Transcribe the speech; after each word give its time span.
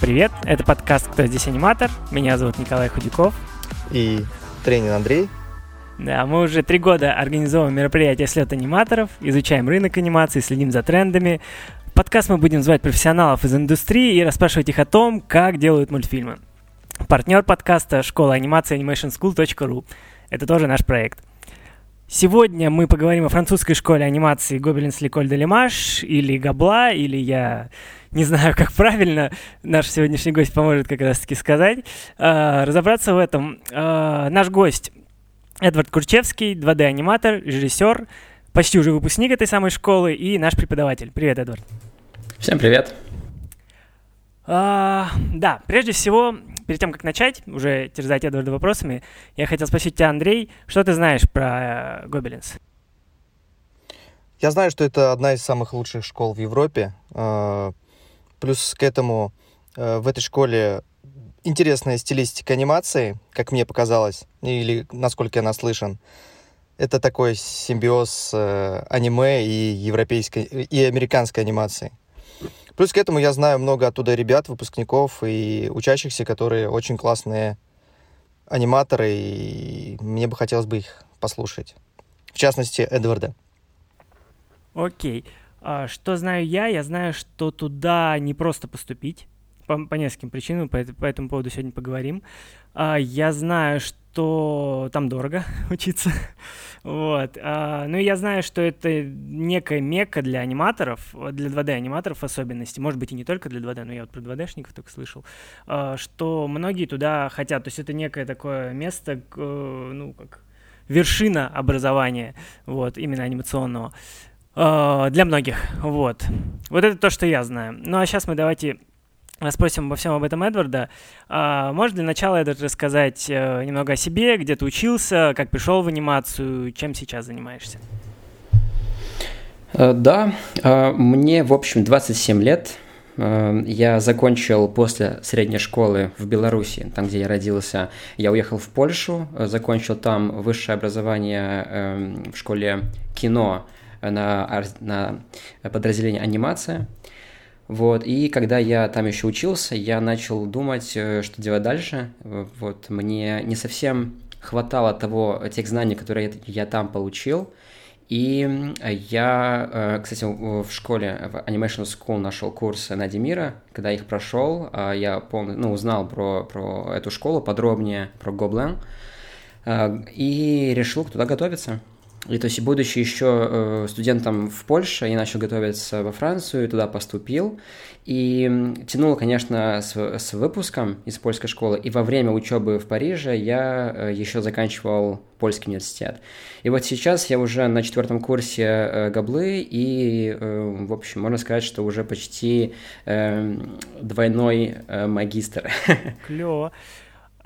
Привет, 0.00 0.32
это 0.42 0.64
подкаст 0.64 1.06
«Кто 1.12 1.26
здесь 1.26 1.46
аниматор?». 1.46 1.88
Меня 2.10 2.36
зовут 2.36 2.58
Николай 2.58 2.88
Худяков. 2.88 3.32
И 3.92 4.24
тренер 4.64 4.94
Андрей. 4.94 5.28
Да, 5.98 6.26
мы 6.26 6.40
уже 6.40 6.64
три 6.64 6.78
года 6.78 7.12
организовываем 7.12 7.76
мероприятия 7.76 8.26
«Слет 8.26 8.52
аниматоров», 8.52 9.10
изучаем 9.20 9.68
рынок 9.68 9.96
анимации, 9.96 10.40
следим 10.40 10.72
за 10.72 10.82
трендами. 10.82 11.40
Подкаст 11.94 12.28
мы 12.28 12.38
будем 12.38 12.62
звать 12.62 12.82
профессионалов 12.82 13.44
из 13.44 13.54
индустрии 13.54 14.16
и 14.16 14.24
расспрашивать 14.24 14.68
их 14.68 14.80
о 14.80 14.84
том, 14.84 15.20
как 15.20 15.58
делают 15.58 15.92
мультфильмы. 15.92 16.38
Партнер 17.06 17.44
подкаста– 17.44 18.02
школа 18.04 18.34
анимации 18.34 18.76
animationschool.ru. 18.80 19.84
Это 20.30 20.46
тоже 20.46 20.66
наш 20.66 20.84
проект. 20.84 21.20
Сегодня 22.12 22.70
мы 22.70 22.88
поговорим 22.88 23.26
о 23.26 23.28
французской 23.28 23.74
школе 23.74 24.04
анимации 24.04 24.58
Гобелинс 24.58 25.00
Ликоль 25.00 25.28
де 25.28 25.36
Лимаш 25.36 26.02
или 26.02 26.38
Габла, 26.38 26.90
или 26.90 27.16
я 27.16 27.70
не 28.10 28.24
знаю, 28.24 28.52
как 28.56 28.72
правильно 28.72 29.30
наш 29.62 29.88
сегодняшний 29.88 30.32
гость 30.32 30.52
поможет 30.52 30.88
как 30.88 31.00
раз-таки 31.02 31.36
сказать. 31.36 31.84
Э, 32.18 32.64
разобраться 32.64 33.14
в 33.14 33.18
этом. 33.18 33.60
Э, 33.70 34.26
наш 34.28 34.50
гость 34.50 34.90
Эдвард 35.60 35.88
Курчевский, 35.90 36.54
2D-аниматор, 36.54 37.40
режиссер, 37.44 38.08
почти 38.52 38.80
уже 38.80 38.90
выпускник 38.90 39.30
этой 39.30 39.46
самой 39.46 39.70
школы 39.70 40.12
и 40.12 40.36
наш 40.36 40.56
преподаватель. 40.56 41.12
Привет, 41.14 41.38
Эдвард. 41.38 41.62
Всем 42.38 42.58
привет. 42.58 42.92
А, 44.52 45.12
да, 45.32 45.62
прежде 45.68 45.92
всего, 45.92 46.34
перед 46.66 46.80
тем, 46.80 46.90
как 46.90 47.04
начать, 47.04 47.40
уже 47.46 47.88
терзать 47.88 48.24
Эдварда 48.24 48.50
вопросами, 48.50 49.00
я 49.36 49.46
хотел 49.46 49.68
спросить 49.68 49.94
тебя, 49.94 50.10
Андрей, 50.10 50.50
что 50.66 50.82
ты 50.82 50.92
знаешь 50.92 51.22
про 51.30 52.02
Гобелинс? 52.08 52.54
Я 54.40 54.50
знаю, 54.50 54.72
что 54.72 54.82
это 54.82 55.12
одна 55.12 55.34
из 55.34 55.42
самых 55.42 55.72
лучших 55.72 56.04
школ 56.04 56.34
в 56.34 56.40
Европе. 56.40 56.94
А, 57.12 57.70
плюс 58.40 58.74
к 58.76 58.82
этому 58.82 59.32
а, 59.76 60.00
в 60.00 60.08
этой 60.08 60.20
школе 60.20 60.82
интересная 61.44 61.96
стилистика 61.96 62.52
анимации, 62.52 63.20
как 63.30 63.52
мне 63.52 63.64
показалось, 63.64 64.24
или 64.42 64.84
насколько 64.90 65.38
я 65.38 65.44
наслышан. 65.44 66.00
Это 66.76 66.98
такой 66.98 67.36
симбиоз 67.36 68.30
э, 68.32 68.82
аниме 68.88 69.46
и 69.46 69.72
европейской, 69.74 70.42
и 70.42 70.84
американской 70.84 71.44
анимации. 71.44 71.92
Плюс 72.80 72.94
к 72.94 72.96
этому 72.96 73.18
я 73.18 73.34
знаю 73.34 73.58
много 73.58 73.86
оттуда 73.86 74.14
ребят, 74.14 74.48
выпускников 74.48 75.22
и 75.22 75.70
учащихся, 75.70 76.24
которые 76.24 76.70
очень 76.70 76.96
классные 76.96 77.58
аниматоры, 78.46 79.12
и 79.12 79.98
мне 80.00 80.26
бы 80.26 80.34
хотелось 80.34 80.64
бы 80.64 80.78
их 80.78 81.04
послушать. 81.20 81.76
В 82.32 82.38
частности, 82.38 82.80
Эдварда. 82.80 83.34
Окей. 84.72 85.26
А, 85.60 85.88
что 85.88 86.16
знаю 86.16 86.46
я? 86.46 86.68
Я 86.68 86.82
знаю, 86.82 87.12
что 87.12 87.50
туда 87.50 88.18
не 88.18 88.32
просто 88.32 88.66
поступить 88.66 89.26
по, 89.66 89.84
по 89.84 89.96
нескольким 89.96 90.30
причинам, 90.30 90.70
по, 90.70 90.82
по 90.82 91.04
этому 91.04 91.28
поводу 91.28 91.50
сегодня 91.50 91.72
поговорим. 91.72 92.22
А, 92.72 92.96
я 92.96 93.34
знаю, 93.34 93.80
что 93.80 93.98
там 94.14 95.08
дорого 95.08 95.44
учиться. 95.70 96.10
вот. 96.82 97.38
А, 97.40 97.86
ну 97.86 97.96
я 97.96 98.16
знаю, 98.16 98.42
что 98.42 98.60
это 98.60 99.02
некая 99.02 99.80
мека 99.80 100.22
для 100.22 100.40
аниматоров, 100.40 101.14
для 101.32 101.48
2D-аниматоров 101.48 102.18
в 102.18 102.24
особенности, 102.24 102.80
может 102.80 102.98
быть 102.98 103.12
и 103.12 103.14
не 103.14 103.24
только 103.24 103.48
для 103.48 103.60
2D, 103.60 103.84
но 103.84 103.92
я 103.92 104.02
вот 104.02 104.10
про 104.10 104.20
2D-шников 104.20 104.72
только 104.74 104.90
слышал, 104.90 105.24
а, 105.66 105.96
что 105.96 106.48
многие 106.48 106.86
туда 106.86 107.28
хотят. 107.28 107.64
То 107.64 107.68
есть 107.68 107.78
это 107.78 107.92
некое 107.92 108.24
такое 108.26 108.72
место, 108.72 109.20
ну, 109.36 110.12
как 110.14 110.42
вершина 110.88 111.48
образования, 111.48 112.34
вот, 112.66 112.98
именно 112.98 113.22
анимационного 113.22 113.92
для 114.54 115.24
многих, 115.24 115.56
вот. 115.80 116.24
Вот 116.70 116.82
это 116.84 116.98
то, 116.98 117.08
что 117.08 117.24
я 117.24 117.44
знаю. 117.44 117.76
Ну 117.78 117.98
а 117.98 118.06
сейчас 118.06 118.26
мы 118.26 118.34
давайте 118.34 118.78
Спросим 119.48 119.86
обо 119.86 119.96
всем 119.96 120.12
об 120.12 120.22
этом 120.22 120.42
Эдварда. 120.42 120.90
А, 121.30 121.72
можешь 121.72 121.94
для 121.94 122.04
начала, 122.04 122.36
Эдвард, 122.36 122.60
рассказать 122.60 123.24
э, 123.30 123.64
немного 123.64 123.94
о 123.94 123.96
себе, 123.96 124.36
где 124.36 124.54
ты 124.54 124.66
учился, 124.66 125.32
как 125.34 125.48
пришел 125.48 125.80
в 125.80 125.88
анимацию, 125.88 126.72
чем 126.72 126.94
сейчас 126.94 127.24
занимаешься? 127.24 127.78
Э, 129.72 129.94
да, 129.94 130.34
э, 130.62 130.92
мне, 130.92 131.42
в 131.42 131.54
общем, 131.54 131.84
27 131.84 132.42
лет. 132.42 132.76
Я 133.16 134.00
закончил 134.00 134.66
после 134.66 135.18
средней 135.22 135.58
школы 135.58 136.10
в 136.16 136.26
Беларуси, 136.26 136.90
там, 136.94 137.06
где 137.06 137.20
я 137.20 137.28
родился. 137.28 137.90
Я 138.16 138.30
уехал 138.32 138.56
в 138.56 138.68
Польшу, 138.68 139.28
закончил 139.36 139.94
там 139.96 140.40
высшее 140.40 140.76
образование 140.76 141.66
эм, 141.68 142.32
в 142.32 142.36
школе 142.36 142.84
кино 143.14 143.66
на, 144.00 144.64
на 144.80 145.20
подразделение 145.70 146.22
анимация. 146.22 146.86
Вот, 147.70 148.02
и 148.02 148.28
когда 148.30 148.58
я 148.58 148.88
там 148.88 149.06
еще 149.06 149.28
учился, 149.28 149.76
я 149.76 150.00
начал 150.00 150.44
думать, 150.44 150.90
э, 150.96 151.22
что 151.22 151.40
делать 151.40 151.62
дальше. 151.62 152.10
Вот, 152.24 152.90
мне 152.90 153.44
не 153.44 153.54
совсем 153.54 154.16
хватало 154.40 154.92
того, 154.92 155.40
тех 155.52 155.68
знаний, 155.68 155.94
которые 155.94 156.32
я 156.46 156.66
там 156.66 156.88
получил. 156.88 157.52
И 158.08 158.74
я, 158.82 159.70
э, 159.72 160.00
кстати, 160.02 160.24
в 160.24 160.66
школе, 160.72 161.30
в 161.32 161.36
Animation 161.48 161.84
School 161.84 162.18
нашел 162.18 162.50
курсы 162.50 162.96
Надимира. 162.96 163.54
Когда 163.72 163.92
их 163.92 164.04
прошел, 164.04 164.68
а 164.72 164.92
я 164.92 165.20
полный, 165.20 165.54
ну, 165.54 165.70
узнал 165.70 166.08
про, 166.08 166.42
про 166.42 166.92
эту 166.96 167.12
школу 167.12 167.40
подробнее, 167.40 168.10
про 168.18 168.32
Гоблен, 168.32 168.78
э, 169.64 169.96
и 170.12 170.74
решил 170.74 171.04
туда 171.04 171.24
готовиться. 171.24 171.78
И 172.28 172.38
то 172.38 172.46
есть, 172.46 172.60
будучи 172.60 172.98
еще 172.98 173.48
э, 173.50 173.86
студентом 173.88 174.50
в 174.50 174.64
Польше, 174.64 175.06
я 175.06 175.16
начал 175.16 175.38
готовиться 175.38 176.02
во 176.02 176.12
Францию, 176.12 176.68
туда 176.68 176.86
поступил. 176.86 177.58
И 178.04 178.74
тянуло, 178.86 179.14
конечно, 179.16 179.80
с, 179.80 179.96
с 179.96 180.32
выпуском 180.34 180.98
из 181.06 181.18
польской 181.18 181.48
школы. 181.48 181.78
И 181.78 181.88
во 181.90 182.02
время 182.02 182.32
учебы 182.32 182.78
в 182.78 182.86
Париже 182.86 183.34
я 183.34 183.92
э, 183.94 184.12
еще 184.12 184.42
заканчивал 184.42 185.22
польский 185.38 185.68
университет. 185.68 186.20
И 186.62 186.68
вот 186.68 186.84
сейчас 186.84 187.30
я 187.30 187.38
уже 187.38 187.66
на 187.68 187.82
четвертом 187.82 188.20
курсе 188.20 188.64
э, 188.64 189.10
Габлы, 189.10 189.66
и, 189.68 190.36
в 190.38 190.92
общем, 190.92 191.22
можно 191.22 191.38
сказать, 191.38 191.64
что 191.64 191.82
уже 191.82 192.04
почти 192.04 192.74
двойной 193.06 194.76
магистр. 195.06 195.70
Клево. 196.26 196.72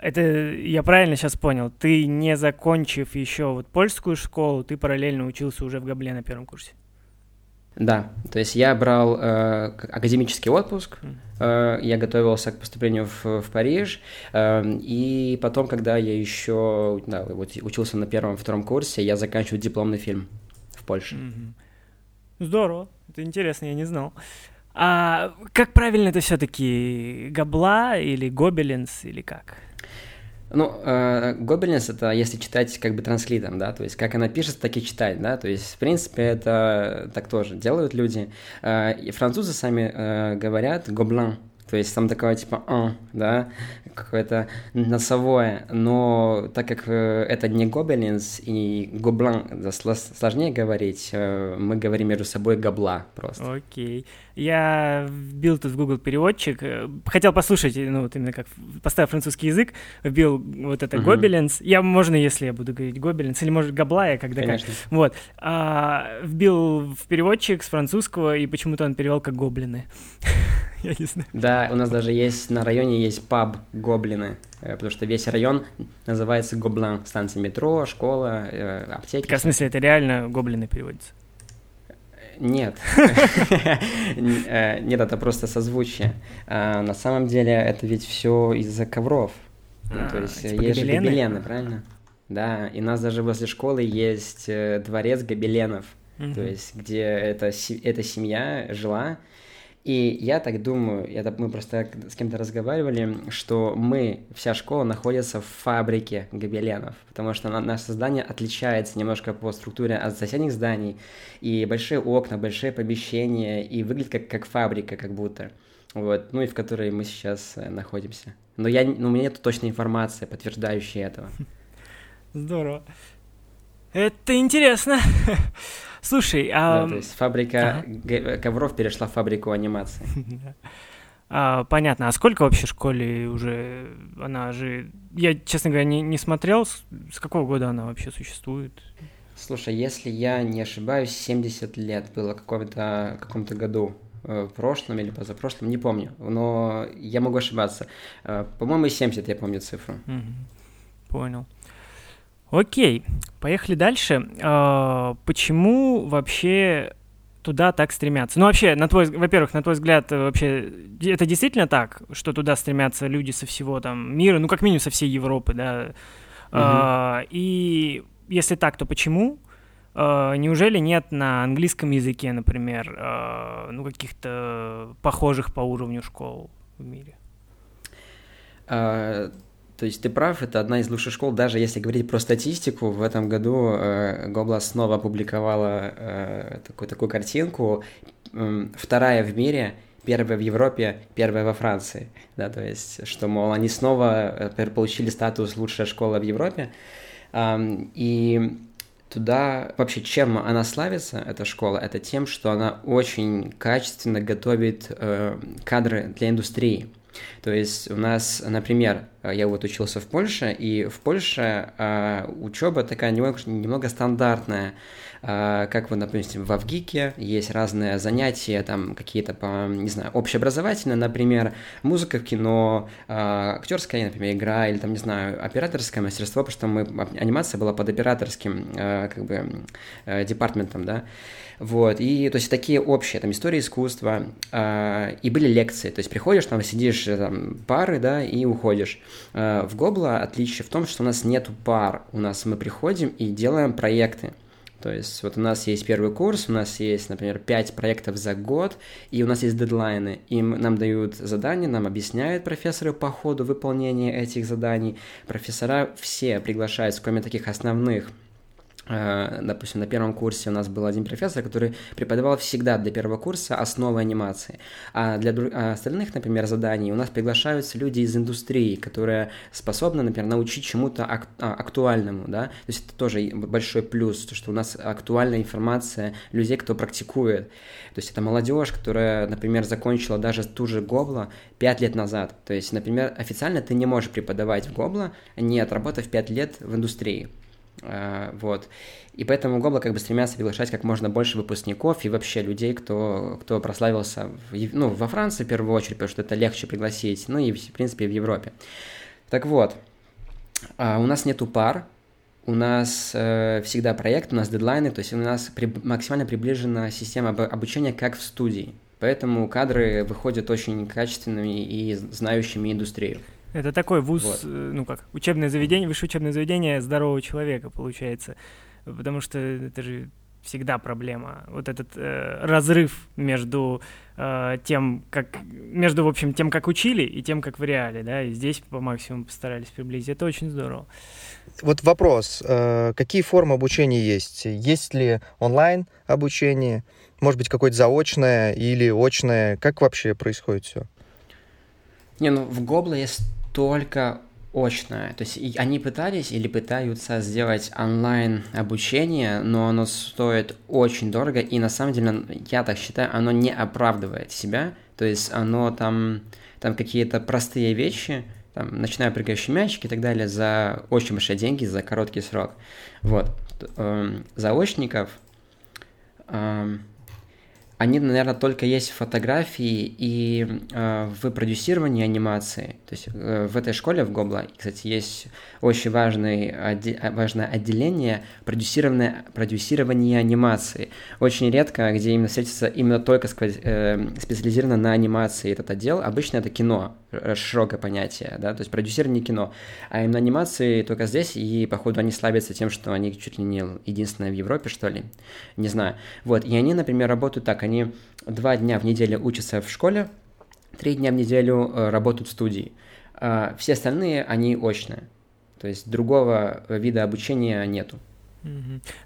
Это 0.05 0.21
я 0.21 0.83
правильно 0.83 1.17
сейчас 1.17 1.35
понял? 1.35 1.71
Ты, 1.71 2.05
не 2.05 2.37
закончив 2.37 3.15
еще 3.15 3.55
вот 3.55 3.67
польскую 3.67 4.17
школу, 4.17 4.63
ты 4.63 4.77
параллельно 4.77 5.25
учился 5.25 5.65
уже 5.65 5.81
в 5.81 5.87
Габле 5.87 6.13
на 6.13 6.23
первом 6.23 6.45
курсе? 6.45 6.73
Да, 7.75 8.13
то 8.31 8.39
есть 8.39 8.55
я 8.55 8.75
брал 8.75 9.19
э, 9.19 9.65
академический 9.69 10.51
отпуск, 10.51 10.99
э, 11.41 11.79
я 11.81 11.97
готовился 11.97 12.53
к 12.53 12.59
поступлению 12.59 13.07
в, 13.07 13.41
в 13.41 13.51
Париж, 13.51 14.03
э, 14.35 14.63
и 14.83 15.39
потом, 15.41 15.69
когда 15.69 15.97
я 15.97 16.21
еще 16.21 17.01
да, 17.07 17.25
вот, 17.25 17.57
учился 17.63 17.97
на 17.97 18.05
первом-втором 18.05 18.63
курсе, 18.63 19.03
я 19.03 19.17
заканчиваю 19.17 19.59
дипломный 19.59 19.97
фильм 19.97 20.29
в 20.77 20.85
Польше. 20.85 21.17
Здорово, 22.41 22.89
это 23.09 23.23
интересно, 23.23 23.65
я 23.65 23.75
не 23.75 23.87
знал. 23.87 24.13
А 24.75 25.33
как 25.55 25.73
правильно 25.73 26.09
это 26.09 26.21
все-таки 26.21 27.29
Габла 27.31 27.99
или 27.99 28.29
Гобелинс 28.29 29.07
или 29.07 29.23
как? 29.23 29.57
Ну, 30.55 30.73
э, 30.85 31.35
Гобелинс 31.39 31.89
это 31.91 32.11
если 32.11 32.37
читать 32.37 32.79
как 32.79 32.95
бы 32.95 33.03
транслитом, 33.03 33.59
да, 33.59 33.73
то 33.73 33.83
есть 33.83 33.97
как 33.97 34.15
она 34.15 34.29
пишется, 34.29 34.61
так 34.61 34.77
и 34.77 34.85
читать, 34.85 35.21
да, 35.21 35.37
то 35.37 35.49
есть 35.49 35.75
в 35.75 35.79
принципе 35.79 36.23
это 36.23 37.11
так 37.15 37.29
тоже 37.29 37.57
делают 37.57 37.95
люди. 37.95 38.31
Э, 38.63 38.93
и 38.99 39.11
французы 39.11 39.53
сами 39.53 39.91
э, 39.93 40.37
говорят 40.37 40.91
гоблин, 40.91 41.37
то 41.71 41.77
есть 41.77 41.95
там 41.95 42.09
такое 42.09 42.37
типа 42.37 42.63
«а», 42.67 42.93
да, 43.13 43.49
какое-то 43.95 44.49
носовое, 44.75 45.67
но 45.71 46.49
так 46.55 46.69
как 46.69 46.85
э, 46.87 47.27
это 47.29 47.49
не 47.49 47.67
гобелинс 47.67 48.41
и 48.45 48.91
гоблан, 48.93 49.73
сложнее 49.73 50.53
говорить, 50.53 51.11
э, 51.13 51.57
мы 51.59 51.77
говорим 51.77 52.09
между 52.09 52.25
собой 52.25 52.57
гобла 52.57 53.07
просто. 53.15 53.55
Окей. 53.55 54.01
Okay. 54.01 54.07
Я 54.35 55.07
вбил 55.09 55.59
тут 55.59 55.73
в 55.73 55.77
Google 55.77 55.99
переводчик, 55.99 56.63
э, 56.63 56.89
хотел 57.07 57.33
послушать, 57.33 57.77
ну, 57.77 58.03
вот 58.03 58.17
именно 58.17 58.33
как 58.33 58.47
поставил 58.83 59.09
французский 59.09 59.47
язык, 59.47 59.73
вбил 60.03 60.39
вот 60.39 60.83
это 60.83 60.97
uh-huh. 60.97 61.03
гобелинс. 61.03 61.61
Я, 61.61 61.83
можно, 61.83 62.17
если 62.17 62.47
я 62.47 62.53
буду 62.53 62.75
говорить 62.75 62.99
гобелинс, 62.99 63.43
или, 63.43 63.51
может, 63.51 63.73
габлая, 63.73 64.19
когда 64.19 64.43
Конечно. 64.43 64.67
как. 64.67 64.93
Вот. 64.93 65.15
А, 65.39 66.21
вбил 66.23 66.95
в 66.95 67.07
переводчик 67.07 67.63
с 67.63 67.69
французского, 67.69 68.37
и 68.37 68.47
почему-то 68.47 68.85
он 68.85 68.95
перевел 68.95 69.21
как 69.21 69.35
гоблины. 69.35 69.85
Я 70.83 70.95
не 70.99 71.07
знаю. 71.07 71.29
Да, 71.33 71.69
у 71.73 71.77
нас 71.77 71.89
даже 71.89 72.13
есть, 72.13 72.51
на 72.51 72.63
районе 72.63 73.03
есть 73.03 73.27
паб 73.27 73.57
гоблины, 73.73 74.37
э, 74.61 74.73
потому 74.73 74.91
что 74.91 75.07
весь 75.07 75.27
район 75.29 75.65
называется 76.07 76.57
Гоблин. 76.57 77.07
Станция 77.07 77.41
метро, 77.41 77.87
школа, 77.87 78.47
э, 78.51 78.85
аптеки. 78.93 79.27
Так, 79.27 79.39
в 79.39 79.43
смысле, 79.43 79.69
это 79.69 79.79
реально 79.79 80.29
гоблины 80.29 80.67
переводится? 80.67 81.13
Нет. 82.39 82.77
Э, 84.47 84.81
нет, 84.81 85.01
это 85.01 85.17
просто 85.17 85.47
созвучие. 85.47 86.15
А, 86.47 86.83
на 86.83 86.95
самом 86.95 87.27
деле 87.27 87.53
это 87.53 87.87
ведь 87.87 88.05
все 88.07 88.53
из-за 88.53 88.87
ковров. 88.87 89.33
Ну, 89.91 90.09
то 90.11 90.19
а, 90.19 90.21
есть 90.23 90.43
типа 90.43 90.63
есть 90.63 90.81
же 90.81 90.87
гобелены, 90.87 91.41
правильно? 91.41 91.83
да, 92.29 92.69
и 92.69 92.81
у 92.81 92.85
нас 92.85 93.01
даже 93.01 93.23
возле 93.23 93.47
школы 93.47 93.83
есть 93.83 94.45
э, 94.49 94.83
дворец 94.85 95.23
гобеленов, 95.23 95.87
то 96.17 96.41
есть 96.41 96.75
где 96.75 97.03
эта, 97.03 97.47
эта 97.47 98.03
семья 98.03 98.69
жила, 98.71 99.19
и 99.85 100.17
я 100.19 100.41
так 100.41 100.63
думаю, 100.63 101.07
это 101.15 101.35
мы 101.37 101.51
просто 101.51 101.91
с 102.09 102.17
кем-то 102.17 102.39
разговаривали, 102.39 103.19
что 103.29 103.75
мы, 103.77 104.21
вся 104.35 104.55
школа 104.55 104.83
находится 104.83 105.43
в 105.43 105.45
фабрике 105.45 106.27
гобеленов, 106.33 106.95
потому 107.07 107.35
что 107.35 107.51
наше 107.61 107.93
здание 107.93 108.23
отличается 108.23 108.99
немножко 108.99 109.35
по 109.35 109.53
структуре 109.53 109.97
от 109.97 110.17
соседних 110.17 110.53
зданий, 110.53 110.97
и 111.43 111.67
большие 111.67 112.01
окна, 112.01 112.39
большие 112.39 112.73
помещения, 112.73 113.63
и 113.63 113.83
выглядит 113.83 114.11
как, 114.11 114.29
как 114.29 114.47
фабрика, 114.47 114.97
как 114.97 115.13
будто. 115.13 115.53
Вот, 115.93 116.33
ну 116.33 116.41
и 116.41 116.47
в 116.47 116.55
которой 116.55 116.91
мы 116.91 117.05
сейчас 117.05 117.53
э, 117.57 117.69
находимся. 117.69 118.35
Но 118.57 118.69
я, 118.69 118.85
ну, 118.85 119.09
у 119.09 119.11
меня 119.11 119.25
нет 119.25 119.43
точной 119.43 119.69
информации, 119.69 120.25
подтверждающей 120.25 121.03
этого. 121.03 121.29
Здорово. 122.33 122.83
Это 123.95 124.37
интересно. 124.37 124.99
Слушай, 126.03 126.51
а... 126.53 126.83
Да, 126.83 126.89
то 126.89 126.97
есть 126.97 127.15
фабрика 127.15 127.85
ага. 127.87 128.39
ковров 128.39 128.77
перешла 128.77 129.07
в 129.07 129.13
фабрику 129.13 129.51
анимации. 129.53 130.05
А, 131.31 131.65
понятно. 131.65 132.07
А 132.07 132.13
сколько 132.13 132.43
вообще 132.43 132.67
школе 132.67 133.27
уже? 133.29 133.97
Она 134.21 134.53
же... 134.53 134.91
Я, 135.17 135.35
честно 135.35 135.71
говоря, 135.71 135.85
не, 135.85 136.03
не 136.03 136.19
смотрел, 136.19 136.67
с, 136.67 136.85
с 137.13 137.19
какого 137.19 137.47
года 137.47 137.71
она 137.71 137.87
вообще 137.87 138.13
существует? 138.13 138.73
Слушай, 139.35 139.75
если 139.75 140.11
я 140.11 140.43
не 140.43 140.61
ошибаюсь, 140.61 141.11
70 141.11 141.77
лет 141.79 142.13
было 142.15 142.35
в 142.35 142.37
каком-то 142.37 143.17
каком 143.19 143.45
году 143.47 143.97
э, 144.23 144.45
в 144.45 144.53
прошлом 144.53 145.01
или 145.01 145.11
позапрошлом, 145.11 145.71
не 145.71 145.79
помню, 145.79 146.13
но 146.19 146.87
я 146.97 147.21
могу 147.21 147.39
ошибаться. 147.39 147.87
Э, 148.23 148.45
по-моему, 148.59 148.89
70 148.89 149.27
я 149.27 149.35
помню 149.35 149.61
цифру. 149.61 149.95
Понял. 151.09 151.47
Окей, 152.59 153.05
поехали 153.41 153.75
дальше. 153.75 154.29
А, 154.43 155.17
почему 155.25 156.07
вообще 156.07 156.95
туда 157.43 157.73
так 157.73 157.93
стремятся? 157.93 158.39
Ну, 158.39 158.47
вообще, 158.47 158.75
на 158.75 158.89
твой, 158.89 159.07
во-первых, 159.07 159.55
на 159.55 159.63
твой 159.63 159.75
взгляд, 159.75 160.11
вообще, 160.11 160.73
это 161.03 161.27
действительно 161.27 161.67
так, 161.67 162.03
что 162.13 162.33
туда 162.33 162.57
стремятся 162.57 163.07
люди 163.07 163.33
со 163.33 163.45
всего 163.45 163.81
там 163.81 164.17
мира, 164.17 164.39
ну, 164.39 164.49
как 164.49 164.63
минимум 164.63 164.81
со 164.81 164.91
всей 164.91 165.09
Европы, 165.09 165.53
да? 165.53 165.87
Угу. 165.87 165.93
А, 166.53 167.23
и 167.31 168.05
если 168.29 168.55
так, 168.55 168.77
то 168.77 168.87
почему? 168.87 169.39
А, 169.95 170.35
неужели 170.35 170.79
нет 170.79 171.13
на 171.13 171.45
английском 171.45 171.91
языке, 171.91 172.33
например, 172.33 172.97
а, 172.99 173.69
ну, 173.73 173.85
каких-то 173.85 174.95
похожих 175.03 175.53
по 175.53 175.61
уровню 175.61 176.03
школ 176.03 176.51
в 176.79 176.85
мире? 176.85 177.17
А, 178.67 179.31
то 179.77 179.87
есть 179.87 180.03
ты 180.03 180.09
прав, 180.09 180.43
это 180.43 180.61
одна 180.61 180.81
из 180.81 180.89
лучших 180.89 181.13
школ, 181.13 181.33
даже 181.33 181.59
если 181.59 181.81
говорить 181.81 182.09
про 182.09 182.21
статистику, 182.21 182.91
в 182.91 183.03
этом 183.03 183.29
году 183.29 183.71
э, 183.73 184.29
Гобла 184.29 184.61
снова 184.61 184.97
опубликовала 184.97 185.93
э, 185.97 186.59
такую, 186.67 186.89
такую 186.89 187.09
картинку, 187.09 187.83
э, 188.33 188.67
вторая 188.77 189.25
в 189.25 189.37
мире, 189.37 189.75
первая 190.05 190.39
в 190.39 190.41
Европе, 190.41 190.99
первая 191.17 191.45
во 191.45 191.55
Франции, 191.55 192.09
да, 192.37 192.51
то 192.51 192.65
есть, 192.65 193.07
что, 193.07 193.27
мол, 193.27 193.53
они 193.53 193.69
снова 193.69 194.53
э, 194.57 194.67
получили 194.67 195.11
статус 195.11 195.57
лучшая 195.57 195.87
школа 195.89 196.21
в 196.21 196.23
Европе, 196.23 196.71
э, 197.33 197.77
и 197.95 198.59
туда 199.09 199.73
вообще 199.77 200.03
чем 200.03 200.39
она 200.39 200.63
славится, 200.63 201.19
эта 201.19 201.45
школа, 201.45 201.79
это 201.79 201.99
тем, 201.99 202.29
что 202.29 202.53
она 202.53 202.81
очень 202.85 203.53
качественно 203.59 204.21
готовит 204.21 204.87
э, 204.91 205.37
кадры 205.65 206.13
для 206.17 206.29
индустрии. 206.29 206.89
То 207.43 207.53
есть 207.53 207.91
у 207.91 207.97
нас, 207.97 208.43
например, 208.45 209.05
я 209.33 209.49
вот 209.49 209.65
учился 209.65 210.01
в 210.01 210.07
Польше, 210.07 210.53
и 210.53 210.85
в 210.85 211.01
Польше 211.01 211.73
э, 211.79 212.27
учеба 212.41 212.83
такая 212.85 213.11
немного, 213.11 213.39
немного 213.47 213.89
стандартная. 213.89 214.75
Э, 215.23 215.67
как 215.71 215.91
вот, 215.91 215.99
допустим, 215.99 216.45
в 216.45 216.53
Авгике 216.53 217.15
есть 217.17 217.51
разные 217.51 217.99
занятия, 217.99 218.63
там 218.63 218.95
какие-то, 218.95 219.33
по, 219.35 219.67
не 219.69 219.89
знаю, 219.89 220.11
общеобразовательные, 220.13 220.97
например, 220.97 221.55
музыка 221.83 222.19
в 222.19 222.25
кино, 222.25 222.89
э, 223.09 223.13
актерская, 223.15 224.05
например, 224.05 224.37
игра, 224.37 224.69
или 224.69 224.79
там, 224.79 224.93
не 224.93 224.99
знаю, 224.99 225.43
операторское 225.45 226.03
мастерство, 226.03 226.45
потому 226.45 226.53
что 226.53 226.67
мы, 226.67 227.09
анимация 227.19 227.59
была 227.59 227.73
под 227.73 227.89
операторским, 227.89 228.67
э, 228.77 229.09
как 229.15 229.25
бы, 229.25 229.63
э, 230.05 230.25
департментом, 230.25 230.85
да. 230.85 231.05
Вот, 231.59 232.01
и 232.01 232.29
то 232.31 232.37
есть 232.37 232.51
такие 232.51 232.81
общие, 232.81 233.21
там, 233.21 233.31
истории 233.31 233.61
искусства, 233.61 234.27
э, 234.51 235.17
и 235.23 235.31
были 235.31 235.47
лекции, 235.47 235.91
то 235.91 236.01
есть 236.01 236.11
приходишь, 236.11 236.47
там, 236.47 236.63
сидишь, 236.63 237.07
э, 237.07 237.17
там, 237.17 237.57
пары, 237.67 237.99
да, 237.99 238.23
и 238.23 238.45
уходишь. 238.45 239.01
Э, 239.33 239.67
в 239.67 239.77
Гобла 239.77 240.19
отличие 240.19 240.65
в 240.65 240.69
том, 240.69 240.87
что 240.87 241.03
у 241.03 241.07
нас 241.07 241.25
нету 241.25 241.53
пар, 241.65 242.03
у 242.13 242.19
нас 242.19 242.45
мы 242.45 242.57
приходим 242.57 243.09
и 243.09 243.29
делаем 243.29 243.73
проекты. 243.73 244.33
То 244.85 244.93
есть 244.93 245.23
вот 245.23 245.39
у 245.39 245.41
нас 245.41 245.67
есть 245.67 245.87
первый 245.87 246.13
курс, 246.13 246.45
у 246.49 246.53
нас 246.53 246.79
есть, 246.79 247.09
например, 247.09 247.39
5 247.39 247.75
проектов 247.75 248.19
за 248.19 248.35
год, 248.35 248.77
и 249.11 249.23
у 249.23 249.27
нас 249.27 249.43
есть 249.43 249.57
дедлайны. 249.57 250.21
Им 250.29 250.51
нам 250.51 250.77
дают 250.77 251.15
задания, 251.15 251.67
нам 251.67 251.87
объясняют 251.87 252.45
профессоры 252.45 252.93
по 252.93 253.11
ходу 253.11 253.45
выполнения 253.45 254.15
этих 254.21 254.45
заданий. 254.45 254.99
Профессора 255.27 255.91
все 255.97 256.39
приглашаются, 256.39 257.01
кроме 257.03 257.23
таких 257.23 257.49
основных 257.49 258.11
допустим, 258.87 259.81
на 259.81 259.87
первом 259.87 260.15
курсе 260.15 260.51
у 260.51 260.53
нас 260.53 260.69
был 260.69 260.87
один 260.87 261.05
профессор, 261.05 261.43
который 261.43 261.75
преподавал 261.97 262.37
всегда 262.37 262.77
для 262.79 262.93
первого 262.93 263.17
курса 263.17 263.57
основы 263.57 264.01
анимации. 264.01 264.59
А 264.93 265.17
для 265.19 265.35
а 265.53 265.73
остальных, 265.73 266.15
например, 266.15 266.47
заданий 266.47 266.93
у 266.93 266.95
нас 266.95 267.09
приглашаются 267.09 267.79
люди 267.79 268.01
из 268.01 268.17
индустрии, 268.17 268.77
которые 268.77 269.31
способны, 269.53 270.03
например, 270.03 270.31
научить 270.31 270.65
чему-то 270.65 271.05
ак- 271.05 271.29
а, 271.39 271.55
актуальному, 271.55 272.25
да. 272.29 272.45
То 272.45 272.51
есть 272.69 272.87
это 272.87 272.95
тоже 272.95 273.31
большой 273.35 273.83
плюс, 273.83 274.27
то, 274.27 274.35
что 274.35 274.51
у 274.51 274.55
нас 274.55 274.77
актуальная 274.77 275.39
информация 275.39 276.15
людей, 276.33 276.57
кто 276.57 276.75
практикует. 276.75 277.49
То 277.95 278.01
есть 278.01 278.11
это 278.11 278.21
молодежь, 278.21 278.73
которая, 278.73 279.27
например, 279.29 279.65
закончила 279.65 280.19
даже 280.19 280.45
ту 280.45 280.67
же 280.67 280.81
Гобла 280.81 281.31
5 281.59 281.81
лет 281.81 281.95
назад. 281.95 282.35
То 282.45 282.53
есть, 282.53 282.73
например, 282.73 283.15
официально 283.17 283.61
ты 283.63 283.75
не 283.75 283.87
можешь 283.87 284.11
преподавать 284.11 284.67
в 284.67 284.73
Гобла, 284.73 285.13
не 285.37 285.61
отработав 285.61 286.09
5 286.09 286.31
лет 286.31 286.57
в 286.61 286.75
индустрии. 286.75 287.31
А, 287.83 288.35
вот. 288.41 288.69
И 289.15 289.25
поэтому 289.25 289.59
Гобла 289.59 289.81
как 289.81 289.93
бы 289.93 289.99
стремятся 289.99 290.37
приглашать 290.37 290.71
как 290.71 290.85
можно 290.85 291.09
больше 291.09 291.37
выпускников 291.37 292.05
и 292.05 292.09
вообще 292.09 292.43
людей, 292.43 292.75
кто, 292.75 293.39
кто 293.43 293.61
прославился 293.61 294.31
в, 294.51 294.75
ну, 294.75 294.89
во 294.89 295.09
Франции 295.09 295.45
в 295.45 295.49
первую 295.49 295.75
очередь, 295.75 295.97
потому 295.97 296.09
что 296.09 296.23
это 296.23 296.35
легче 296.35 296.67
пригласить, 296.67 297.29
ну 297.29 297.39
и, 297.39 297.53
в 297.53 297.73
принципе, 297.73 298.07
в 298.07 298.11
Европе. 298.11 298.53
Так 299.31 299.47
вот, 299.47 299.75
а, 300.77 300.99
у 300.99 301.07
нас 301.07 301.25
нету 301.25 301.47
пар, 301.47 301.87
у 302.47 302.55
нас 302.55 303.13
э, 303.15 303.63
всегда 303.65 303.95
проект, 303.95 304.33
у 304.33 304.37
нас 304.37 304.51
дедлайны, 304.51 304.91
то 304.91 304.99
есть 304.99 305.15
у 305.15 305.17
нас 305.17 305.51
при, 305.55 305.73
максимально 305.83 306.27
приближена 306.27 306.91
система 306.91 307.31
обучения 307.31 307.93
как 307.93 308.17
в 308.17 308.23
студии. 308.23 308.75
Поэтому 308.99 309.49
кадры 309.49 310.05
выходят 310.05 310.51
очень 310.51 310.87
качественными 310.87 311.65
и 311.65 311.95
знающими 311.95 312.73
индустрию. 312.73 313.21
Это 313.55 313.73
такой 313.73 314.01
вуз, 314.03 314.25
вот. 314.25 314.41
Э, 314.43 314.71
ну 314.75 314.85
как, 314.85 315.05
учебное 315.13 315.49
заведение, 315.49 315.89
высшее 315.89 316.09
учебное 316.09 316.33
заведение 316.33 316.81
здорового 316.81 317.23
человека, 317.23 317.71
получается. 317.71 318.35
Потому 318.85 319.21
что 319.21 319.39
это 319.39 319.81
же 319.83 320.11
всегда 320.43 320.79
проблема. 320.79 321.45
Вот 321.47 321.69
этот 321.69 321.97
э, 321.97 322.41
разрыв 322.43 323.09
между 323.17 323.81
э, 324.17 324.59
тем, 324.65 325.05
как 325.09 325.39
между, 325.53 326.05
в 326.05 326.09
общем, 326.09 326.35
тем, 326.35 326.51
как 326.51 326.67
учили, 326.67 327.05
и 327.05 327.23
тем, 327.23 327.41
как 327.41 327.59
в 327.59 327.65
реале, 327.65 328.03
да, 328.03 328.23
и 328.23 328.33
здесь 328.33 328.61
по 328.69 328.81
максимуму 328.81 329.25
постарались 329.25 329.69
приблизить. 329.69 330.11
Это 330.11 330.27
очень 330.27 330.51
здорово. 330.51 330.87
Вот 331.63 331.83
вопрос, 331.83 332.43
э, 332.45 332.93
какие 332.95 333.23
формы 333.23 333.55
обучения 333.55 334.05
есть? 334.05 334.45
Есть 334.45 334.95
ли 334.95 335.21
онлайн 335.39 335.87
обучение? 336.07 336.85
Может 337.21 337.39
быть, 337.39 337.49
какое-то 337.49 337.77
заочное 337.77 338.53
или 338.53 338.91
очное? 338.91 339.57
Как 339.57 339.81
вообще 339.81 340.15
происходит 340.15 340.67
все? 340.67 340.83
Не, 342.21 342.31
ну 342.31 342.45
в 342.45 342.63
Гобла 342.65 342.95
есть 342.95 343.23
только 343.55 344.21
очное. 344.53 345.15
То 345.15 345.25
есть 345.25 345.57
они 345.57 345.79
пытались 345.79 346.31
или 346.33 346.49
пытаются 346.49 347.21
сделать 347.21 347.71
онлайн 347.77 348.45
обучение, 348.53 349.41
но 349.41 349.69
оно 349.69 349.87
стоит 349.87 350.57
очень 350.69 351.11
дорого, 351.11 351.41
и 351.41 351.59
на 351.59 351.69
самом 351.69 351.93
деле, 351.93 352.25
я 352.51 352.63
так 352.63 352.77
считаю, 352.77 353.15
оно 353.17 353.31
не 353.31 353.51
оправдывает 353.51 354.31
себя. 354.31 354.75
То 354.97 355.05
есть 355.05 355.33
оно 355.33 355.71
там, 355.71 356.21
там 356.61 356.75
какие-то 356.75 357.21
простые 357.21 357.75
вещи, 357.75 358.25
там, 358.55 358.81
начиная 358.81 359.11
прыгающий 359.11 359.53
мячик 359.53 359.87
и 359.87 359.89
так 359.89 360.01
далее, 360.01 360.29
за 360.29 360.85
очень 360.91 361.15
большие 361.15 361.37
деньги, 361.37 361.65
за 361.65 361.83
короткий 361.83 362.21
срок. 362.21 362.53
Вот. 363.03 363.31
Эм, 363.77 364.25
заочников 364.37 365.11
эм, 366.29 366.83
они, 367.77 367.99
наверное, 367.99 368.35
только 368.35 368.67
есть 368.67 368.91
в 368.91 368.95
фотографии 368.95 369.95
и 369.99 370.47
э, 370.73 371.11
в 371.21 371.31
продюсировании 371.31 372.05
анимации. 372.05 372.77
То 372.87 372.93
есть 372.93 373.09
э, 373.13 373.49
в 373.51 373.57
этой 373.57 373.73
школе 373.73 374.05
в 374.05 374.13
Гобла, 374.13 374.47
кстати, 374.57 374.87
есть 374.87 375.27
очень 375.61 375.91
важный, 375.91 376.51
отде- 376.51 376.99
важное 377.13 377.47
отделение 377.47 378.23
продюсирование, 378.45 379.25
продюсирование 379.35 380.19
анимации. 380.21 380.91
Очень 381.19 381.51
редко, 381.51 381.93
где 381.93 382.13
именно 382.13 382.29
встретится 382.29 382.67
именно 382.67 383.01
только 383.01 383.29
э, 383.29 384.09
специализировано 384.21 384.77
на 384.77 384.93
анимации 384.93 385.51
этот 385.51 385.71
отдел. 385.71 386.01
Обычно 386.01 386.37
это 386.39 386.51
кино, 386.51 386.97
широкое 387.35 387.79
понятие, 387.79 388.37
да, 388.39 388.55
то 388.55 388.61
есть 388.61 388.71
продюсирование 388.71 389.23
кино, 389.23 389.53
а 389.91 390.03
именно 390.03 390.19
анимации 390.19 390.83
только 390.83 391.07
здесь, 391.07 391.37
и, 391.37 391.67
походу, 391.67 392.01
они 392.01 392.11
славятся 392.11 392.55
тем, 392.55 392.71
что 392.71 392.93
они 392.93 393.17
чуть 393.19 393.39
ли 393.39 393.45
не 393.45 393.63
единственные 393.87 394.33
в 394.33 394.35
Европе, 394.35 394.69
что 394.69 394.89
ли, 394.89 395.05
не 395.57 395.69
знаю. 395.69 395.97
Вот, 396.25 396.45
и 396.45 396.57
они, 396.57 396.75
например, 396.75 397.09
работают 397.09 397.45
так, 397.45 397.63
они 397.63 397.93
два 398.27 398.57
дня 398.57 398.79
в 398.79 398.85
неделю 398.85 399.21
учатся 399.23 399.61
в 399.61 399.71
школе, 399.71 400.09
три 400.79 400.95
дня 400.95 401.11
в 401.11 401.15
неделю 401.15 401.71
э, 401.75 401.91
работают 401.91 402.29
в 402.29 402.33
студии, 402.33 402.73
а 403.15 403.55
все 403.59 403.75
остальные, 403.75 404.25
они 404.25 404.57
очные, 404.57 405.05
то 405.61 405.69
есть 405.69 405.89
другого 405.89 406.65
вида 406.69 407.03
обучения 407.03 407.65
нету. 407.67 407.99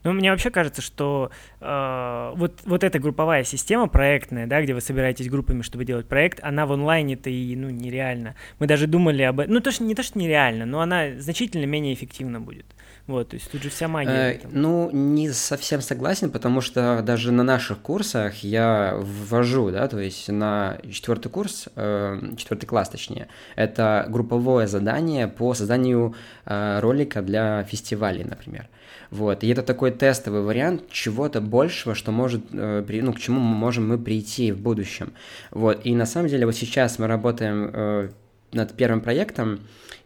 Ну, 0.05 0.13
мне 0.13 0.31
вообще 0.31 0.51
кажется, 0.51 0.83
что 0.83 1.31
э, 1.61 2.33
вот, 2.35 2.61
вот 2.65 2.85
эта 2.85 2.99
групповая 2.99 3.45
система 3.45 3.87
проектная, 3.89 4.47
да, 4.47 4.63
где 4.63 4.75
вы 4.75 4.81
собираетесь 4.81 5.29
группами, 5.29 5.63
чтобы 5.63 5.85
делать 5.85 6.07
проект, 6.07 6.41
она 6.43 6.67
в 6.67 6.73
онлайне-то 6.73 7.31
и, 7.31 7.55
ну, 7.57 7.71
нереально. 7.71 8.35
Мы 8.59 8.67
даже 8.67 8.87
думали 8.87 9.23
об 9.23 9.41
этом, 9.41 9.55
ну, 9.55 9.61
то, 9.61 9.71
что, 9.71 9.85
не 9.85 9.95
то, 9.95 10.03
что 10.03 10.19
нереально, 10.19 10.67
но 10.67 10.81
она 10.81 11.19
значительно 11.19 11.65
менее 11.65 11.95
эффективна 11.95 12.41
будет. 12.41 12.67
Вот, 13.07 13.31
то 13.31 13.37
есть 13.37 13.51
тут 13.51 13.63
же 13.63 13.71
вся 13.71 13.89
магия. 13.89 14.35
Э, 14.35 14.39
ну, 14.51 14.91
не 14.93 15.31
совсем 15.31 15.81
согласен, 15.81 16.31
потому 16.31 16.61
что 16.61 17.01
даже 17.03 17.33
на 17.33 17.43
наших 17.43 17.79
курсах 17.79 18.45
я 18.45 18.95
ввожу, 18.99 19.71
да, 19.71 19.89
то 19.89 19.99
есть 19.99 20.29
на 20.29 20.77
четвертый 20.93 21.31
курс, 21.31 21.69
э, 21.75 22.21
четвертый 22.37 22.67
класс 22.67 22.91
точнее, 22.91 23.29
это 23.57 24.05
групповое 24.11 24.67
задание 24.67 25.27
по 25.27 25.55
созданию 25.55 26.15
э, 26.45 26.81
ролика 26.81 27.23
для 27.23 27.65
фестивалей, 27.65 28.25
например. 28.25 28.69
Вот. 29.11 29.43
И 29.43 29.49
это 29.49 29.63
такой 29.63 29.91
тестовый 29.91 30.43
вариант 30.43 30.91
чего-то 30.91 31.41
большего, 31.41 31.95
что 31.95 32.13
может, 32.13 32.43
э, 32.53 32.85
ну, 33.03 33.13
к 33.13 33.19
чему 33.19 33.41
мы 33.41 33.57
можем 33.57 33.89
мы 33.89 33.99
прийти 33.99 34.53
в 34.53 34.61
будущем. 34.61 35.13
Вот. 35.51 35.81
И 35.85 35.95
на 35.95 36.07
самом 36.07 36.29
деле 36.29 36.47
вот 36.47 36.55
сейчас 36.55 36.99
мы 36.99 37.07
работаем 37.07 37.71
э, 37.73 38.09
над 38.53 38.75
первым 38.75 39.01
проектом, 39.01 39.61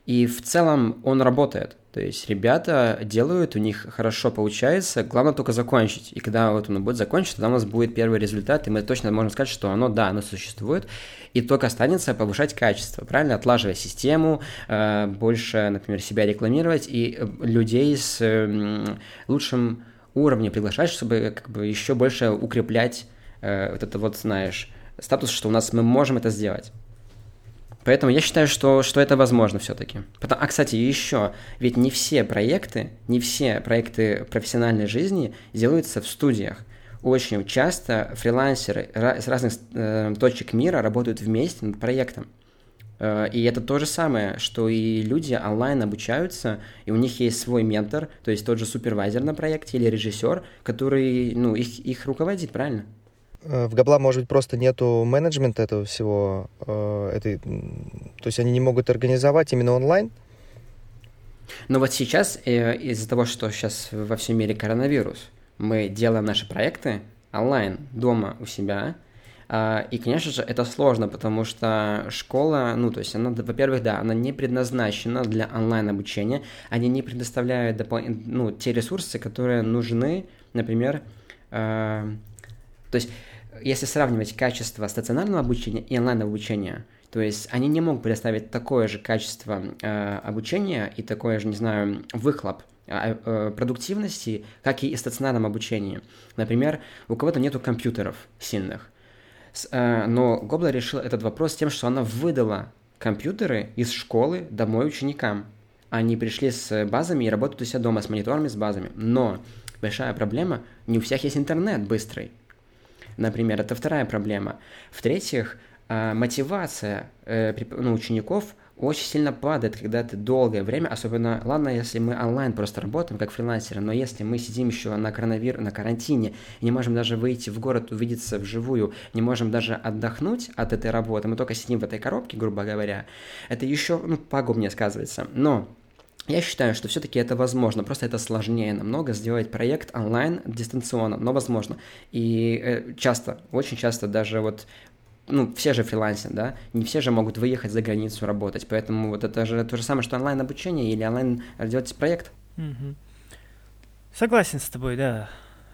и 0.06 0.26
в 0.26 0.42
целом 0.42 1.00
он 1.04 1.22
работает. 1.22 1.76
То 1.92 2.00
есть 2.00 2.28
ребята 2.30 2.98
делают, 3.02 3.54
у 3.54 3.58
них 3.58 3.86
хорошо 3.90 4.30
получается, 4.30 5.04
главное 5.04 5.34
только 5.34 5.52
закончить. 5.52 6.10
И 6.12 6.20
когда 6.20 6.52
вот 6.52 6.70
он 6.70 6.82
будет 6.82 6.96
закончен, 6.96 7.34
тогда 7.34 7.48
у 7.48 7.52
нас 7.52 7.66
будет 7.66 7.94
первый 7.94 8.18
результат, 8.18 8.66
и 8.66 8.70
мы 8.70 8.80
точно 8.80 9.12
можем 9.12 9.30
сказать, 9.30 9.50
что 9.50 9.70
оно, 9.70 9.90
да, 9.90 10.08
оно 10.08 10.22
существует, 10.22 10.88
и 11.34 11.42
только 11.42 11.66
останется 11.66 12.14
повышать 12.14 12.54
качество, 12.54 13.04
правильно? 13.04 13.34
Отлаживать 13.34 13.76
систему, 13.76 14.40
э, 14.68 15.06
больше, 15.06 15.68
например, 15.68 16.00
себя 16.00 16.24
рекламировать 16.24 16.88
и 16.88 17.14
э, 17.18 17.26
людей 17.40 17.94
с 17.94 18.20
лучшим 19.28 19.84
уровнем 20.14 20.50
приглашать, 20.50 20.88
чтобы 20.88 21.32
как 21.36 21.50
бы 21.50 21.66
еще 21.66 21.94
больше 21.94 22.30
укреплять 22.30 23.06
э, 23.42 23.70
вот 23.70 23.82
это 23.82 23.98
вот, 23.98 24.16
знаешь, 24.16 24.70
статус, 24.98 25.28
что 25.28 25.48
у 25.48 25.52
нас 25.52 25.74
мы 25.74 25.82
можем 25.82 26.16
это 26.16 26.30
сделать. 26.30 26.72
Поэтому 27.84 28.12
я 28.12 28.20
считаю, 28.20 28.46
что, 28.46 28.82
что 28.82 29.00
это 29.00 29.16
возможно 29.16 29.58
все-таки. 29.58 30.00
А, 30.20 30.46
кстати, 30.46 30.76
еще, 30.76 31.32
ведь 31.58 31.76
не 31.76 31.90
все 31.90 32.24
проекты, 32.24 32.90
не 33.08 33.20
все 33.20 33.60
проекты 33.60 34.24
профессиональной 34.30 34.86
жизни 34.86 35.34
делаются 35.52 36.00
в 36.00 36.06
студиях. 36.06 36.64
Очень 37.02 37.44
часто 37.44 38.12
фрилансеры 38.14 38.88
с 38.94 39.26
разных 39.26 39.54
э, 39.74 40.14
точек 40.18 40.52
мира 40.52 40.82
работают 40.82 41.20
вместе 41.20 41.66
над 41.66 41.80
проектом. 41.80 42.28
Э, 43.00 43.28
и 43.32 43.42
это 43.42 43.60
то 43.60 43.80
же 43.80 43.86
самое, 43.86 44.38
что 44.38 44.68
и 44.68 45.02
люди 45.02 45.34
онлайн 45.34 45.82
обучаются, 45.82 46.60
и 46.86 46.92
у 46.92 46.96
них 46.96 47.18
есть 47.18 47.40
свой 47.40 47.64
ментор, 47.64 48.08
то 48.22 48.30
есть 48.30 48.46
тот 48.46 48.58
же 48.58 48.66
супервайзер 48.66 49.24
на 49.24 49.34
проекте 49.34 49.78
или 49.78 49.86
режиссер, 49.86 50.44
который 50.62 51.34
ну, 51.34 51.56
их, 51.56 51.80
их 51.80 52.06
руководит, 52.06 52.50
правильно? 52.52 52.84
Э, 53.44 53.66
в 53.66 53.74
Габла, 53.74 53.98
может 53.98 54.22
быть, 54.22 54.28
просто 54.28 54.56
нету 54.56 55.04
менеджмента 55.04 55.62
этого 55.62 55.84
всего, 55.84 56.48
э, 56.66 57.10
этой, 57.14 57.38
то 57.38 58.26
есть 58.26 58.38
они 58.38 58.52
не 58.52 58.60
могут 58.60 58.90
организовать 58.90 59.52
именно 59.52 59.72
онлайн? 59.72 60.10
Но 61.68 61.78
вот 61.78 61.92
сейчас, 61.92 62.38
э, 62.44 62.76
из-за 62.76 63.08
того, 63.08 63.24
что 63.24 63.50
сейчас 63.50 63.88
во 63.90 64.16
всем 64.16 64.36
мире 64.38 64.54
коронавирус, 64.54 65.28
мы 65.58 65.88
делаем 65.88 66.24
наши 66.24 66.48
проекты 66.48 67.00
онлайн, 67.32 67.78
дома 67.92 68.36
у 68.40 68.46
себя, 68.46 68.94
а, 69.48 69.86
и, 69.90 69.98
конечно 69.98 70.30
же, 70.30 70.42
это 70.42 70.64
сложно, 70.64 71.08
потому 71.08 71.44
что 71.44 72.06
школа, 72.08 72.72
ну, 72.76 72.90
то 72.90 73.00
есть 73.00 73.14
она, 73.14 73.30
во-первых, 73.30 73.82
да, 73.82 73.98
она 73.98 74.14
не 74.14 74.32
предназначена 74.32 75.24
для 75.24 75.50
онлайн-обучения, 75.54 76.42
они 76.70 76.88
не 76.88 77.02
предоставляют 77.02 77.78
допол- 77.78 78.22
ну, 78.24 78.50
те 78.50 78.72
ресурсы, 78.72 79.18
которые 79.18 79.60
нужны, 79.60 80.24
например, 80.54 81.02
то 81.50 82.96
есть 82.96 83.10
если 83.60 83.86
сравнивать 83.86 84.34
качество 84.34 84.86
стационарного 84.86 85.40
обучения 85.40 85.82
и 85.82 85.98
онлайн-обучения, 85.98 86.86
то 87.10 87.20
есть 87.20 87.48
они 87.50 87.68
не 87.68 87.80
могут 87.80 88.02
предоставить 88.02 88.50
такое 88.50 88.88
же 88.88 88.98
качество 88.98 89.62
э, 89.82 90.18
обучения 90.24 90.92
и 90.96 91.02
такое 91.02 91.38
же, 91.38 91.48
не 91.48 91.56
знаю, 91.56 92.04
выхлоп 92.14 92.62
э, 92.86 93.16
э, 93.24 93.52
продуктивности, 93.54 94.46
как 94.62 94.82
и 94.82 94.96
стационарном 94.96 95.44
обучении. 95.44 96.00
Например, 96.36 96.80
у 97.08 97.16
кого-то 97.16 97.38
нету 97.38 97.60
компьютеров 97.60 98.16
сильных, 98.38 98.88
э, 99.70 100.06
но 100.06 100.38
Гобла 100.40 100.70
решила 100.70 101.00
этот 101.00 101.22
вопрос 101.22 101.54
тем, 101.54 101.68
что 101.68 101.86
она 101.86 102.02
выдала 102.02 102.72
компьютеры 102.98 103.70
из 103.76 103.90
школы 103.90 104.46
домой 104.50 104.86
ученикам. 104.86 105.46
Они 105.90 106.16
пришли 106.16 106.50
с 106.50 106.86
базами 106.86 107.26
и 107.26 107.28
работают 107.28 107.60
у 107.60 107.64
себя 107.66 107.80
дома 107.80 108.00
с 108.00 108.08
мониторами, 108.08 108.48
с 108.48 108.56
базами. 108.56 108.90
Но 108.94 109.42
большая 109.82 110.14
проблема, 110.14 110.62
не 110.86 110.96
у 110.96 111.02
всех 111.02 111.22
есть 111.24 111.36
интернет 111.36 111.82
быстрый 111.82 112.30
например, 113.16 113.60
это 113.60 113.74
вторая 113.74 114.04
проблема. 114.04 114.58
В-третьих, 114.90 115.58
а, 115.88 116.14
мотивация 116.14 117.10
э, 117.26 117.54
ну, 117.70 117.92
учеников 117.92 118.54
очень 118.76 119.04
сильно 119.04 119.32
падает, 119.32 119.76
когда 119.76 120.02
ты 120.02 120.16
долгое 120.16 120.62
время, 120.62 120.88
особенно, 120.88 121.42
ладно, 121.44 121.68
если 121.68 121.98
мы 121.98 122.18
онлайн 122.18 122.52
просто 122.52 122.80
работаем, 122.80 123.18
как 123.18 123.30
фрилансеры, 123.30 123.80
но 123.80 123.92
если 123.92 124.24
мы 124.24 124.38
сидим 124.38 124.68
еще 124.68 124.96
на 124.96 125.12
коронавир, 125.12 125.60
на 125.60 125.70
карантине, 125.70 126.32
и 126.60 126.64
не 126.64 126.70
можем 126.70 126.94
даже 126.94 127.16
выйти 127.16 127.50
в 127.50 127.60
город, 127.60 127.92
увидеться 127.92 128.38
вживую, 128.38 128.94
не 129.12 129.22
можем 129.22 129.50
даже 129.50 129.74
отдохнуть 129.74 130.50
от 130.56 130.72
этой 130.72 130.90
работы, 130.90 131.28
мы 131.28 131.36
только 131.36 131.54
сидим 131.54 131.78
в 131.78 131.84
этой 131.84 131.98
коробке, 131.98 132.36
грубо 132.36 132.64
говоря, 132.64 133.04
это 133.48 133.66
еще, 133.66 133.98
ну, 133.98 134.16
пагубнее 134.16 134.70
сказывается. 134.70 135.28
Но 135.34 135.68
я 136.28 136.40
считаю, 136.40 136.74
что 136.74 136.88
все-таки 136.88 137.18
это 137.18 137.34
возможно, 137.34 137.82
просто 137.82 138.06
это 138.06 138.18
сложнее 138.18 138.72
намного 138.72 139.12
сделать 139.12 139.50
проект 139.50 139.94
онлайн 139.94 140.40
дистанционно, 140.44 141.16
но 141.16 141.32
возможно. 141.32 141.78
И 142.12 142.60
э, 142.62 142.94
часто, 142.96 143.40
очень 143.50 143.76
часто 143.76 144.06
даже 144.06 144.40
вот 144.40 144.66
ну, 145.28 145.52
все 145.54 145.72
же 145.72 145.82
фрилансят, 145.82 146.32
да, 146.32 146.56
не 146.72 146.84
все 146.84 147.00
же 147.00 147.10
могут 147.10 147.38
выехать 147.38 147.72
за 147.72 147.82
границу 147.82 148.26
работать, 148.26 148.66
поэтому 148.68 149.08
вот 149.08 149.24
это 149.24 149.46
же 149.46 149.64
то 149.64 149.76
же 149.76 149.82
самое, 149.82 150.02
что 150.02 150.16
онлайн-обучение 150.16 150.92
или 150.92 151.04
онлайн 151.04 151.42
делать 151.58 151.94
проект. 151.96 152.32
Угу. 152.56 152.94
Согласен 154.14 154.60
с 154.60 154.68
тобой, 154.68 154.96
да. 154.96 155.28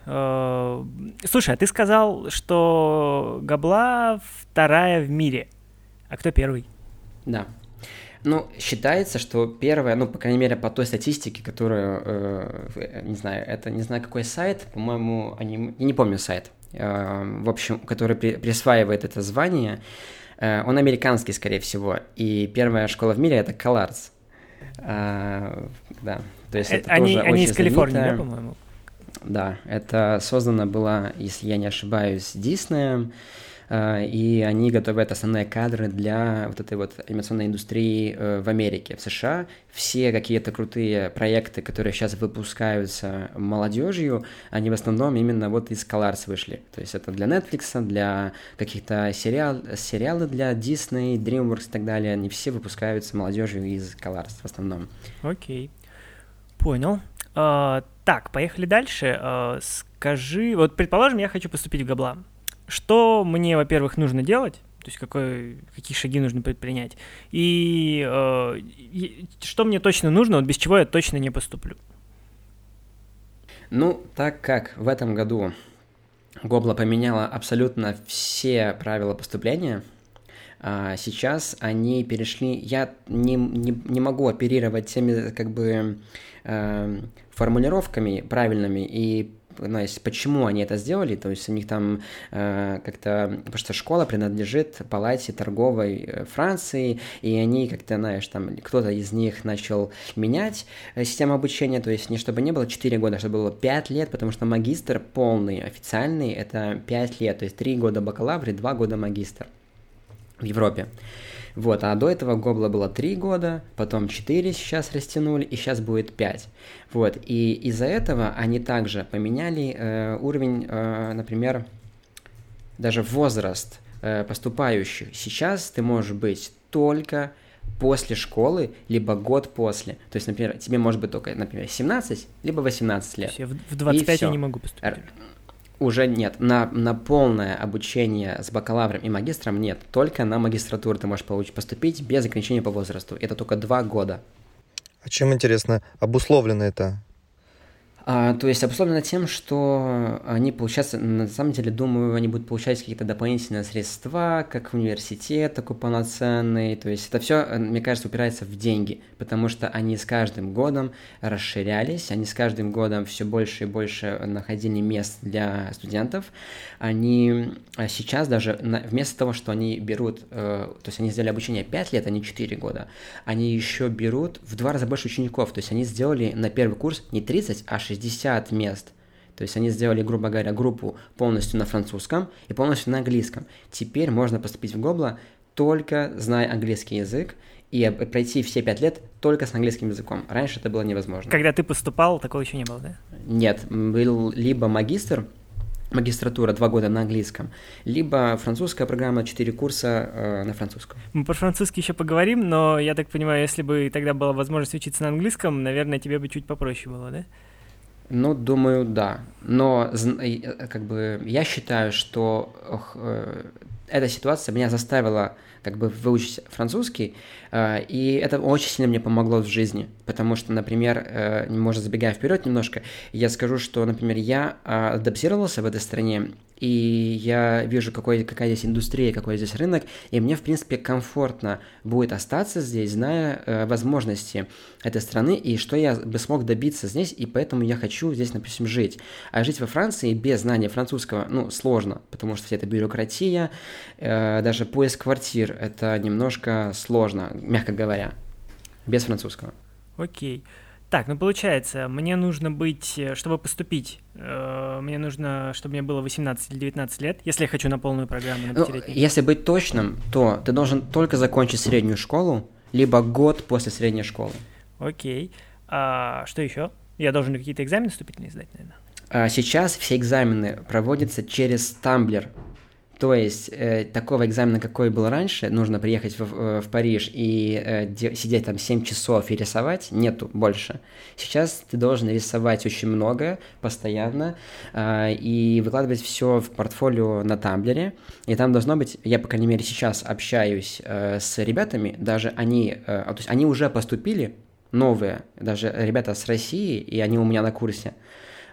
Э, 0.07 0.85
слушай, 1.25 1.55
а 1.55 1.57
ты 1.57 1.67
сказал, 1.67 2.31
что 2.31 3.41
Габла 3.43 4.21
вторая 4.23 5.03
в 5.03 5.11
мире. 5.11 5.49
А 6.09 6.17
кто 6.17 6.31
первый? 6.31 6.65
Да. 7.27 7.47
Ну, 8.29 8.47
считается, 8.59 9.19
что 9.19 9.47
первое, 9.47 9.95
ну, 9.95 10.07
по 10.07 10.19
крайней 10.19 10.39
мере, 10.39 10.55
по 10.55 10.69
той 10.69 10.85
статистике, 10.85 11.43
которую, 11.43 12.03
э, 12.05 13.03
не 13.05 13.15
знаю, 13.15 13.43
это 13.47 13.71
не 13.71 13.81
знаю 13.81 14.03
какой 14.03 14.23
сайт, 14.23 14.67
по-моему, 14.75 15.35
они, 15.39 15.75
я 15.79 15.87
не 15.87 15.95
помню 15.95 16.19
сайт, 16.19 16.51
э, 16.75 17.41
в 17.43 17.49
общем, 17.49 17.79
который 17.79 18.17
при, 18.17 18.37
присваивает 18.37 19.05
это 19.05 19.23
звание, 19.23 19.81
э, 20.37 20.63
он 20.67 20.77
американский, 20.77 21.33
скорее 21.33 21.59
всего, 21.61 22.01
и 22.17 22.47
первая 22.47 22.87
школа 22.87 23.15
в 23.15 23.19
мире 23.19 23.37
это 23.37 23.53
CalArts. 23.53 24.11
Э, 24.79 25.67
да, 26.03 26.21
то 26.53 26.59
есть 26.59 26.71
это 26.71 26.91
они, 26.91 27.15
тоже 27.15 27.25
они 27.25 27.33
очень 27.33 27.45
из 27.45 27.57
Калифорнии, 27.57 28.11
да, 28.11 28.15
по-моему? 28.15 28.57
Да, 29.25 29.57
это 29.65 30.19
создано 30.21 30.67
было, 30.67 31.15
если 31.17 31.47
я 31.47 31.57
не 31.57 31.67
ошибаюсь, 31.67 32.33
Диснеем, 32.35 33.11
Э, 33.11 33.15
и 33.71 34.45
они 34.47 34.71
готовят 34.71 35.13
основные 35.13 35.45
кадры 35.45 35.89
для 35.89 36.47
вот 36.49 36.59
этой 36.59 36.79
вот 36.79 36.93
анимационной 37.07 37.47
индустрии 37.47 38.15
э, 38.17 38.41
в 38.41 38.49
Америке, 38.49 38.97
в 38.97 39.01
США. 39.01 39.47
Все 39.71 40.11
какие-то 40.11 40.53
крутые 40.53 41.11
проекты, 41.11 41.61
которые 41.61 41.93
сейчас 41.93 42.15
выпускаются 42.15 43.31
молодежью, 43.37 44.25
они 44.51 44.71
в 44.71 44.73
основном 44.73 45.17
именно 45.17 45.51
вот 45.51 45.71
из 45.71 45.87
Colors 45.87 46.25
вышли. 46.27 46.63
То 46.75 46.81
есть 46.81 46.95
это 46.95 47.13
для 47.13 47.27
Netflix, 47.27 47.81
для 47.87 48.33
каких-то 48.57 49.13
сериал, 49.13 49.61
сериалы 49.77 50.27
для 50.27 50.53
Disney, 50.53 51.17
DreamWorks 51.17 51.69
и 51.69 51.71
так 51.71 51.85
далее. 51.85 52.15
Они 52.15 52.31
все 52.31 52.51
выпускаются 52.51 53.17
молодежью 53.17 53.65
из 53.65 53.95
Colors 53.95 54.41
в 54.41 54.47
основном. 54.47 54.89
Окей, 55.23 55.71
понял. 56.57 57.01
Uh, 57.35 57.85
так, 58.05 58.33
поехали 58.33 58.67
дальше. 58.67 59.21
Uh, 59.23 59.61
скажи, 59.63 60.57
вот 60.57 60.75
предположим, 60.75 61.19
я 61.19 61.29
хочу 61.29 61.49
поступить 61.49 61.83
в 61.83 61.87
Габла 61.87 62.17
что 62.69 63.25
мне, 63.25 63.57
во-первых, 63.57 63.97
нужно 63.97 64.23
делать, 64.23 64.55
то 64.81 64.87
есть 64.87 64.99
какой, 64.99 65.59
какие 65.75 65.97
шаги 65.97 66.21
нужно 66.21 66.43
предпринять, 66.43 66.97
и, 67.33 68.07
э, 68.07 68.61
что 69.43 69.65
мне 69.65 69.81
точно 69.81 70.11
нужно, 70.11 70.37
вот 70.37 70.47
без 70.47 70.57
чего 70.57 70.79
я 70.79 70.85
точно 70.85 71.17
не 71.17 71.31
поступлю. 71.31 71.77
Ну, 73.71 74.03
так 74.15 74.41
как 74.41 74.77
в 74.77 74.89
этом 74.89 75.15
году 75.15 75.53
Гобла 76.43 76.75
поменяла 76.75 77.27
абсолютно 77.27 77.97
все 78.07 78.75
правила 78.79 79.15
поступления, 79.15 79.83
А 80.61 80.97
сейчас 80.97 81.57
они 81.61 82.03
перешли... 82.03 82.57
Я 82.57 82.93
не, 83.07 83.37
не, 83.37 83.71
не 83.85 84.01
могу 84.01 84.27
оперировать 84.27 84.87
теми 84.87 85.31
как 85.31 85.51
бы 85.51 85.99
э, 86.43 87.01
формулировками 87.31 88.23
правильными 88.23 88.81
и 88.81 89.31
знаешь, 89.59 90.01
почему 90.03 90.47
они 90.47 90.63
это 90.63 90.77
сделали, 90.77 91.17
то 91.17 91.31
есть 91.31 91.49
у 91.49 91.53
них 91.53 91.67
там 91.67 92.03
э, 92.31 92.81
как-то, 92.85 93.41
потому 93.45 93.59
что 93.59 93.73
школа 93.73 94.05
принадлежит 94.05 94.77
палате 94.91 95.33
торговой 95.33 96.05
э, 96.07 96.25
Франции, 96.25 97.01
и 97.23 97.37
они 97.37 97.69
как-то, 97.69 97.97
знаешь, 97.97 98.27
там 98.29 98.57
кто-то 98.57 98.91
из 98.91 99.13
них 99.13 99.45
начал 99.45 99.93
менять 100.17 100.67
э, 100.95 101.05
систему 101.05 101.35
обучения, 101.35 101.81
то 101.81 101.91
есть 101.91 102.11
не 102.11 102.19
чтобы 102.19 102.43
не 102.43 102.53
было 102.53 102.67
4 102.67 102.99
года, 102.99 103.17
а 103.17 103.19
чтобы 103.19 103.39
было 103.39 103.51
5 103.51 103.91
лет, 103.91 104.11
потому 104.11 104.33
что 104.33 104.45
магистр 104.45 105.01
полный, 105.01 105.61
официальный, 105.61 106.33
это 106.33 106.81
5 106.87 107.21
лет, 107.21 107.39
то 107.39 107.45
есть 107.45 107.57
3 107.57 107.77
года 107.77 108.01
бакалавр 108.01 108.51
и 108.51 108.53
2 108.53 108.75
года 108.75 108.97
магистр 108.97 109.47
в 110.39 110.45
Европе. 110.45 110.87
Вот, 111.55 111.85
а 111.85 111.95
до 111.95 112.09
этого 112.09 112.37
Гобла 112.37 112.69
было 112.69 112.89
3 112.89 113.17
года, 113.17 113.63
потом 113.77 114.09
4 114.09 114.53
сейчас 114.53 114.93
растянули, 114.93 115.45
и 115.45 115.57
сейчас 115.57 115.81
будет 115.81 116.13
5. 116.13 116.49
Вот, 116.93 117.19
и 117.25 117.53
из-за 117.53 117.87
этого 117.87 118.31
они 118.37 118.59
также 118.59 119.05
поменяли 119.11 119.75
э, 119.77 120.19
уровень, 120.21 120.67
э, 120.69 121.13
например, 121.13 121.67
даже 122.79 123.03
возраст 123.03 123.81
э, 124.03 124.25
поступающих. 124.25 125.09
Сейчас 125.15 125.71
ты 125.71 125.83
можешь 125.83 126.13
быть 126.13 126.53
только 126.71 127.33
после 127.79 128.17
школы, 128.17 128.71
либо 128.89 129.15
год 129.15 129.53
после. 129.55 129.95
То 130.11 130.17
есть, 130.17 130.27
например, 130.27 130.59
тебе 130.59 130.79
может 130.79 131.01
быть 131.01 131.11
только, 131.11 131.35
например, 131.35 131.69
17, 131.69 132.27
либо 132.43 132.61
18 132.61 133.19
лет. 133.19 133.35
В 133.71 133.77
25 133.77 134.23
я 134.23 134.31
не 134.31 134.39
могу 134.39 134.59
поступить 134.59 134.85
уже 135.79 136.07
нет. 136.07 136.41
На, 136.41 136.67
на 136.73 136.95
полное 136.95 137.55
обучение 137.55 138.43
с 138.43 138.51
бакалавром 138.51 139.01
и 139.03 139.09
магистром 139.09 139.61
нет. 139.61 139.79
Только 139.91 140.25
на 140.25 140.39
магистратуру 140.39 140.99
ты 140.99 141.07
можешь 141.07 141.25
получить, 141.25 141.55
поступить 141.55 142.03
без 142.03 142.25
ограничения 142.25 142.63
по 142.63 142.71
возрасту. 142.71 143.17
Это 143.21 143.35
только 143.35 143.57
два 143.57 143.83
года. 143.83 144.21
А 145.03 145.09
чем, 145.09 145.33
интересно, 145.33 145.83
обусловлено 146.01 146.65
это? 146.65 146.99
А, 148.11 148.33
то 148.33 148.49
есть 148.49 148.65
обусловлено 148.65 149.03
тем, 149.03 149.27
что 149.27 150.23
они, 150.27 150.51
получается, 150.51 150.99
на 150.99 151.29
самом 151.29 151.53
деле, 151.53 151.71
думаю, 151.71 152.15
они 152.15 152.27
будут 152.27 152.49
получать 152.49 152.79
какие-то 152.79 153.05
дополнительные 153.05 153.65
средства, 153.65 154.47
как 154.51 154.73
университет 154.73 155.53
такой 155.53 155.77
полноценный. 155.77 156.75
То 156.77 156.89
есть 156.89 157.07
это 157.07 157.21
все, 157.21 157.45
мне 157.59 157.83
кажется, 157.83 158.09
упирается 158.09 158.47
в 158.47 158.57
деньги, 158.57 159.03
потому 159.19 159.51
что 159.51 159.69
они 159.69 159.99
с 159.99 160.07
каждым 160.07 160.55
годом 160.55 160.93
расширялись, 161.21 162.11
они 162.11 162.25
с 162.25 162.33
каждым 162.33 162.73
годом 162.73 163.05
все 163.05 163.27
больше 163.27 163.65
и 163.65 163.67
больше 163.67 164.19
находили 164.25 164.81
мест 164.81 165.19
для 165.21 165.71
студентов. 165.75 166.33
Они 166.79 167.53
а 167.77 167.89
сейчас 167.89 168.27
даже 168.27 168.59
вместо 168.91 169.19
того, 169.19 169.35
что 169.35 169.53
они 169.53 169.79
берут, 169.81 170.23
э, 170.31 170.67
то 170.83 170.89
есть 170.89 170.99
они 170.99 171.11
сделали 171.11 171.29
обучение 171.29 171.63
5 171.63 171.93
лет, 171.93 172.07
а 172.07 172.11
не 172.11 172.23
4 172.23 172.57
года, 172.57 172.89
они 173.27 173.55
еще 173.55 173.89
берут 173.89 174.41
в 174.43 174.57
два 174.57 174.73
раза 174.73 174.87
больше 174.87 175.09
учеников. 175.09 175.53
То 175.53 175.59
есть 175.59 175.73
они 175.73 175.85
сделали 175.85 176.33
на 176.35 176.49
первый 176.49 176.75
курс 176.75 177.05
не 177.13 177.21
30, 177.21 177.65
а 177.67 177.79
60 177.79 177.98
60 177.99 178.53
мест. 178.53 178.93
То 179.37 179.43
есть 179.43 179.57
они 179.57 179.71
сделали, 179.71 180.03
грубо 180.03 180.31
говоря, 180.31 180.53
группу 180.53 180.97
полностью 181.17 181.59
на 181.59 181.65
французском 181.65 182.29
и 182.49 182.55
полностью 182.55 182.93
на 182.93 182.99
английском. 182.99 183.47
Теперь 183.71 184.11
можно 184.11 184.41
поступить 184.41 184.75
в 184.75 184.81
Гобла 184.81 185.19
только 185.55 186.13
зная 186.17 186.51
английский 186.51 186.97
язык 186.97 187.37
и 187.71 187.89
пройти 187.91 188.43
все 188.43 188.63
пять 188.63 188.81
лет 188.81 189.01
только 189.21 189.47
с 189.47 189.55
английским 189.55 189.91
языком. 189.91 190.25
Раньше 190.29 190.59
это 190.59 190.71
было 190.71 190.83
невозможно. 190.83 191.31
Когда 191.31 191.53
ты 191.53 191.63
поступал, 191.63 192.19
такого 192.19 192.41
еще 192.41 192.57
не 192.57 192.65
было, 192.65 192.81
да? 192.81 192.97
Нет, 193.27 193.67
был 193.71 194.33
либо 194.33 194.69
магистр, 194.69 195.27
магистратура 195.93 196.53
два 196.53 196.69
года 196.69 196.89
на 196.89 197.03
английском, 197.03 197.51
либо 197.85 198.37
французская 198.39 198.87
программа, 198.87 199.25
четыре 199.25 199.53
курса 199.53 200.11
э, 200.13 200.45
на 200.45 200.53
французском. 200.53 200.99
Мы 201.13 201.25
про 201.25 201.35
французский 201.35 201.81
еще 201.81 201.93
поговорим, 201.93 202.49
но 202.49 202.79
я 202.79 202.95
так 202.95 203.09
понимаю, 203.09 203.43
если 203.43 203.63
бы 203.63 203.89
тогда 203.93 204.15
была 204.15 204.33
возможность 204.33 204.75
учиться 204.75 205.03
на 205.05 205.11
английском, 205.11 205.63
наверное, 205.63 205.99
тебе 205.99 206.19
бы 206.19 206.29
чуть 206.29 206.47
попроще 206.47 206.93
было, 206.93 207.11
да? 207.11 207.25
Ну, 208.11 208.35
думаю, 208.35 208.85
да. 208.85 209.21
Но 209.43 209.91
э, 209.93 210.67
как 210.67 210.83
бы 210.83 211.21
я 211.27 211.45
считаю, 211.45 211.93
что 211.93 212.55
э, 212.95 213.45
эта 213.91 214.09
ситуация 214.09 214.53
меня 214.55 214.71
заставила 214.71 215.37
как 215.63 215.77
бы 215.77 215.89
выучить 215.89 216.41
французский, 216.49 217.15
э, 217.51 217.83
и 217.89 218.15
это 218.15 218.39
очень 218.39 218.69
сильно 218.69 218.89
мне 218.89 219.01
помогло 219.01 219.39
в 219.39 219.47
жизни, 219.47 219.89
потому 220.07 220.37
что, 220.37 220.53
например, 220.53 221.47
может 221.51 221.83
забегая 221.83 222.13
вперед 222.13 222.47
немножко, 222.47 222.83
я 223.13 223.29
скажу, 223.29 223.59
что, 223.59 223.85
например, 223.85 224.17
я 224.17 224.57
адаптировался 224.65 225.63
в 225.63 225.67
этой 225.67 225.81
стране, 225.81 226.31
и 226.61 227.19
я 227.23 227.65
вижу, 227.65 227.93
какой, 227.93 228.25
какая 228.25 228.49
здесь 228.49 228.67
индустрия, 228.67 229.13
какой 229.13 229.37
здесь 229.37 229.55
рынок, 229.55 229.85
и 230.11 230.21
мне, 230.21 230.35
в 230.35 230.43
принципе, 230.43 230.77
комфортно 230.77 231.61
будет 231.85 232.13
остаться 232.13 232.61
здесь, 232.61 232.93
зная 232.93 233.43
э, 233.47 233.67
возможности 233.67 234.47
этой 234.83 235.01
страны 235.01 235.37
и 235.37 235.57
что 235.57 235.77
я 235.77 235.95
бы 235.95 236.19
смог 236.19 236.45
добиться 236.45 236.89
здесь, 236.89 237.15
и 237.17 237.27
поэтому 237.27 237.63
я 237.63 237.77
хочу 237.77 238.13
здесь, 238.13 238.31
допустим, 238.31 238.67
жить. 238.67 238.99
А 239.31 239.45
жить 239.45 239.61
во 239.61 239.67
Франции 239.67 240.15
без 240.15 240.41
знания 240.41 240.69
французского, 240.69 241.27
ну, 241.29 241.51
сложно, 241.51 242.01
потому 242.11 242.37
что 242.37 242.47
вся 242.47 242.57
эта 242.57 242.67
бюрократия, 242.67 243.45
э, 243.45 243.51
даже 243.99 244.65
поиск 244.65 245.03
квартир, 245.03 245.57
это 245.59 245.99
немножко 245.99 246.73
сложно, 246.75 247.31
мягко 247.35 247.73
говоря, 247.73 248.13
без 248.87 249.05
французского. 249.05 249.53
Окей. 249.97 250.45
Так, 250.91 251.07
ну 251.07 251.19
получается, 251.19 251.87
мне 251.87 252.17
нужно 252.17 252.51
быть, 252.51 252.95
э, 252.99 253.15
чтобы 253.15 253.37
поступить, 253.37 254.01
э, 254.15 254.79
мне 254.81 254.97
нужно, 254.97 255.53
чтобы 255.53 255.73
мне 255.73 255.83
было 255.83 256.01
18 256.01 256.51
или 256.51 256.59
19 256.61 257.03
лет, 257.03 257.21
если 257.27 257.43
я 257.45 257.49
хочу 257.49 257.69
на 257.69 257.79
полную 257.79 258.07
программу 258.07 258.47
на 258.47 258.53
ну, 258.55 258.67
Если 258.87 259.21
быть 259.21 259.45
точным, 259.45 259.99
то 260.11 260.41
ты 260.43 260.53
должен 260.53 260.81
только 260.81 261.19
закончить 261.19 261.61
среднюю 261.61 261.99
школу, 261.99 262.49
либо 262.73 263.03
год 263.03 263.45
после 263.45 263.71
средней 263.71 264.03
школы. 264.03 264.33
Окей. 264.79 265.31
А 265.67 266.25
что 266.25 266.41
еще? 266.41 266.71
Я 266.97 267.13
должен 267.13 267.35
какие-то 267.35 267.63
экзамены 267.63 267.91
вступительные 267.91 268.31
сдать, 268.31 268.49
наверное? 268.55 268.77
А 269.11 269.29
сейчас 269.29 269.77
все 269.77 269.97
экзамены 269.97 270.59
проводятся 270.69 271.23
через 271.23 271.71
Тамблер. 271.71 272.31
То 272.99 273.15
есть 273.15 273.49
э, 273.53 273.85
такого 273.85 274.27
экзамена, 274.27 274.59
какой 274.59 274.91
был 274.91 275.09
раньше, 275.09 275.51
нужно 275.51 275.79
приехать 275.79 276.19
в, 276.19 276.61
в 276.61 276.69
Париж 276.69 277.09
и 277.13 277.63
э, 277.65 277.87
де, 277.87 278.15
сидеть 278.17 278.47
там 278.47 278.59
7 278.59 278.83
часов 278.83 279.31
и 279.31 279.37
рисовать, 279.37 279.89
нету 279.93 280.29
больше. 280.33 280.81
Сейчас 281.17 281.63
ты 281.71 281.77
должен 281.77 282.09
рисовать 282.09 282.67
очень 282.67 282.89
много, 282.89 283.39
постоянно, 283.61 284.37
э, 284.73 285.13
и 285.15 285.61
выкладывать 285.61 286.03
все 286.03 286.41
в 286.41 286.51
портфолио 286.51 287.23
на 287.23 287.37
Тамблере. 287.37 287.93
И 288.27 288.35
там 288.35 288.53
должно 288.53 288.77
быть, 288.77 288.99
я, 289.05 289.21
по 289.21 289.29
крайней 289.29 289.47
мере, 289.47 289.63
сейчас 289.63 290.03
общаюсь 290.03 290.83
э, 290.85 291.21
с 291.21 291.39
ребятами, 291.39 291.95
даже 291.99 292.33
они, 292.37 292.79
э, 292.85 293.05
то 293.07 293.15
есть 293.17 293.31
они 293.31 293.47
уже 293.47 293.71
поступили, 293.71 294.35
новые, 294.73 295.23
даже 295.37 295.73
ребята 295.77 296.15
с 296.15 296.27
России, 296.27 296.81
и 296.81 297.01
они 297.01 297.19
у 297.19 297.25
меня 297.25 297.43
на 297.43 297.53
курсе. 297.53 297.95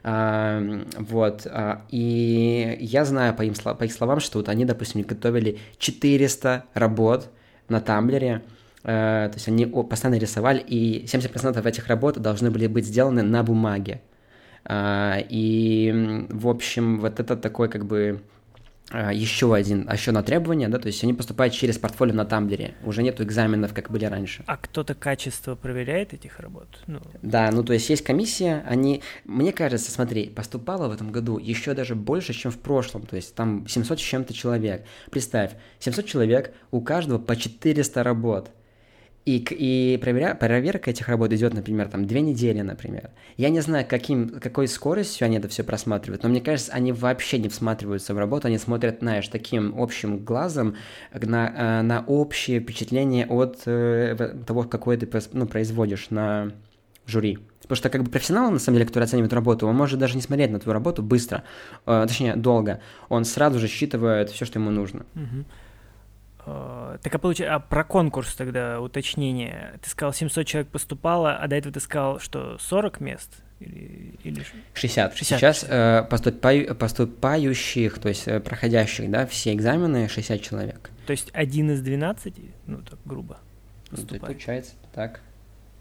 Вот. 0.06 1.48
А, 1.48 1.82
и 1.90 2.78
я 2.80 3.06
знаю 3.06 3.34
по, 3.34 3.42
им, 3.42 3.56
по 3.56 3.84
их 3.84 3.92
словам, 3.92 4.20
что 4.20 4.38
вот 4.38 4.50
они, 4.50 4.64
допустим, 4.64 5.02
готовили 5.02 5.58
400 5.80 6.66
работ 6.76 7.32
на 7.70 7.82
Тамблере, 7.82 8.44
э, 8.84 9.30
то 9.30 9.34
есть 9.34 9.48
они 9.48 9.66
постоянно 9.66 10.20
рисовали, 10.20 10.60
и 10.60 11.06
70% 11.06 11.68
этих 11.68 11.88
работ 11.88 12.20
должны 12.20 12.52
были 12.52 12.68
быть 12.68 12.86
сделаны 12.86 13.24
на 13.24 13.42
бумаге. 13.42 14.02
А, 14.64 15.18
и, 15.28 16.28
в 16.30 16.48
общем, 16.50 17.00
вот 17.00 17.20
это 17.20 17.36
такой 17.36 17.68
как 17.68 17.86
бы 17.86 18.22
еще 18.92 19.54
один, 19.54 19.90
еще 19.92 20.12
одно 20.12 20.22
требование, 20.22 20.68
да, 20.68 20.78
то 20.78 20.88
есть 20.88 21.04
они 21.04 21.14
поступают 21.14 21.54
через 21.54 21.78
портфолио 21.78 22.14
на 22.14 22.26
Тамблере, 22.26 22.76
уже 22.84 23.02
нету 23.02 23.24
экзаменов, 23.24 23.74
как 23.74 23.90
были 23.90 24.06
раньше. 24.06 24.44
А 24.46 24.58
кто-то 24.58 24.94
качество 24.94 25.56
проверяет 25.56 26.14
этих 26.14 26.40
работ? 26.40 26.68
Ну... 26.86 27.00
Да, 27.22 27.50
ну 27.52 27.64
то 27.64 27.74
есть 27.74 27.90
есть 27.90 28.04
комиссия, 28.04 28.64
они, 28.68 29.02
мне 29.24 29.52
кажется, 29.54 29.92
смотри, 29.92 30.28
поступало 30.28 30.88
в 30.88 30.92
этом 30.92 31.12
году 31.12 31.40
еще 31.40 31.74
даже 31.74 31.96
больше, 31.96 32.34
чем 32.34 32.52
в 32.52 32.60
прошлом, 32.60 33.06
то 33.06 33.16
есть 33.16 33.34
там 33.34 33.68
700 33.68 34.00
с 34.00 34.04
чем-то 34.04 34.34
человек. 34.34 34.86
Представь, 35.10 35.54
700 35.80 36.06
человек, 36.06 36.54
у 36.72 36.82
каждого 36.82 37.18
по 37.18 37.36
400 37.36 38.04
работ– 38.04 38.52
и, 39.26 39.38
и 39.38 39.98
проверя, 39.98 40.36
проверка 40.36 40.92
этих 40.92 41.08
работ 41.08 41.34
идет, 41.34 41.56
например, 41.56 41.88
там 41.88 42.06
две 42.06 42.22
недели, 42.22 42.62
например. 42.62 43.10
Я 43.38 43.50
не 43.50 43.60
знаю, 43.60 43.84
каким, 43.90 44.40
какой 44.40 44.68
скоростью 44.68 45.26
они 45.26 45.38
это 45.38 45.48
все 45.48 45.64
просматривают, 45.64 46.22
но 46.22 46.30
мне 46.30 46.42
кажется, 46.42 46.72
они 46.72 46.92
вообще 46.92 47.40
не 47.40 47.50
всматриваются 47.50 48.14
в 48.14 48.20
работу, 48.20 48.48
они 48.48 48.60
смотрят, 48.60 49.00
знаешь, 49.00 49.28
таким 49.28 49.74
общим 49.78 50.20
глазом 50.20 50.76
на, 51.12 51.80
э, 51.80 51.82
на 51.82 52.04
общее 52.06 52.60
впечатление 52.60 53.26
от 53.26 53.64
э, 53.66 54.36
того, 54.46 54.64
какое 54.64 54.96
ты 54.96 55.10
ну, 55.34 55.48
производишь 55.48 56.12
на 56.12 56.52
жюри. 57.08 57.40
Потому 57.64 57.78
что 57.78 57.90
как 57.90 58.04
бы 58.04 58.12
профессионал, 58.12 58.52
на 58.52 58.60
самом 58.60 58.78
деле, 58.78 58.88
который 58.88 59.06
оценивает 59.06 59.34
работу, 59.34 59.66
он 59.66 59.76
может 59.76 59.98
даже 59.98 60.16
не 60.16 60.22
смотреть 60.22 60.52
на 60.52 60.60
твою 60.60 60.76
работу 60.76 61.02
быстро, 61.02 61.44
э, 61.88 62.06
точнее, 62.08 62.36
долго. 62.36 62.80
Он 63.10 63.26
сразу 63.26 63.58
же 63.58 63.68
считывает 63.68 64.30
все, 64.30 64.46
что 64.46 64.60
ему 64.60 64.70
нужно. 64.70 65.04
Uh-huh. 65.16 65.46
Э, 66.46 66.98
так 67.02 67.16
а 67.16 67.20
получается, 67.20 67.56
а 67.56 67.60
про 67.60 67.84
конкурс 67.84 68.36
тогда 68.36 68.80
уточнение. 68.80 69.80
Ты 69.82 69.90
сказал, 69.90 70.14
700 70.14 70.46
человек 70.46 70.70
поступало, 70.70 71.36
а 71.36 71.48
до 71.48 71.56
этого 71.56 71.74
ты 71.74 71.80
сказал, 71.80 72.20
что 72.20 72.58
40 72.60 73.00
мест? 73.02 73.32
Или, 73.60 74.16
или... 74.24 74.46
60. 74.74 75.16
60. 75.16 75.40
Сейчас 75.40 75.66
э, 75.68 76.04
поступаю, 76.10 76.76
поступающих, 76.76 78.00
то 78.00 78.10
есть 78.10 78.28
э, 78.28 78.40
проходящих, 78.40 79.10
да, 79.10 79.26
все 79.26 79.54
экзамены 79.54 80.08
60 80.08 80.42
человек. 80.42 80.92
То 81.08 81.12
есть 81.12 81.30
один 81.34 81.72
из 81.72 81.82
двенадцати, 81.82 82.52
ну 82.68 82.82
так 82.82 83.00
грубо, 83.06 83.40
поступает. 83.90 84.22
Ну, 84.22 84.28
получается 84.28 84.74
так. 84.94 85.22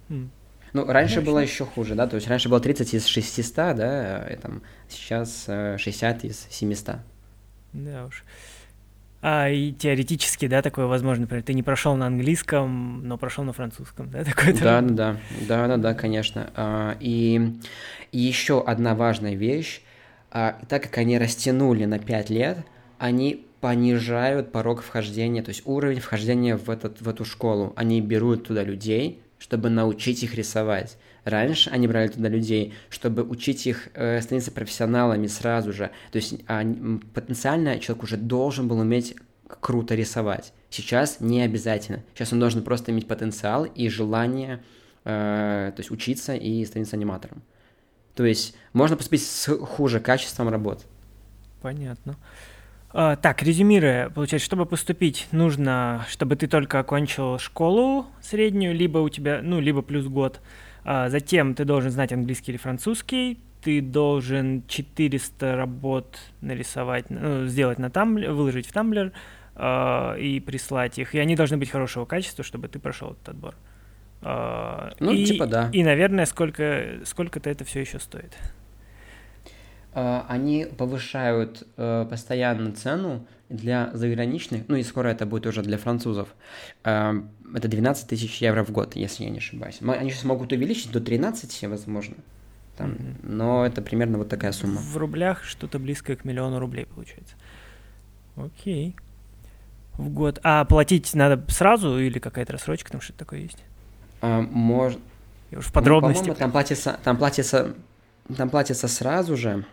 Mm. 0.08 0.28
Ну, 0.72 0.86
раньше 0.86 1.16
Конечно. 1.16 1.32
было 1.32 1.38
еще 1.40 1.64
хуже, 1.64 1.94
да, 1.94 2.06
то 2.06 2.16
есть 2.16 2.26
раньше 2.28 2.48
было 2.48 2.60
30 2.60 2.94
из 2.94 3.06
600, 3.06 3.76
да, 3.76 4.26
и 4.26 4.36
там 4.36 4.62
сейчас 4.88 5.44
60 5.46 6.24
из 6.24 6.46
700. 6.50 6.96
Да 7.72 8.06
уж. 8.06 8.24
А, 9.26 9.48
и 9.48 9.72
теоретически, 9.72 10.48
да, 10.48 10.60
такое 10.60 10.84
возможно, 10.84 11.22
например, 11.22 11.42
ты 11.42 11.54
не 11.54 11.62
прошел 11.62 11.96
на 11.96 12.08
английском, 12.08 13.08
но 13.08 13.16
прошел 13.16 13.42
на 13.42 13.54
французском, 13.54 14.10
да, 14.10 14.22
такое 14.24 14.52
Да, 14.52 14.82
да, 14.82 14.90
да, 14.90 15.16
да, 15.48 15.66
да, 15.66 15.76
да, 15.78 15.94
конечно. 15.94 16.50
А, 16.54 16.94
и, 17.00 17.54
и 18.12 18.18
еще 18.18 18.62
одна 18.62 18.94
важная 18.94 19.34
вещь, 19.34 19.80
а, 20.30 20.58
так 20.68 20.82
как 20.82 20.98
они 20.98 21.16
растянули 21.16 21.86
на 21.86 21.98
5 21.98 22.28
лет, 22.28 22.58
они 22.98 23.46
понижают 23.62 24.52
порог 24.52 24.82
вхождения, 24.82 25.42
то 25.42 25.48
есть 25.48 25.62
уровень 25.64 26.00
вхождения 26.00 26.58
в, 26.58 26.68
этот, 26.68 27.00
в 27.00 27.08
эту 27.08 27.24
школу. 27.24 27.72
Они 27.76 28.02
берут 28.02 28.46
туда 28.46 28.62
людей, 28.62 29.22
чтобы 29.44 29.68
научить 29.68 30.22
их 30.22 30.34
рисовать. 30.36 30.96
Раньше 31.24 31.68
они 31.68 31.86
брали 31.86 32.08
туда 32.08 32.30
людей, 32.30 32.72
чтобы 32.88 33.22
учить 33.22 33.66
их 33.66 33.90
э, 33.92 34.22
становиться 34.22 34.50
профессионалами 34.50 35.26
сразу 35.26 35.70
же. 35.70 35.90
То 36.12 36.16
есть 36.16 36.36
а, 36.48 36.64
потенциально 37.12 37.78
человек 37.78 38.04
уже 38.04 38.16
должен 38.16 38.68
был 38.68 38.78
уметь 38.78 39.14
круто 39.46 39.94
рисовать. 39.94 40.54
Сейчас 40.70 41.20
не 41.20 41.42
обязательно. 41.42 42.02
Сейчас 42.14 42.32
он 42.32 42.40
должен 42.40 42.62
просто 42.62 42.90
иметь 42.90 43.06
потенциал 43.06 43.66
и 43.66 43.90
желание 43.90 44.64
э, 45.04 45.72
то 45.76 45.80
есть 45.80 45.90
учиться 45.90 46.34
и 46.34 46.64
становиться 46.64 46.96
аниматором. 46.96 47.42
То 48.14 48.24
есть 48.24 48.56
можно 48.72 48.96
поступить 48.96 49.26
с 49.26 49.54
хуже 49.58 50.00
качеством 50.00 50.48
работ. 50.48 50.86
Понятно. 51.60 52.16
А, 52.96 53.16
так, 53.16 53.42
резюмируя, 53.42 54.08
получается, 54.08 54.46
чтобы 54.46 54.66
поступить, 54.66 55.26
нужно, 55.32 56.06
чтобы 56.08 56.36
ты 56.36 56.46
только 56.46 56.78
окончил 56.78 57.40
школу 57.40 58.06
среднюю, 58.22 58.72
либо 58.72 58.98
у 58.98 59.08
тебя, 59.08 59.40
ну, 59.42 59.58
либо 59.58 59.82
плюс 59.82 60.06
год, 60.06 60.40
а, 60.84 61.08
затем 61.08 61.56
ты 61.56 61.64
должен 61.64 61.90
знать 61.90 62.12
английский 62.12 62.52
или 62.52 62.58
французский, 62.58 63.40
ты 63.62 63.80
должен 63.80 64.62
400 64.68 65.56
работ 65.56 66.18
нарисовать, 66.40 67.10
ну, 67.10 67.46
сделать 67.46 67.80
на 67.80 67.90
тамблер, 67.90 68.30
выложить 68.30 68.68
в 68.68 68.72
тамблер 68.72 69.10
э, 69.56 70.20
и 70.20 70.38
прислать 70.40 70.98
их. 70.98 71.14
И 71.14 71.18
они 71.18 71.34
должны 71.34 71.56
быть 71.56 71.70
хорошего 71.70 72.04
качества, 72.04 72.44
чтобы 72.44 72.68
ты 72.68 72.78
прошел 72.78 73.12
этот 73.12 73.30
отбор. 73.30 73.54
Э, 74.20 74.90
ну, 75.00 75.12
и, 75.12 75.24
типа 75.24 75.46
да. 75.46 75.70
И, 75.72 75.82
наверное, 75.82 76.26
сколько, 76.26 77.00
сколько-то 77.04 77.48
это 77.48 77.64
все 77.64 77.80
еще 77.80 78.00
стоит. 78.00 78.36
Они 79.94 80.66
повышают 80.66 81.66
э, 81.76 82.06
постоянно 82.10 82.72
цену 82.72 83.26
для 83.48 83.90
заграничных, 83.94 84.64
ну 84.68 84.76
и 84.76 84.82
скоро 84.82 85.08
это 85.08 85.26
будет 85.26 85.46
уже 85.46 85.62
для 85.62 85.78
французов. 85.78 86.28
Э, 86.82 87.12
это 87.54 87.68
12 87.68 88.08
тысяч 88.08 88.42
евро 88.42 88.64
в 88.64 88.70
год, 88.70 88.96
если 88.96 89.24
я 89.24 89.30
не 89.30 89.38
ошибаюсь. 89.38 89.78
Они 89.80 90.10
сейчас 90.10 90.24
могут 90.24 90.52
увеличить 90.52 90.90
до 90.90 91.00
13, 91.00 91.68
возможно. 91.68 92.16
Там, 92.76 92.90
mm-hmm. 92.90 93.16
Но 93.22 93.64
это 93.64 93.82
примерно 93.82 94.18
вот 94.18 94.28
такая 94.28 94.52
сумма. 94.52 94.80
В 94.80 94.96
рублях 94.96 95.44
что-то 95.44 95.78
близкое 95.78 96.16
к 96.16 96.24
миллиону 96.24 96.58
рублей 96.58 96.86
получается. 96.86 97.36
Окей. 98.36 98.96
В 99.96 100.08
год. 100.08 100.40
А 100.42 100.64
платить 100.64 101.14
надо 101.14 101.44
сразу 101.52 101.98
или 101.98 102.18
какая-то 102.18 102.54
рассрочка, 102.54 102.90
там 102.90 103.00
что-то 103.00 103.20
такое 103.20 103.40
есть? 103.40 103.62
А, 104.20 104.40
может. 104.40 104.98
Я 105.52 105.58
уж 105.58 105.66
в 105.66 105.72
подробности. 105.72 106.28
Ну, 106.28 106.34
там 106.34 106.50
платится, 106.50 106.98
там 107.04 107.16
платится, 107.16 107.74
там 108.36 108.50
платится 108.50 108.88
сразу 108.88 109.36
же. 109.36 109.64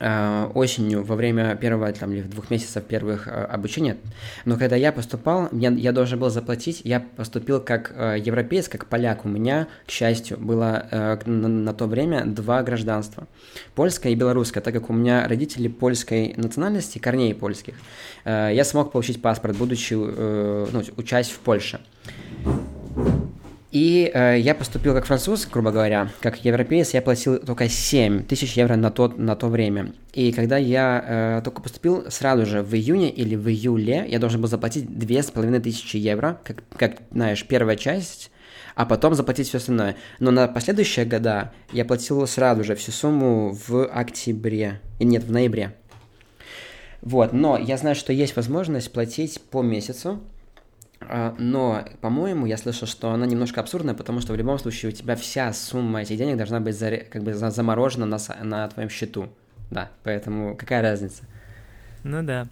Э, 0.00 0.50
осенью 0.54 1.04
во 1.04 1.14
время 1.14 1.54
первого 1.54 1.92
там, 1.92 2.12
или 2.12 2.22
двух 2.22 2.50
месяцев 2.50 2.82
первых 2.82 3.28
э, 3.28 3.30
обучения. 3.30 3.96
Но 4.44 4.56
когда 4.56 4.74
я 4.74 4.90
поступал, 4.90 5.48
я, 5.52 5.70
я 5.70 5.92
должен 5.92 6.18
был 6.18 6.30
заплатить, 6.30 6.80
я 6.82 6.98
поступил 6.98 7.60
как 7.60 7.92
э, 7.94 8.16
европеец, 8.18 8.68
как 8.68 8.86
поляк. 8.86 9.24
У 9.24 9.28
меня, 9.28 9.68
к 9.86 9.92
счастью, 9.92 10.38
было 10.38 11.16
на, 11.26 11.72
то 11.74 11.86
время 11.86 12.24
два 12.24 12.62
гражданства. 12.62 13.28
Польское 13.76 14.12
и 14.12 14.16
белорусское, 14.16 14.62
так 14.62 14.74
как 14.74 14.90
у 14.90 14.92
меня 14.92 15.28
родители 15.28 15.68
польской 15.68 16.34
национальности, 16.36 16.98
корней 16.98 17.34
польских. 17.34 17.74
Я 18.24 18.64
смог 18.64 18.92
получить 18.92 19.22
паспорт, 19.22 19.56
будучи, 19.56 19.94
ну, 19.94 20.82
учась 20.96 21.30
в 21.30 21.38
Польше. 21.38 21.80
И 23.74 24.08
э, 24.14 24.38
я 24.38 24.54
поступил 24.54 24.94
как 24.94 25.04
француз, 25.04 25.48
грубо 25.50 25.72
говоря, 25.72 26.08
как 26.20 26.44
европеец, 26.44 26.94
я 26.94 27.02
платил 27.02 27.40
только 27.40 27.68
7 27.68 28.22
тысяч 28.22 28.52
евро 28.52 28.76
на 28.76 28.92
то, 28.92 29.08
на 29.08 29.34
то 29.34 29.48
время. 29.48 29.94
И 30.12 30.30
когда 30.30 30.56
я 30.56 31.04
э, 31.04 31.42
только 31.42 31.60
поступил, 31.60 32.08
сразу 32.08 32.46
же 32.46 32.62
в 32.62 32.72
июне 32.72 33.10
или 33.10 33.34
в 33.34 33.48
июле 33.48 34.06
я 34.08 34.20
должен 34.20 34.40
был 34.40 34.46
заплатить 34.46 34.96
2500 34.96 35.94
евро, 35.94 36.38
как, 36.44 36.62
как, 36.76 36.98
знаешь, 37.10 37.44
первая 37.44 37.74
часть, 37.74 38.30
а 38.76 38.86
потом 38.86 39.16
заплатить 39.16 39.48
все 39.48 39.58
остальное. 39.58 39.96
Но 40.20 40.30
на 40.30 40.46
последующие 40.46 41.04
года 41.04 41.52
я 41.72 41.84
платил 41.84 42.24
сразу 42.28 42.62
же 42.62 42.76
всю 42.76 42.92
сумму 42.92 43.58
в 43.66 43.86
октябре, 43.86 44.80
и 45.00 45.04
нет, 45.04 45.24
в 45.24 45.32
ноябре. 45.32 45.74
Вот, 47.02 47.32
но 47.32 47.58
я 47.58 47.76
знаю, 47.76 47.96
что 47.96 48.12
есть 48.12 48.36
возможность 48.36 48.92
платить 48.92 49.40
по 49.50 49.62
месяцу, 49.62 50.20
но, 51.38 51.84
по-моему, 52.00 52.46
я 52.46 52.56
слышал, 52.56 52.88
что 52.88 53.10
она 53.10 53.26
немножко 53.26 53.60
абсурдная, 53.60 53.94
потому 53.94 54.20
что 54.20 54.32
в 54.32 54.36
любом 54.36 54.58
случае 54.58 54.90
у 54.90 54.92
тебя 54.92 55.16
вся 55.16 55.52
сумма 55.52 56.02
этих 56.02 56.16
денег 56.16 56.36
должна 56.36 56.60
быть 56.60 56.78
за, 56.78 56.96
как 56.96 57.22
бы 57.22 57.34
заморожена 57.34 58.06
на, 58.06 58.18
на 58.42 58.68
твоем 58.68 58.88
счету. 58.88 59.28
Да, 59.70 59.90
поэтому 60.02 60.56
какая 60.56 60.82
разница? 60.82 61.24
Ну 62.04 62.22
да. 62.22 62.46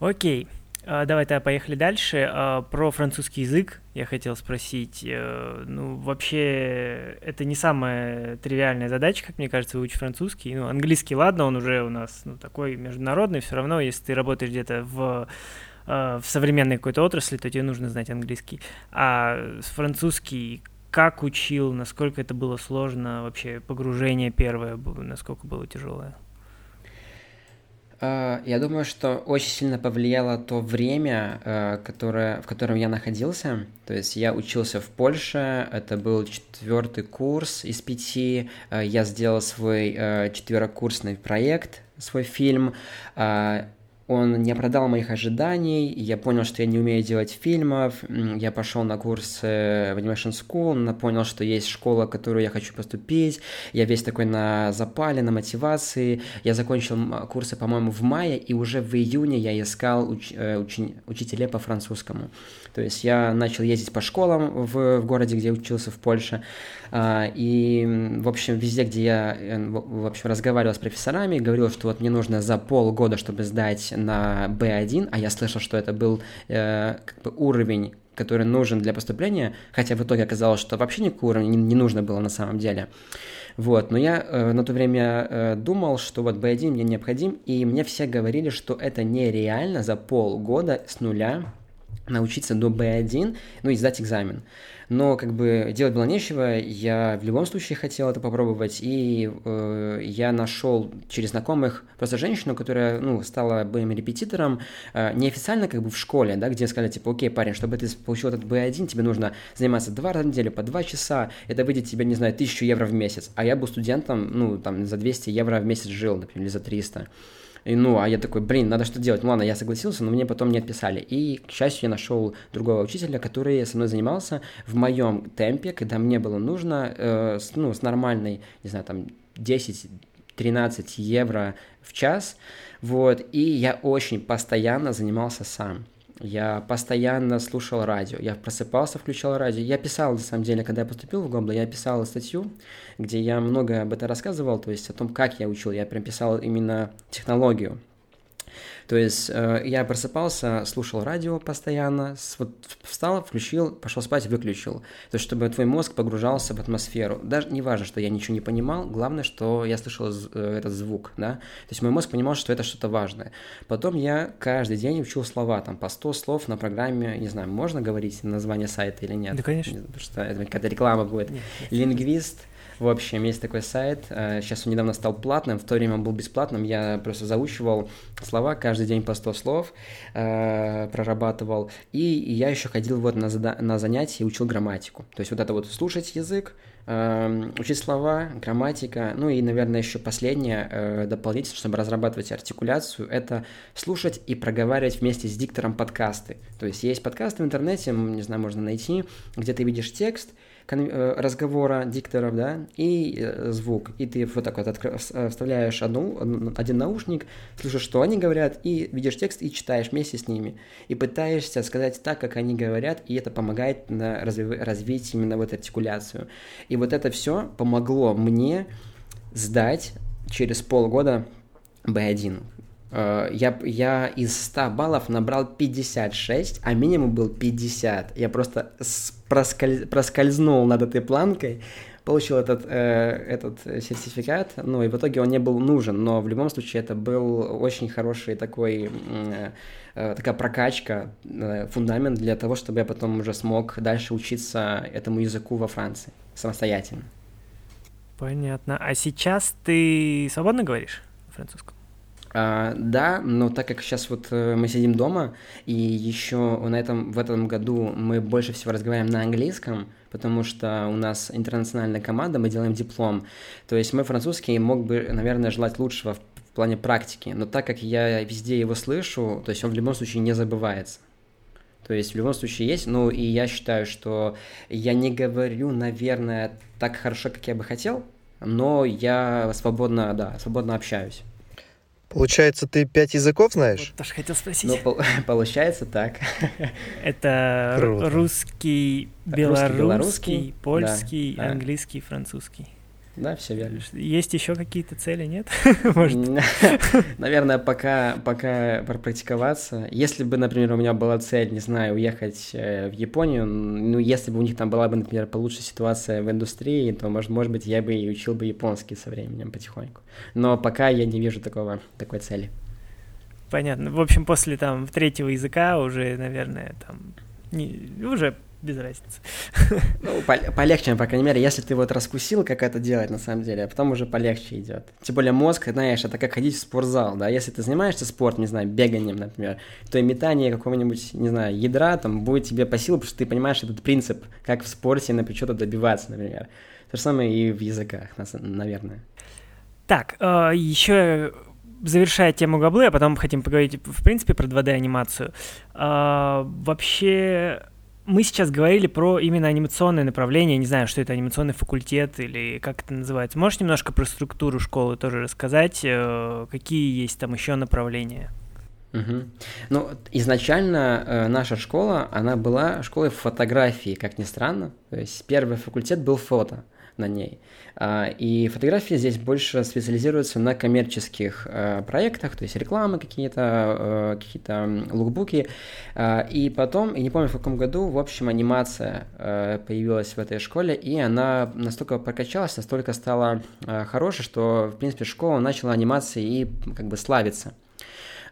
Окей. 0.00 0.48
А, 0.86 1.06
давай 1.06 1.24
тогда 1.24 1.40
поехали 1.40 1.74
дальше. 1.74 2.28
А, 2.30 2.62
про 2.62 2.90
французский 2.90 3.42
язык 3.42 3.80
я 3.94 4.04
хотел 4.04 4.36
спросить. 4.36 5.04
Э, 5.06 5.64
ну, 5.66 5.96
вообще, 5.96 7.16
это 7.22 7.44
не 7.44 7.54
самая 7.54 8.36
тривиальная 8.36 8.88
задача, 8.88 9.24
как 9.26 9.38
мне 9.38 9.48
кажется, 9.48 9.78
выучить 9.78 9.98
французский. 9.98 10.54
Ну, 10.54 10.66
английский, 10.66 11.16
ладно, 11.16 11.44
он 11.44 11.56
уже 11.56 11.82
у 11.82 11.88
нас 11.88 12.22
ну, 12.24 12.36
такой 12.36 12.76
международный, 12.76 13.40
все 13.40 13.56
равно, 13.56 13.80
если 13.80 14.04
ты 14.04 14.14
работаешь 14.14 14.50
где-то 14.50 14.82
в 14.84 15.26
в 15.86 16.22
современной 16.24 16.76
какой-то 16.76 17.02
отрасли, 17.02 17.36
то 17.36 17.50
тебе 17.50 17.62
нужно 17.62 17.88
знать 17.88 18.10
английский. 18.10 18.60
А 18.90 19.60
французский 19.60 20.62
как 20.94 21.24
учил, 21.24 21.72
насколько 21.72 22.20
это 22.20 22.34
было 22.34 22.56
сложно, 22.56 23.24
вообще 23.24 23.58
погружение 23.58 24.30
первое, 24.30 24.76
насколько 24.76 25.44
было 25.44 25.66
тяжелое? 25.66 26.14
А, 28.00 28.42
я 28.46 28.60
думаю, 28.60 28.84
что 28.84 29.16
очень 29.16 29.48
сильно 29.48 29.76
повлияло 29.76 30.38
то 30.38 30.60
время, 30.60 31.40
э, 31.44 31.78
которое, 31.82 32.40
в 32.42 32.46
котором 32.46 32.76
я 32.76 32.88
находился. 32.88 33.66
То 33.86 33.94
есть 33.94 34.14
я 34.14 34.32
учился 34.32 34.80
в 34.80 34.86
Польше, 34.86 35.68
это 35.72 35.96
был 35.96 36.24
четвертый 36.26 37.02
курс 37.02 37.64
из 37.64 37.80
пяти. 37.82 38.50
Э, 38.70 38.84
я 38.84 39.02
сделал 39.04 39.40
свой 39.40 39.94
четверокурсный 40.32 41.16
проект, 41.16 41.82
свой 41.98 42.22
фильм. 42.22 42.74
Он 44.06 44.42
не 44.42 44.52
оправдал 44.52 44.86
моих 44.88 45.10
ожиданий, 45.10 45.90
я 45.94 46.18
понял, 46.18 46.44
что 46.44 46.60
я 46.62 46.66
не 46.68 46.78
умею 46.78 47.02
делать 47.02 47.38
фильмов, 47.40 48.04
я 48.08 48.52
пошел 48.52 48.84
на 48.84 48.98
курс 48.98 49.38
в 49.40 49.44
Animation 49.46 50.32
School, 50.32 50.92
понял, 50.94 51.24
что 51.24 51.42
есть 51.42 51.68
школа, 51.68 52.04
в 52.06 52.10
которую 52.10 52.42
я 52.42 52.50
хочу 52.50 52.74
поступить, 52.74 53.40
я 53.72 53.86
весь 53.86 54.02
такой 54.02 54.26
на 54.26 54.72
запале, 54.72 55.22
на 55.22 55.32
мотивации, 55.32 56.20
я 56.44 56.52
закончил 56.52 56.96
курсы, 57.30 57.56
по-моему, 57.56 57.90
в 57.90 58.02
мае, 58.02 58.36
и 58.36 58.52
уже 58.52 58.82
в 58.82 58.94
июне 58.94 59.38
я 59.38 59.58
искал 59.58 60.12
уч- 60.12 60.34
э, 60.36 60.58
учи- 60.58 60.94
учителя 61.06 61.48
по 61.48 61.58
французскому. 61.58 62.30
То 62.74 62.82
есть 62.82 63.04
я 63.04 63.32
начал 63.32 63.64
ездить 63.64 63.92
по 63.92 64.02
школам 64.02 64.66
в, 64.66 64.98
в 64.98 65.06
городе, 65.06 65.36
где 65.36 65.50
учился 65.50 65.90
в 65.90 65.94
Польше, 65.94 66.42
а, 66.90 67.30
и, 67.34 67.86
в 68.18 68.28
общем, 68.28 68.58
везде, 68.58 68.84
где 68.84 69.04
я, 69.04 69.36
э, 69.38 69.58
в 69.68 70.06
общем, 70.06 70.28
разговаривал 70.28 70.74
с 70.74 70.78
профессорами, 70.78 71.38
говорил, 71.38 71.70
что 71.70 71.88
вот 71.88 72.00
мне 72.00 72.10
нужно 72.10 72.42
за 72.42 72.58
полгода, 72.58 73.16
чтобы 73.16 73.44
сдать 73.44 73.93
на 73.96 74.46
B1, 74.48 75.08
а 75.10 75.18
я 75.18 75.30
слышал, 75.30 75.60
что 75.60 75.76
это 75.76 75.92
был 75.92 76.22
э, 76.48 76.96
как 77.04 77.22
бы 77.22 77.32
уровень 77.36 77.94
который 78.14 78.46
нужен 78.46 78.78
для 78.78 78.92
поступления, 78.92 79.54
хотя 79.72 79.96
в 79.96 80.02
итоге 80.04 80.22
оказалось, 80.22 80.60
что 80.60 80.76
вообще 80.76 81.02
никакого 81.02 81.30
уровня 81.30 81.48
не, 81.48 81.56
не 81.56 81.74
нужно 81.74 82.00
было 82.00 82.20
на 82.20 82.28
самом 82.28 82.58
деле. 82.58 82.86
Вот, 83.56 83.90
но 83.90 83.98
я 83.98 84.20
э, 84.20 84.52
на 84.52 84.64
то 84.64 84.72
время 84.72 85.26
э, 85.28 85.56
думал, 85.56 85.98
что 85.98 86.22
вот 86.22 86.36
B1 86.36 86.70
мне 86.70 86.84
необходим, 86.84 87.38
и 87.46 87.64
мне 87.64 87.84
все 87.84 88.06
говорили, 88.06 88.50
что 88.50 88.74
это 88.74 89.04
нереально 89.04 89.82
за 89.82 89.96
полгода 89.96 90.82
с 90.86 91.00
нуля 91.00 91.52
научиться 92.08 92.54
до 92.54 92.68
B1, 92.68 93.36
ну 93.62 93.70
и 93.70 93.76
сдать 93.76 94.00
экзамен 94.00 94.42
но 94.88 95.16
как 95.16 95.32
бы 95.32 95.72
делать 95.74 95.94
было 95.94 96.04
нечего, 96.04 96.58
я 96.58 97.18
в 97.20 97.24
любом 97.24 97.46
случае 97.46 97.76
хотел 97.76 98.08
это 98.08 98.20
попробовать, 98.20 98.78
и 98.80 99.30
э, 99.44 100.00
я 100.02 100.32
нашел 100.32 100.92
через 101.08 101.30
знакомых 101.30 101.84
просто 101.98 102.18
женщину, 102.18 102.54
которая, 102.54 103.00
ну, 103.00 103.22
стала 103.22 103.64
моим 103.64 103.90
репетитором, 103.92 104.60
э, 104.92 105.12
неофициально 105.14 105.68
как 105.68 105.82
бы 105.82 105.90
в 105.90 105.96
школе, 105.96 106.36
да, 106.36 106.48
где 106.48 106.66
сказали, 106.66 106.90
типа, 106.90 107.12
окей, 107.12 107.30
парень, 107.30 107.54
чтобы 107.54 107.76
ты 107.76 107.88
получил 108.04 108.28
этот 108.28 108.44
B1, 108.44 108.86
тебе 108.86 109.02
нужно 109.02 109.32
заниматься 109.56 109.90
два 109.90 110.12
раза 110.12 110.24
в 110.24 110.28
неделю 110.28 110.50
по 110.50 110.62
два 110.62 110.82
часа, 110.82 111.30
это 111.48 111.64
выйдет 111.64 111.86
тебе, 111.86 112.04
не 112.04 112.14
знаю, 112.14 112.34
тысячу 112.34 112.64
евро 112.64 112.86
в 112.86 112.92
месяц, 112.92 113.30
а 113.34 113.44
я 113.44 113.56
был 113.56 113.66
студентом, 113.66 114.30
ну, 114.32 114.58
там, 114.58 114.86
за 114.86 114.96
200 114.96 115.30
евро 115.30 115.60
в 115.60 115.64
месяц 115.64 115.86
жил, 115.86 116.16
например, 116.16 116.44
или 116.44 116.48
за 116.48 116.60
300, 116.60 117.08
И, 117.64 117.74
ну, 117.76 117.98
а 117.98 118.08
я 118.08 118.18
такой, 118.18 118.40
блин, 118.40 118.68
надо 118.68 118.84
что 118.84 118.98
делать? 118.98 119.22
Ну, 119.22 119.30
ладно, 119.30 119.42
я 119.42 119.56
согласился, 119.56 120.04
но 120.04 120.10
мне 120.10 120.26
потом 120.26 120.50
не 120.50 120.58
отписали. 120.58 121.00
И, 121.00 121.38
к 121.38 121.50
счастью, 121.50 121.84
я 121.84 121.88
нашел 121.88 122.34
другого 122.52 122.82
учителя, 122.82 123.18
который 123.18 123.64
со 123.64 123.76
мной 123.76 123.88
занимался 123.88 124.42
в 124.66 124.74
моем 124.74 125.30
темпе, 125.30 125.72
когда 125.72 125.98
мне 125.98 126.18
было 126.18 126.38
нужно, 126.38 126.94
э, 126.96 127.38
с, 127.40 127.56
ну, 127.56 127.72
с 127.72 127.82
нормальной, 127.82 128.40
не 128.62 128.70
знаю, 128.70 128.84
там, 128.84 129.06
10-13 129.36 130.84
евро 130.98 131.54
в 131.80 131.92
час, 131.92 132.36
вот, 132.82 133.26
и 133.32 133.40
я 133.40 133.78
очень 133.82 134.20
постоянно 134.20 134.92
занимался 134.92 135.44
сам. 135.44 135.86
Я 136.20 136.60
постоянно 136.60 137.40
слушал 137.40 137.84
радио. 137.84 138.18
Я 138.20 138.34
просыпался, 138.34 138.98
включал 138.98 139.36
радио. 139.36 139.60
Я 139.60 139.78
писал, 139.78 140.12
на 140.12 140.18
самом 140.18 140.44
деле, 140.44 140.62
когда 140.62 140.82
я 140.82 140.86
поступил 140.86 141.22
в 141.22 141.28
Гобла, 141.28 141.52
я 141.52 141.66
писал 141.66 142.04
статью, 142.06 142.50
где 142.98 143.20
я 143.20 143.40
много 143.40 143.82
об 143.82 143.92
этом 143.92 144.08
рассказывал, 144.08 144.58
то 144.58 144.70
есть 144.70 144.88
о 144.90 144.92
том, 144.92 145.08
как 145.08 145.40
я 145.40 145.48
учил. 145.48 145.72
Я 145.72 145.86
прям 145.86 146.04
писал 146.04 146.38
именно 146.38 146.92
технологию. 147.10 147.80
То 148.86 148.96
есть 148.96 149.30
э, 149.32 149.62
я 149.64 149.84
просыпался, 149.84 150.64
слушал 150.66 151.02
радио 151.04 151.38
постоянно, 151.38 152.16
вот 152.38 152.50
встал, 152.82 153.24
включил, 153.24 153.74
пошел 153.74 154.02
спать, 154.02 154.26
выключил. 154.26 154.80
То 155.10 155.14
есть 155.16 155.24
чтобы 155.24 155.48
твой 155.48 155.66
мозг 155.66 155.94
погружался 155.94 156.54
в 156.54 156.60
атмосферу. 156.60 157.20
Даже 157.22 157.48
не 157.50 157.62
важно, 157.62 157.86
что 157.86 158.00
я 158.00 158.10
ничего 158.10 158.34
не 158.34 158.40
понимал, 158.40 158.86
главное, 158.86 159.24
что 159.24 159.64
я 159.64 159.78
слышал 159.78 160.10
э, 160.10 160.58
этот 160.58 160.72
звук, 160.72 161.12
да. 161.16 161.34
То 161.34 161.70
есть 161.70 161.82
мой 161.82 161.90
мозг 161.90 162.10
понимал, 162.10 162.34
что 162.34 162.52
это 162.52 162.62
что-то 162.62 162.88
важное. 162.88 163.32
Потом 163.68 163.96
я 163.96 164.32
каждый 164.38 164.76
день 164.76 165.00
учил 165.00 165.24
слова, 165.24 165.60
там 165.60 165.76
по 165.76 165.88
100 165.88 166.12
слов 166.12 166.48
на 166.48 166.56
программе, 166.56 167.16
не 167.18 167.28
знаю, 167.28 167.48
можно 167.48 167.80
говорить 167.80 168.22
название 168.22 168.68
сайта 168.68 169.04
или 169.06 169.14
нет? 169.14 169.36
Да, 169.36 169.42
конечно. 169.42 169.80
Потому 169.80 170.00
что 170.00 170.22
это 170.22 170.44
какая-то 170.44 170.68
реклама 170.68 171.04
будет. 171.04 171.30
Нет, 171.30 171.42
Лингвист 171.70 172.40
в 172.78 172.88
общем, 172.88 173.22
есть 173.24 173.40
такой 173.40 173.62
сайт, 173.62 174.06
э, 174.10 174.40
сейчас 174.42 174.66
он 174.66 174.72
недавно 174.72 174.92
стал 174.92 175.14
платным, 175.14 175.58
в 175.58 175.64
то 175.64 175.74
время 175.74 175.94
он 175.94 176.02
был 176.02 176.12
бесплатным, 176.12 176.64
я 176.64 177.00
просто 177.02 177.26
заучивал 177.26 177.88
слова, 178.22 178.54
каждый 178.54 178.86
день 178.86 179.02
по 179.02 179.14
100 179.14 179.32
слов 179.34 179.72
э, 180.14 180.88
прорабатывал, 180.88 181.70
и 181.92 182.00
я 182.00 182.48
еще 182.48 182.68
ходил 182.68 183.00
вот 183.00 183.14
на, 183.14 183.28
на 183.60 183.78
занятия 183.78 184.24
и 184.24 184.26
учил 184.26 184.46
грамматику. 184.46 185.04
То 185.14 185.20
есть 185.20 185.30
вот 185.30 185.40
это 185.40 185.52
вот 185.52 185.66
слушать 185.66 186.16
язык, 186.16 186.54
э, 186.86 187.50
учить 187.58 187.78
слова, 187.78 188.30
грамматика, 188.40 189.14
ну 189.16 189.28
и, 189.28 189.40
наверное, 189.40 189.80
еще 189.80 189.98
последнее, 189.98 190.68
э, 190.70 191.06
дополнительно, 191.06 191.56
чтобы 191.56 191.76
разрабатывать 191.76 192.32
артикуляцию, 192.32 193.08
это 193.08 193.44
слушать 193.74 194.20
и 194.26 194.34
проговаривать 194.34 195.00
вместе 195.00 195.28
с 195.28 195.36
диктором 195.36 195.74
подкасты. 195.74 196.36
То 196.58 196.66
есть 196.66 196.82
есть 196.82 197.02
подкасты 197.02 197.42
в 197.42 197.46
интернете, 197.46 197.92
не 197.92 198.22
знаю, 198.22 198.40
можно 198.40 198.62
найти, 198.62 199.04
где 199.36 199.52
ты 199.52 199.64
видишь 199.64 199.92
текст, 199.92 200.30
разговора 200.68 201.84
дикторов, 201.84 202.34
да, 202.34 202.66
и 202.76 203.18
э, 203.18 203.50
звук. 203.52 203.90
И 203.98 204.06
ты 204.06 204.24
вот 204.26 204.44
так 204.44 204.56
вот 204.56 204.66
откры... 204.66 204.98
Э, 205.12 205.28
вставляешь 205.28 205.82
одну, 205.82 206.52
один 206.56 206.78
наушник, 206.78 207.26
слушаешь, 207.60 207.82
что 207.82 208.00
они 208.00 208.16
говорят, 208.16 208.60
и 208.62 208.88
видишь 208.92 209.16
текст 209.16 209.42
и 209.42 209.52
читаешь 209.52 209.90
вместе 209.90 210.16
с 210.16 210.26
ними. 210.26 210.58
И 210.88 210.94
пытаешься 210.94 211.62
сказать 211.62 212.02
так, 212.02 212.18
как 212.18 212.36
они 212.36 212.54
говорят, 212.54 213.02
и 213.06 213.14
это 213.14 213.30
помогает 213.30 213.90
на 213.90 214.24
разви... 214.24 214.56
развить 214.56 215.12
именно 215.14 215.36
вот 215.36 215.52
артикуляцию. 215.52 216.28
И 216.68 216.76
вот 216.76 216.92
это 216.92 217.10
все 217.10 217.50
помогло 217.58 218.14
мне 218.14 218.66
сдать 219.34 219.92
через 220.30 220.62
полгода 220.62 221.26
B1. 221.84 222.42
Я, 222.94 223.58
я 223.64 224.06
из 224.06 224.40
100 224.44 224.70
баллов 224.70 225.08
набрал 225.08 225.46
56, 225.46 226.60
а 226.62 226.74
минимум 226.74 227.12
был 227.12 227.28
50. 227.28 228.16
Я 228.16 228.28
просто 228.28 228.70
просколь... 229.28 229.86
проскользнул 229.86 230.64
над 230.66 230.82
этой 230.82 231.00
планкой, 231.00 231.60
получил 232.04 232.36
этот, 232.36 232.64
э, 232.66 233.24
этот 233.28 233.60
сертификат, 233.60 234.52
ну 234.56 234.82
и 234.82 234.88
в 234.88 234.96
итоге 234.96 235.20
он 235.20 235.28
не 235.28 235.38
был 235.38 235.58
нужен, 235.58 236.04
но 236.04 236.20
в 236.20 236.28
любом 236.28 236.50
случае 236.50 236.82
это 236.82 236.94
был 236.94 237.62
очень 237.62 237.88
хороший 237.88 238.36
такой, 238.36 238.90
э, 239.10 239.50
э, 239.94 240.14
такая 240.14 240.34
прокачка, 240.34 241.10
э, 241.24 241.66
фундамент 241.66 242.18
для 242.18 242.36
того, 242.36 242.54
чтобы 242.54 242.80
я 242.80 242.84
потом 242.84 243.20
уже 243.20 243.32
смог 243.32 243.80
дальше 243.80 244.14
учиться 244.14 244.86
этому 244.92 245.20
языку 245.20 245.56
во 245.56 245.66
Франции 245.66 246.12
самостоятельно. 246.34 247.02
Понятно. 248.18 248.76
А 248.76 248.94
сейчас 248.94 249.54
ты 249.64 250.28
свободно 250.30 250.62
говоришь 250.62 251.02
французском? 251.34 251.73
А, 252.36 252.74
да, 252.76 253.20
но 253.20 253.48
так 253.48 253.68
как 253.68 253.80
сейчас 253.80 254.10
вот 254.10 254.26
э, 254.32 254.56
мы 254.56 254.66
сидим 254.66 254.96
дома, 254.96 255.34
и 255.66 255.72
еще 255.72 256.58
на 256.58 256.74
этом, 256.74 257.12
в 257.12 257.18
этом 257.20 257.46
году 257.46 257.92
мы 257.94 258.20
больше 258.20 258.52
всего 258.52 258.72
разговариваем 258.72 259.12
на 259.12 259.22
английском, 259.22 259.86
потому 260.10 260.42
что 260.42 260.88
у 260.88 260.96
нас 260.96 261.30
интернациональная 261.32 262.00
команда, 262.00 262.40
мы 262.40 262.50
делаем 262.50 262.74
диплом. 262.74 263.24
То 263.68 263.76
есть 263.76 263.92
мой 263.92 264.02
французский 264.02 264.58
мог 264.58 264.84
бы, 264.84 265.08
наверное, 265.12 265.52
желать 265.52 265.78
лучшего 265.78 266.14
в, 266.14 266.20
плане 266.54 266.76
практики, 266.76 267.30
но 267.30 267.46
так 267.46 267.66
как 267.66 267.82
я 267.82 268.22
везде 268.22 268.58
его 268.58 268.76
слышу, 268.76 269.42
то 269.44 269.50
есть 269.50 269.64
он 269.64 269.72
в 269.72 269.74
любом 269.74 269.94
случае 269.94 270.22
не 270.22 270.32
забывается. 270.34 271.00
То 271.84 271.94
есть 271.94 272.14
в 272.14 272.16
любом 272.16 272.32
случае 272.32 272.68
есть, 272.68 272.86
ну 272.86 273.10
и 273.10 273.22
я 273.22 273.48
считаю, 273.48 273.86
что 273.86 274.36
я 274.68 274.94
не 274.94 275.10
говорю, 275.10 275.72
наверное, 275.72 276.52
так 276.78 276.96
хорошо, 276.96 277.30
как 277.30 277.46
я 277.48 277.56
бы 277.56 277.64
хотел, 277.64 278.04
но 278.40 278.84
я 278.84 279.52
свободно, 279.52 280.14
да, 280.14 280.38
свободно 280.38 280.76
общаюсь. 280.76 281.24
Получается, 282.14 282.68
ты 282.68 282.84
пять 282.84 283.12
языков 283.14 283.54
знаешь? 283.54 283.88
Вот 283.90 283.96
тоже 283.98 284.14
хотел 284.14 284.36
спросить. 284.36 284.70
Ну, 284.84 284.96
получается 285.26 285.84
так. 285.84 286.20
Это 287.02 287.76
Круто. 287.80 288.08
русский, 288.08 289.08
белорусский, 289.26 290.54
польский, 290.62 291.34
да. 291.36 291.50
английский, 291.50 292.00
французский. 292.00 292.68
Да, 293.16 293.36
все 293.36 293.54
верно. 293.54 293.78
Есть 293.92 294.34
еще 294.34 294.54
какие-то 294.56 294.96
цели, 294.96 295.24
нет? 295.26 295.46
Наверное, 297.18 297.58
пока, 297.58 298.16
пока 298.24 298.82
пропрактиковаться. 298.82 299.86
Если 299.92 300.24
бы, 300.24 300.36
например, 300.36 300.72
у 300.72 300.76
меня 300.76 300.94
была 300.94 301.18
цель, 301.18 301.52
не 301.52 301.60
знаю, 301.60 301.94
уехать 301.94 302.50
э, 302.54 302.88
в 302.88 302.92
Японию, 302.92 303.46
ну, 303.46 303.98
если 303.98 304.32
бы 304.32 304.40
у 304.40 304.42
них 304.42 304.56
там 304.56 304.68
была 304.68 304.88
бы, 304.88 304.96
например, 304.96 305.26
получше 305.26 305.62
ситуация 305.62 306.22
в 306.22 306.30
индустрии, 306.30 306.90
то, 306.90 307.08
может, 307.08 307.30
может 307.30 307.52
быть, 307.52 307.66
я 307.66 307.82
бы 307.82 307.94
и 307.94 308.10
учил 308.10 308.34
бы 308.34 308.46
японский 308.46 308.96
со 308.96 309.10
временем 309.10 309.52
потихоньку. 309.52 310.00
Но 310.34 310.58
пока 310.58 310.88
я 310.88 311.06
не 311.06 311.20
вижу 311.20 311.40
такого, 311.40 311.78
такой 311.98 312.18
цели. 312.18 312.50
Понятно. 313.50 313.92
В 313.92 314.00
общем, 314.00 314.24
после 314.24 314.56
там 314.56 314.88
третьего 314.88 315.28
языка 315.28 315.78
уже, 315.78 316.16
наверное, 316.16 316.74
там 316.84 317.14
не, 317.52 317.92
уже 318.04 318.34
без 318.64 318.78
разницы. 318.78 319.20
Ну, 320.02 320.22
полегче, 320.56 320.96
по 320.96 321.06
крайней 321.06 321.24
мере, 321.24 321.40
если 321.40 321.62
ты 321.62 321.74
вот 321.74 321.92
раскусил, 321.92 322.44
как 322.44 322.62
это 322.62 322.78
делать 322.78 323.10
на 323.10 323.18
самом 323.18 323.42
деле, 323.42 323.64
а 323.64 323.68
потом 323.68 323.92
уже 323.92 324.06
полегче 324.06 324.58
идет. 324.58 324.88
Тем 325.02 325.14
более 325.14 325.32
мозг, 325.32 325.68
знаешь, 325.70 326.04
это 326.04 326.18
как 326.18 326.34
ходить 326.34 326.54
в 326.54 326.58
спортзал, 326.58 327.16
да, 327.16 327.28
если 327.28 327.50
ты 327.50 327.62
занимаешься 327.62 328.04
спортом, 328.04 328.42
не 328.42 328.46
знаю, 328.46 328.66
беганием, 328.66 329.16
например, 329.16 329.58
то 329.90 329.98
и 329.98 330.02
метание 330.02 330.50
какого-нибудь, 330.50 331.14
не 331.14 331.28
знаю, 331.28 331.58
ядра 331.58 331.96
там 331.96 332.24
будет 332.24 332.44
тебе 332.44 332.66
по 332.66 332.78
силу, 332.78 332.98
потому 332.98 333.08
что 333.08 333.18
ты 333.18 333.26
понимаешь 333.26 333.62
этот 333.62 333.82
принцип, 333.82 334.24
как 334.44 334.64
в 334.64 334.68
спорте, 334.68 335.12
например, 335.12 335.36
что-то 335.36 335.54
добиваться, 335.54 336.10
например. 336.10 336.48
То 336.90 336.96
же 336.96 337.02
самое 337.02 337.34
и 337.34 337.52
в 337.52 337.60
языках, 337.60 338.08
наверное. 338.32 339.00
Так, 339.86 340.16
э, 340.18 340.52
еще 340.54 341.32
завершая 341.82 342.32
тему 342.32 342.58
габлы, 342.58 342.86
а 342.86 342.90
потом 342.90 343.16
хотим 343.16 343.42
поговорить, 343.42 343.78
в 343.84 344.02
принципе, 344.02 344.34
про 344.34 344.46
2D-анимацию. 344.46 345.32
Э, 345.74 346.42
вообще, 346.44 347.62
мы 348.06 348.22
сейчас 348.22 348.50
говорили 348.50 348.86
про 348.86 349.18
именно 349.18 349.48
анимационное 349.48 350.04
направление, 350.04 350.58
не 350.58 350.66
знаю, 350.66 350.86
что 350.86 351.00
это 351.00 351.12
анимационный 351.12 351.54
факультет 351.54 352.20
или 352.20 352.58
как 352.58 352.82
это 352.82 352.94
называется. 352.94 353.38
Можешь 353.38 353.60
немножко 353.60 353.92
про 353.92 354.04
структуру 354.04 354.60
школы 354.60 354.96
тоже 354.96 355.22
рассказать, 355.22 355.80
э, 355.84 356.46
какие 356.50 357.00
есть 357.02 357.18
там 357.18 357.32
еще 357.32 357.54
направления? 357.54 358.30
Угу. 358.92 359.24
Ну, 359.70 359.90
изначально 360.12 361.04
э, 361.06 361.28
наша 361.28 361.56
школа, 361.56 362.08
она 362.12 362.36
была 362.36 362.82
школой 362.82 363.10
фотографии, 363.10 363.94
как 363.94 364.18
ни 364.18 364.24
странно. 364.24 364.72
То 364.90 365.00
есть 365.00 365.24
первый 365.26 365.56
факультет 365.56 366.00
был 366.00 366.16
фото 366.16 366.64
на 366.96 367.08
ней. 367.08 367.38
А, 367.76 368.06
и 368.06 368.48
фотографии 368.48 368.94
здесь 368.94 369.18
больше 369.18 369.64
специализируются 369.64 370.38
на 370.38 370.54
коммерческих 370.54 371.46
э, 371.50 371.82
проектах, 371.82 372.36
то 372.36 372.44
есть 372.44 372.54
рекламы 372.56 372.98
какие-то, 372.98 373.76
э, 373.78 374.16
какие-то 374.16 374.84
лукбуки. 374.92 375.48
А, 375.94 376.20
и 376.20 376.50
потом, 376.50 376.94
я 376.94 377.02
не 377.02 377.10
помню 377.10 377.28
в 377.28 377.32
каком 377.32 377.56
году, 377.56 377.88
в 377.88 377.98
общем, 377.98 378.28
анимация 378.28 379.08
э, 379.18 379.58
появилась 379.66 380.16
в 380.16 380.18
этой 380.18 380.38
школе, 380.38 380.74
и 380.74 380.98
она 381.00 381.50
настолько 381.54 381.98
прокачалась, 381.98 382.56
настолько 382.56 382.92
стала 382.92 383.42
хорошей, 383.66 384.22
что, 384.22 384.70
в 384.72 384.78
принципе, 384.78 385.04
школа 385.04 385.40
начала 385.40 385.72
анимации 385.72 386.22
и 386.22 386.46
как 386.74 386.86
бы 386.86 386.96
славиться. 386.96 387.54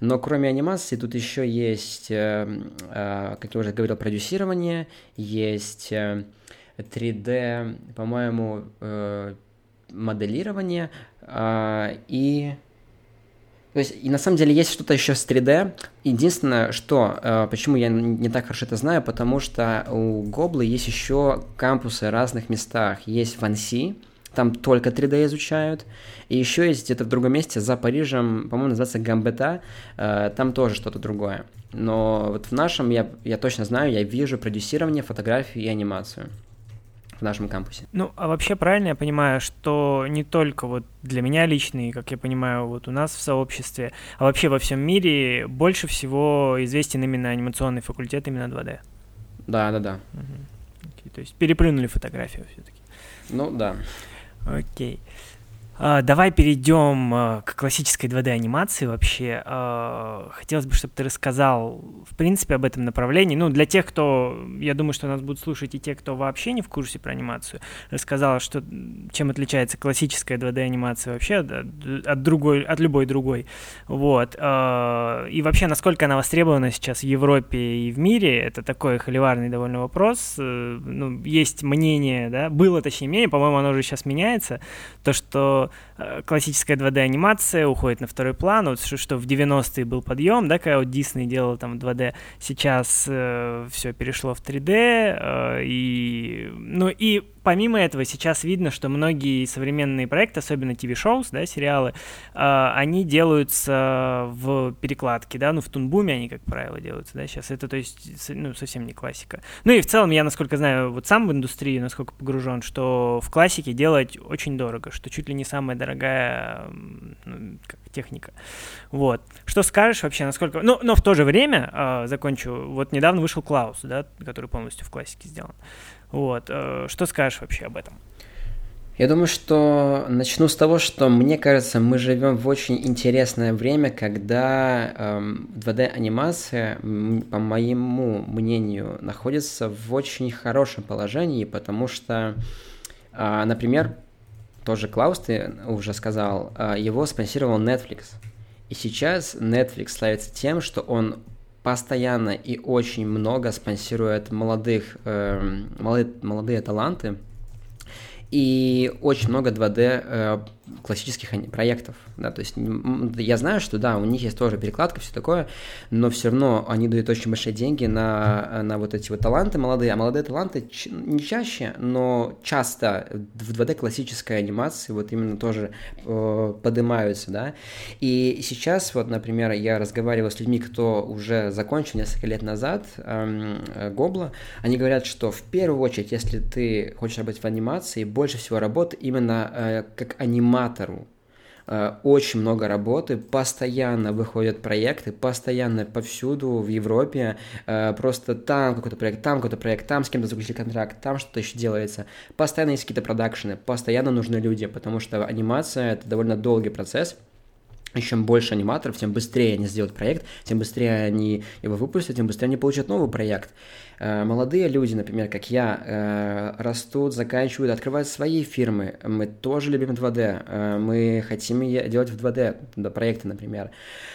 Но 0.01 0.19
кроме 0.19 0.49
анимации 0.49 0.97
тут 0.97 1.15
еще 1.15 1.49
есть, 1.49 2.09
как 2.09 3.55
я 3.55 3.61
уже 3.61 3.73
говорил, 3.73 3.97
продюсирование, 3.97 4.89
есть 5.17 5.93
3D, 6.79 7.95
по-моему, 7.95 8.65
э, 8.81 9.35
моделирование 9.91 10.91
э, 11.23 11.97
и 12.09 12.55
то 13.73 13.79
есть, 13.79 13.95
и 14.03 14.11
на 14.11 14.19
самом 14.19 14.37
деле 14.37 14.53
есть 14.53 14.71
что-то 14.71 14.93
еще 14.93 15.15
с 15.15 15.27
3D. 15.27 15.73
Единственное, 16.05 16.73
что, 16.73 17.19
э, 17.23 17.49
почему 17.51 17.77
я 17.77 17.89
не 17.89 18.29
так 18.29 18.45
хорошо 18.45 18.67
это 18.67 18.77
знаю, 18.77 19.03
потому 19.03 19.41
что 19.41 19.87
у 19.91 20.23
Гоблы 20.25 20.67
есть 20.67 20.87
еще 20.87 21.45
кампусы 21.57 22.09
в 22.09 22.11
разных 22.11 22.51
местах. 22.51 22.99
Есть 23.07 23.41
в 23.41 23.45
Анси, 23.45 23.97
там 24.35 24.55
только 24.55 24.91
3D 24.91 25.25
изучают. 25.25 25.87
И 26.29 26.37
еще 26.37 26.67
есть 26.69 26.85
где-то 26.85 27.05
в 27.05 27.09
другом 27.09 27.33
месте, 27.33 27.61
за 27.61 27.79
Парижем, 27.79 28.49
по-моему, 28.51 28.71
называется 28.71 28.99
Гамбета, 28.99 29.63
э, 29.97 30.31
там 30.37 30.53
тоже 30.53 30.75
что-то 30.75 30.99
другое. 30.99 31.47
Но 31.73 32.27
вот 32.29 32.47
в 32.47 32.53
нашем 32.53 32.91
я, 32.91 33.09
я 33.25 33.39
точно 33.39 33.65
знаю, 33.65 33.91
я 33.91 34.03
вижу 34.03 34.37
продюсирование, 34.37 35.03
фотографию 35.03 35.65
и 35.65 35.69
анимацию 35.69 36.29
в 37.23 37.25
нашем 37.25 37.49
кампусе. 37.49 37.87
Ну, 37.93 38.11
а 38.17 38.27
вообще 38.27 38.57
правильно 38.57 38.89
я 38.89 38.95
понимаю, 38.97 39.41
что 39.41 40.07
не 40.09 40.25
только 40.25 40.67
вот 40.67 40.85
для 41.03 41.23
меня 41.23 41.47
лично, 41.47 41.89
и, 41.89 41.93
как 41.93 42.11
я 42.11 42.19
понимаю, 42.19 42.67
вот 42.67 42.89
у 42.89 42.91
нас 42.91 43.15
в 43.15 43.21
сообществе, 43.21 43.93
а 44.19 44.25
вообще 44.25 44.49
во 44.49 44.59
всем 44.59 44.81
мире 44.81 45.47
больше 45.47 45.87
всего 45.87 46.57
известен 46.59 47.03
именно 47.05 47.31
анимационный 47.31 47.81
факультет 47.81 48.27
именно 48.27 48.53
2D? 48.53 48.81
Да, 49.47 49.71
да, 49.71 49.79
да. 49.79 50.01
Угу. 50.15 50.93
Окей, 50.99 51.13
то 51.15 51.21
есть 51.21 51.35
переплюнули 51.35 51.87
фотографию 51.87 52.45
все-таки. 52.53 52.79
Ну, 53.31 53.53
да. 53.53 53.77
Окей. 54.45 54.99
А, 54.99 55.13
давай 56.03 56.31
перейдем 56.31 57.13
а, 57.13 57.43
к 57.43 57.57
классической 57.57 58.09
2D-анимации 58.09 58.87
вообще. 58.87 59.43
А, 59.45 60.29
хотелось 60.31 60.65
бы, 60.65 60.75
чтобы 60.75 60.95
ты 60.95 61.03
рассказал, 61.03 61.85
в 62.09 62.15
принципе, 62.15 62.55
об 62.55 62.65
этом 62.65 62.85
направлении. 62.85 63.35
Ну, 63.35 63.49
для 63.49 63.67
тех, 63.67 63.87
кто, 63.87 64.39
я 64.61 64.75
думаю, 64.75 64.93
что 64.93 65.09
нас 65.09 65.21
будут 65.21 65.41
слушать 65.41 65.75
и 65.75 65.81
те, 65.81 65.97
кто 65.97 66.15
вообще 66.15 66.53
не 66.53 66.63
в 66.63 66.69
курсе 66.69 67.01
про 67.01 67.11
анимацию, 67.11 67.61
рассказал, 67.91 68.39
что, 68.39 68.63
чем 69.11 69.31
отличается 69.31 69.77
классическая 69.77 70.39
2D-анимация 70.39 71.15
вообще 71.15 71.39
от, 71.39 71.51
от, 71.51 72.23
другой, 72.23 72.63
от 72.63 72.79
любой 72.79 73.07
другой. 73.07 73.47
Вот. 73.89 74.37
И 74.37 75.43
вообще, 75.43 75.67
насколько 75.67 76.05
она 76.05 76.15
востребована 76.15 76.71
сейчас 76.71 77.01
в 77.01 77.05
Европе 77.05 77.59
и 77.59 77.91
в 77.91 77.99
мире, 77.99 78.39
это 78.39 78.63
такой 78.63 78.99
холиварный 78.99 79.49
довольно 79.49 79.81
вопрос. 79.81 80.37
Э, 80.39 80.79
ну, 80.85 81.21
есть 81.25 81.65
мнение, 81.65 82.31
да, 82.31 82.51
было 82.51 82.83
точнее 82.83 83.09
мнение, 83.09 83.29
по-моему, 83.29 83.57
оно 83.57 83.71
уже 83.71 83.83
сейчас 83.83 84.05
меняется, 84.05 84.61
то, 85.03 85.13
что 85.13 85.72
классическая 86.25 86.77
2D-анимация 86.77 87.67
уходит 87.67 88.01
на 88.01 88.07
второй 88.07 88.35
план, 88.35 88.69
вот 88.69 88.81
что, 88.81 88.97
что 88.97 89.17
в 89.17 89.27
90-е 89.27 89.85
был 89.85 90.03
подъем, 90.03 90.49
да, 90.49 90.59
когда 90.59 90.79
вот 90.79 90.89
Disney 90.89 91.27
делал 91.27 91.57
там 91.59 91.79
2D, 91.79 92.15
сейчас 92.39 93.07
э, 93.09 93.67
все 93.71 93.93
перешло 93.93 94.35
в 94.35 94.43
3D, 94.43 94.71
э, 94.71 95.63
и, 95.65 96.51
ну 96.55 96.89
и 96.89 97.23
помимо 97.43 97.81
этого 97.81 98.05
сейчас 98.05 98.45
видно, 98.45 98.71
что 98.71 98.89
многие 98.89 99.45
современные 99.47 100.07
проекты, 100.07 100.41
особенно 100.41 100.73
TV-шоу, 100.73 101.25
да, 101.31 101.47
сериалы, 101.47 101.93
э, 102.35 102.73
они 102.75 103.05
делаются 103.05 104.29
в 104.31 104.73
перекладке, 104.81 105.39
да, 105.39 105.53
ну 105.53 105.61
в 105.61 105.69
Тунбуме 105.69 106.15
они, 106.15 106.29
как 106.29 106.43
правило, 106.43 106.81
делаются, 106.81 107.15
да, 107.15 107.27
сейчас 107.27 107.51
это, 107.51 107.69
то 107.69 107.77
есть, 107.77 108.31
ну, 108.31 108.55
совсем 108.55 108.87
не 108.87 108.93
классика. 108.93 109.43
Ну 109.65 109.73
и 109.73 109.81
в 109.81 109.87
целом, 109.87 110.11
я, 110.11 110.25
насколько 110.25 110.57
знаю, 110.57 110.93
вот 110.93 111.07
сам 111.07 111.29
в 111.29 111.33
индустрии, 111.33 111.79
насколько 111.79 112.15
погружен, 112.15 112.63
что 112.63 113.21
в 113.23 113.31
классике 113.31 113.73
делать 113.73 114.19
очень 114.19 114.57
дорого, 114.57 114.91
что 114.91 115.11
чуть 115.11 115.29
ли 115.29 115.35
не 115.35 115.45
самая 115.45 115.77
дорогая 115.77 116.67
ну, 117.25 117.59
как, 117.67 117.79
техника. 117.93 118.33
Вот. 118.91 119.23
Что 119.45 119.63
скажешь 119.63 120.03
вообще, 120.03 120.25
насколько... 120.25 120.61
Ну, 120.63 120.79
но 120.83 120.95
в 120.95 121.03
то 121.03 121.15
же 121.15 121.25
время, 121.25 121.71
э, 121.73 122.07
закончу, 122.07 122.53
вот 122.69 122.93
недавно 122.93 123.21
вышел 123.21 123.43
Клаус, 123.43 123.81
да, 123.83 124.07
который 124.25 124.47
полностью 124.47 124.87
в 124.87 124.91
классике 124.91 125.29
сделан. 125.29 125.55
Вот. 126.13 126.45
Э, 126.49 126.87
что 126.89 127.07
скажешь 127.07 127.41
вообще 127.41 127.67
об 127.67 127.77
этом? 127.77 127.95
Я 128.99 129.09
думаю, 129.09 129.27
что 129.27 130.05
начну 130.09 130.49
с 130.49 130.55
того, 130.55 130.79
что 130.79 131.09
мне 131.09 131.39
кажется, 131.39 131.81
мы 131.81 131.97
живем 131.97 132.37
в 132.37 132.47
очень 132.47 132.87
интересное 132.87 133.55
время, 133.55 133.91
когда 133.91 134.93
эм, 134.95 135.51
2D-анимация, 135.57 136.77
по 136.77 137.39
моему 137.39 138.23
мнению, 138.23 138.99
находится 139.01 139.71
в 139.71 139.95
очень 139.95 140.31
хорошем 140.31 140.83
положении, 140.83 141.45
потому 141.45 141.89
что, 141.89 142.35
э, 143.15 143.45
например, 143.45 143.97
тоже 144.65 144.89
Клаус, 144.89 145.21
ты 145.21 145.55
уже 145.67 145.95
сказал, 145.95 146.53
э, 146.57 146.75
его 146.79 147.07
спонсировал 147.07 147.59
Netflix. 147.59 148.13
И 148.69 148.75
сейчас 148.75 149.35
Netflix 149.35 149.89
славится 149.89 150.33
тем, 150.33 150.61
что 150.61 150.83
он 150.83 151.17
постоянно 151.63 152.31
и 152.31 152.59
очень 152.59 153.07
много 153.07 153.53
спонсирует 153.53 154.31
молодых, 154.31 154.97
э, 155.05 155.63
молодые, 155.79 156.15
молодые 156.23 156.61
таланты, 156.61 157.17
и 158.31 158.93
очень 159.03 159.29
много 159.29 159.51
2D 159.51 160.03
э, 160.05 160.39
классических 160.83 161.31
проектов, 161.51 161.97
да, 162.17 162.31
то 162.31 162.41
есть 162.41 162.55
я 162.57 163.37
знаю, 163.37 163.61
что 163.61 163.79
да, 163.79 163.99
у 163.99 164.05
них 164.05 164.23
есть 164.23 164.39
тоже 164.39 164.59
перекладка, 164.59 165.01
все 165.01 165.13
такое, 165.13 165.49
но 165.91 166.11
все 166.11 166.31
равно 166.31 166.65
они 166.69 166.89
дают 166.89 167.09
очень 167.09 167.31
большие 167.31 167.53
деньги 167.53 167.87
на, 167.87 168.63
на 168.63 168.79
вот 168.79 168.95
эти 168.95 169.11
вот 169.11 169.21
таланты 169.21 169.59
молодые, 169.59 169.93
а 169.93 169.97
молодые 169.97 170.23
таланты 170.23 170.69
не 170.91 171.21
чаще, 171.21 171.75
но 171.79 172.39
часто 172.43 173.09
в 173.35 173.53
2D 173.53 173.75
классической 173.75 174.39
анимации 174.39 174.93
вот 174.93 175.13
именно 175.13 175.37
тоже 175.37 175.73
э, 176.05 176.55
поднимаются, 176.63 177.31
да, 177.31 177.55
и 178.01 178.41
сейчас 178.43 178.95
вот, 178.95 179.09
например, 179.09 179.53
я 179.53 179.79
разговаривал 179.79 180.31
с 180.31 180.41
людьми, 180.41 180.59
кто 180.59 181.03
уже 181.03 181.51
закончил 181.51 181.99
несколько 181.99 182.27
лет 182.27 182.43
назад 182.43 182.87
э, 182.97 183.91
Гобла, 183.95 184.33
они 184.63 184.77
говорят, 184.77 185.07
что 185.07 185.31
в 185.31 185.43
первую 185.43 185.81
очередь, 185.81 186.13
если 186.13 186.39
ты 186.39 186.95
хочешь 186.97 187.19
работать 187.19 187.43
в 187.43 187.45
анимации, 187.45 188.05
больше 188.05 188.39
всего 188.39 188.59
работы 188.59 188.97
именно 189.01 189.51
э, 189.53 189.85
как 189.97 190.17
аниматору. 190.63 191.07
Э, 191.67 191.95
очень 192.03 192.41
много 192.41 192.67
работы, 192.67 193.17
постоянно 193.17 194.13
выходят 194.13 194.63
проекты, 194.63 195.13
постоянно 195.13 195.85
повсюду 195.85 196.59
в 196.59 196.69
Европе, 196.69 197.37
э, 197.67 197.93
просто 197.93 198.35
там 198.35 198.75
какой-то 198.75 198.97
проект, 198.97 199.23
там 199.23 199.39
какой-то 199.39 199.57
проект, 199.57 199.87
там 199.87 200.03
с 200.03 200.11
кем-то 200.11 200.27
заключили 200.27 200.57
контракт, 200.57 201.01
там 201.01 201.19
что-то 201.19 201.41
еще 201.41 201.57
делается. 201.59 202.07
Постоянно 202.37 202.73
есть 202.73 202.83
какие-то 202.83 203.03
продакшены, 203.03 203.57
постоянно 203.57 204.11
нужны 204.11 204.37
люди, 204.37 204.67
потому 204.67 204.99
что 204.99 205.25
анимация— 205.25 205.93
это 205.95 206.09
довольно 206.09 206.37
долгий 206.37 206.71
процесс, 206.71 207.17
и 207.95 208.01
чем 208.01 208.25
больше 208.25 208.55
аниматоров, 208.55 208.97
тем 208.97 209.13
быстрее 209.13 209.55
они 209.55 209.67
сделают 209.67 209.95
проект, 209.95 210.25
тем 210.45 210.59
быстрее 210.59 211.05
они 211.05 211.45
его 211.63 211.77
выпустят, 211.77 212.17
тем 212.17 212.27
быстрее 212.27 212.47
они 212.47 212.57
получат 212.57 212.89
новый 212.89 213.11
проект. 213.11 213.51
Э, 214.03 214.25
молодые 214.25 214.67
люди, 214.67 214.97
например, 214.97 215.29
как 215.29 215.49
я, 215.49 215.81
э, 215.87 216.55
растут, 216.59 217.15
заканчивают, 217.15 217.73
открывают 217.73 218.09
свои 218.09 218.43
фирмы. 218.43 218.97
Мы 219.05 219.27
тоже 219.27 219.71
любим 219.71 219.91
2D. 219.95 220.43
Э, 220.45 220.79
мы 220.79 221.25
хотим 221.27 221.61
делать 221.89 222.11
в 222.11 222.17
2D 222.17 222.91
проекты, 222.91 223.29
например. 223.29 223.71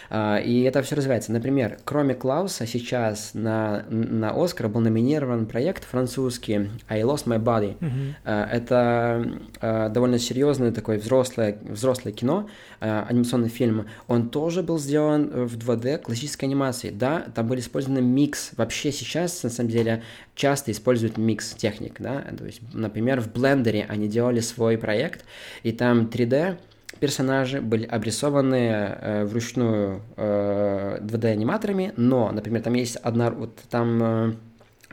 И 0.09 0.63
это 0.65 0.81
все 0.83 0.95
развивается. 0.95 1.33
Например, 1.33 1.77
кроме 1.83 2.15
Клауса, 2.15 2.65
сейчас 2.65 3.31
на, 3.33 3.83
на 3.89 4.31
Оскар 4.31 4.69
был 4.69 4.79
номинирован 4.79 5.45
проект 5.45 5.83
французский 5.83 6.69
I 6.87 7.01
Lost 7.01 7.25
My 7.25 7.43
Body. 7.43 7.75
Uh-huh. 7.79 8.49
Это 8.49 9.89
довольно 9.93 10.17
серьезное 10.17 10.71
такое 10.71 10.97
взрослое, 10.97 11.57
взрослое 11.61 12.13
кино, 12.13 12.47
анимационный 12.79 13.49
фильм. 13.49 13.87
Он 14.07 14.29
тоже 14.29 14.63
был 14.63 14.79
сделан 14.79 15.45
в 15.45 15.57
2D 15.57 15.97
классической 15.97 16.45
анимации. 16.45 16.89
Да, 16.89 17.25
там 17.35 17.47
были 17.47 17.59
использованы 17.59 18.01
микс. 18.01 18.51
Вообще 18.55 18.93
сейчас, 18.93 19.43
на 19.43 19.49
самом 19.49 19.69
деле, 19.69 19.76
деле 19.77 20.03
часто 20.35 20.71
используют 20.71 21.17
микс 21.17 21.51
техник, 21.51 21.95
да, 21.99 22.21
то 22.37 22.45
есть, 22.45 22.61
например, 22.73 23.21
в 23.21 23.27
Blender 23.27 23.85
они 23.87 24.07
делали 24.07 24.39
свой 24.39 24.77
проект, 24.77 25.25
и 25.63 25.71
там 25.71 26.05
3D 26.05 26.57
персонажи 26.99 27.61
были 27.61 27.85
обрисованы 27.85 28.55
э, 28.55 29.25
вручную 29.25 30.01
э, 30.15 30.99
2D-аниматорами, 31.01 31.93
но, 31.97 32.31
например, 32.31 32.61
там 32.61 32.73
есть 32.73 32.95
одна, 32.97 33.29
вот 33.31 33.55
там 33.69 34.03
э, 34.03 34.33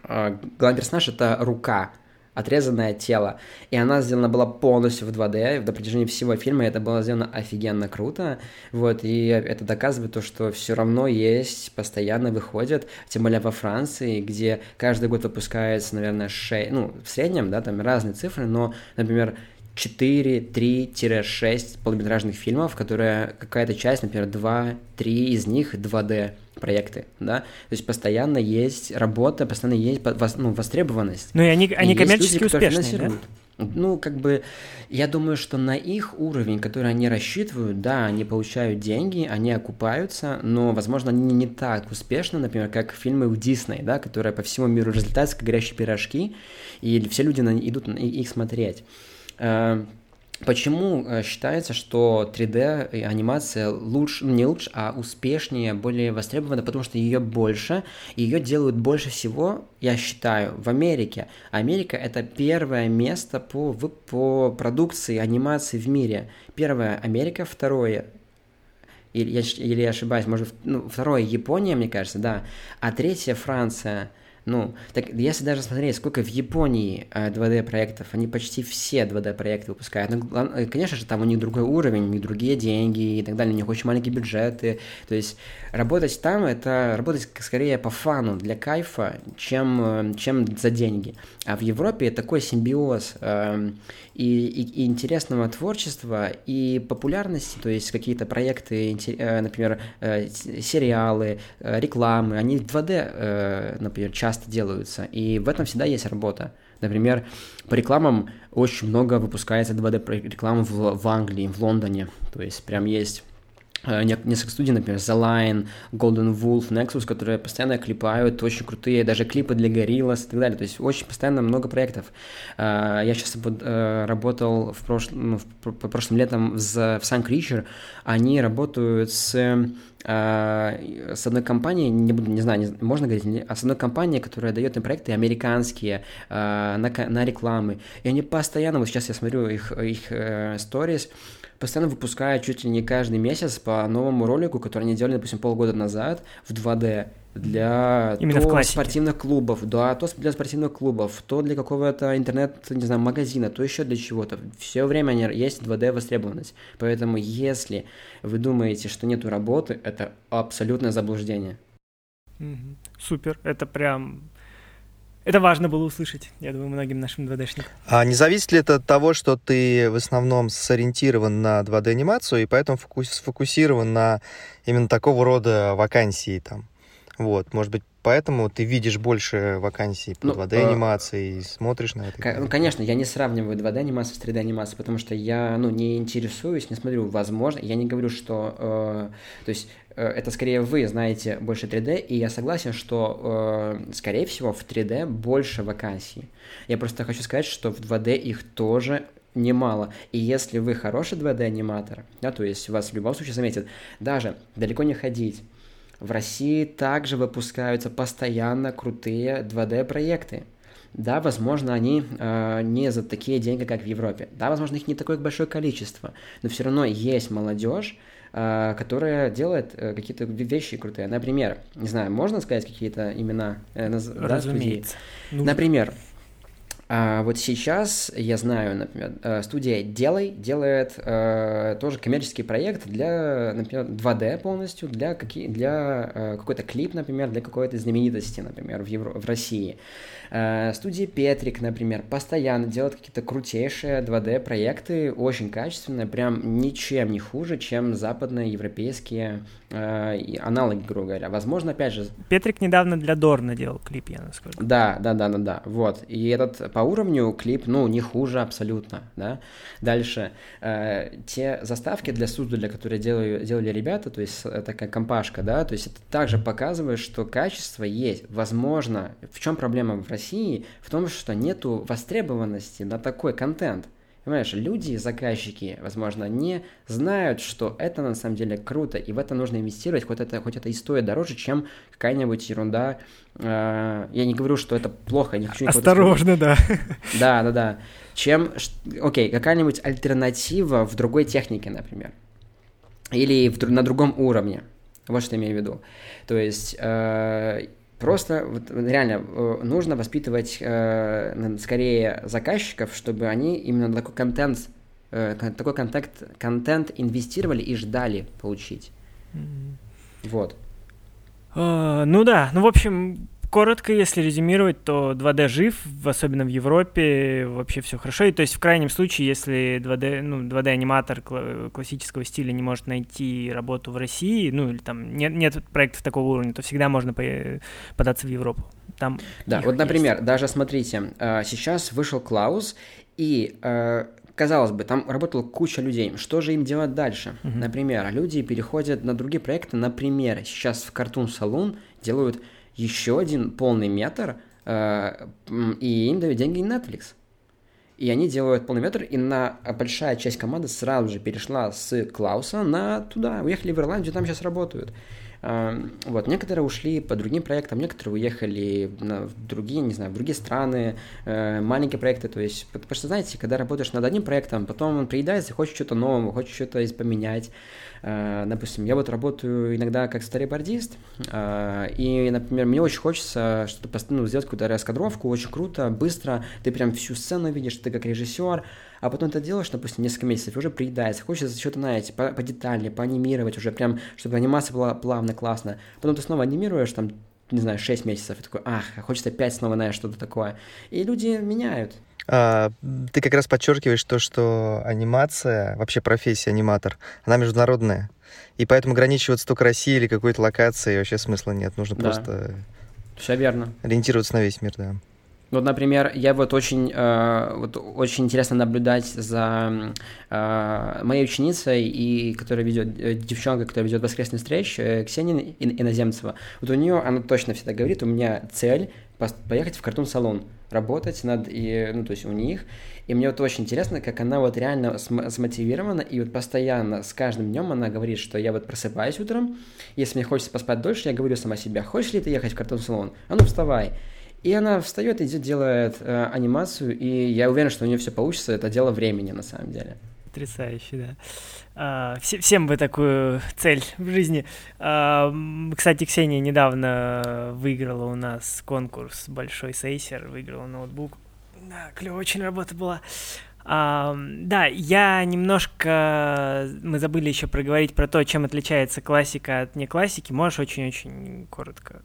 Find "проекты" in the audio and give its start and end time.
26.60-27.06, 98.24-98.97, 134.82-135.12, 339.40-339.76, 361.99-362.28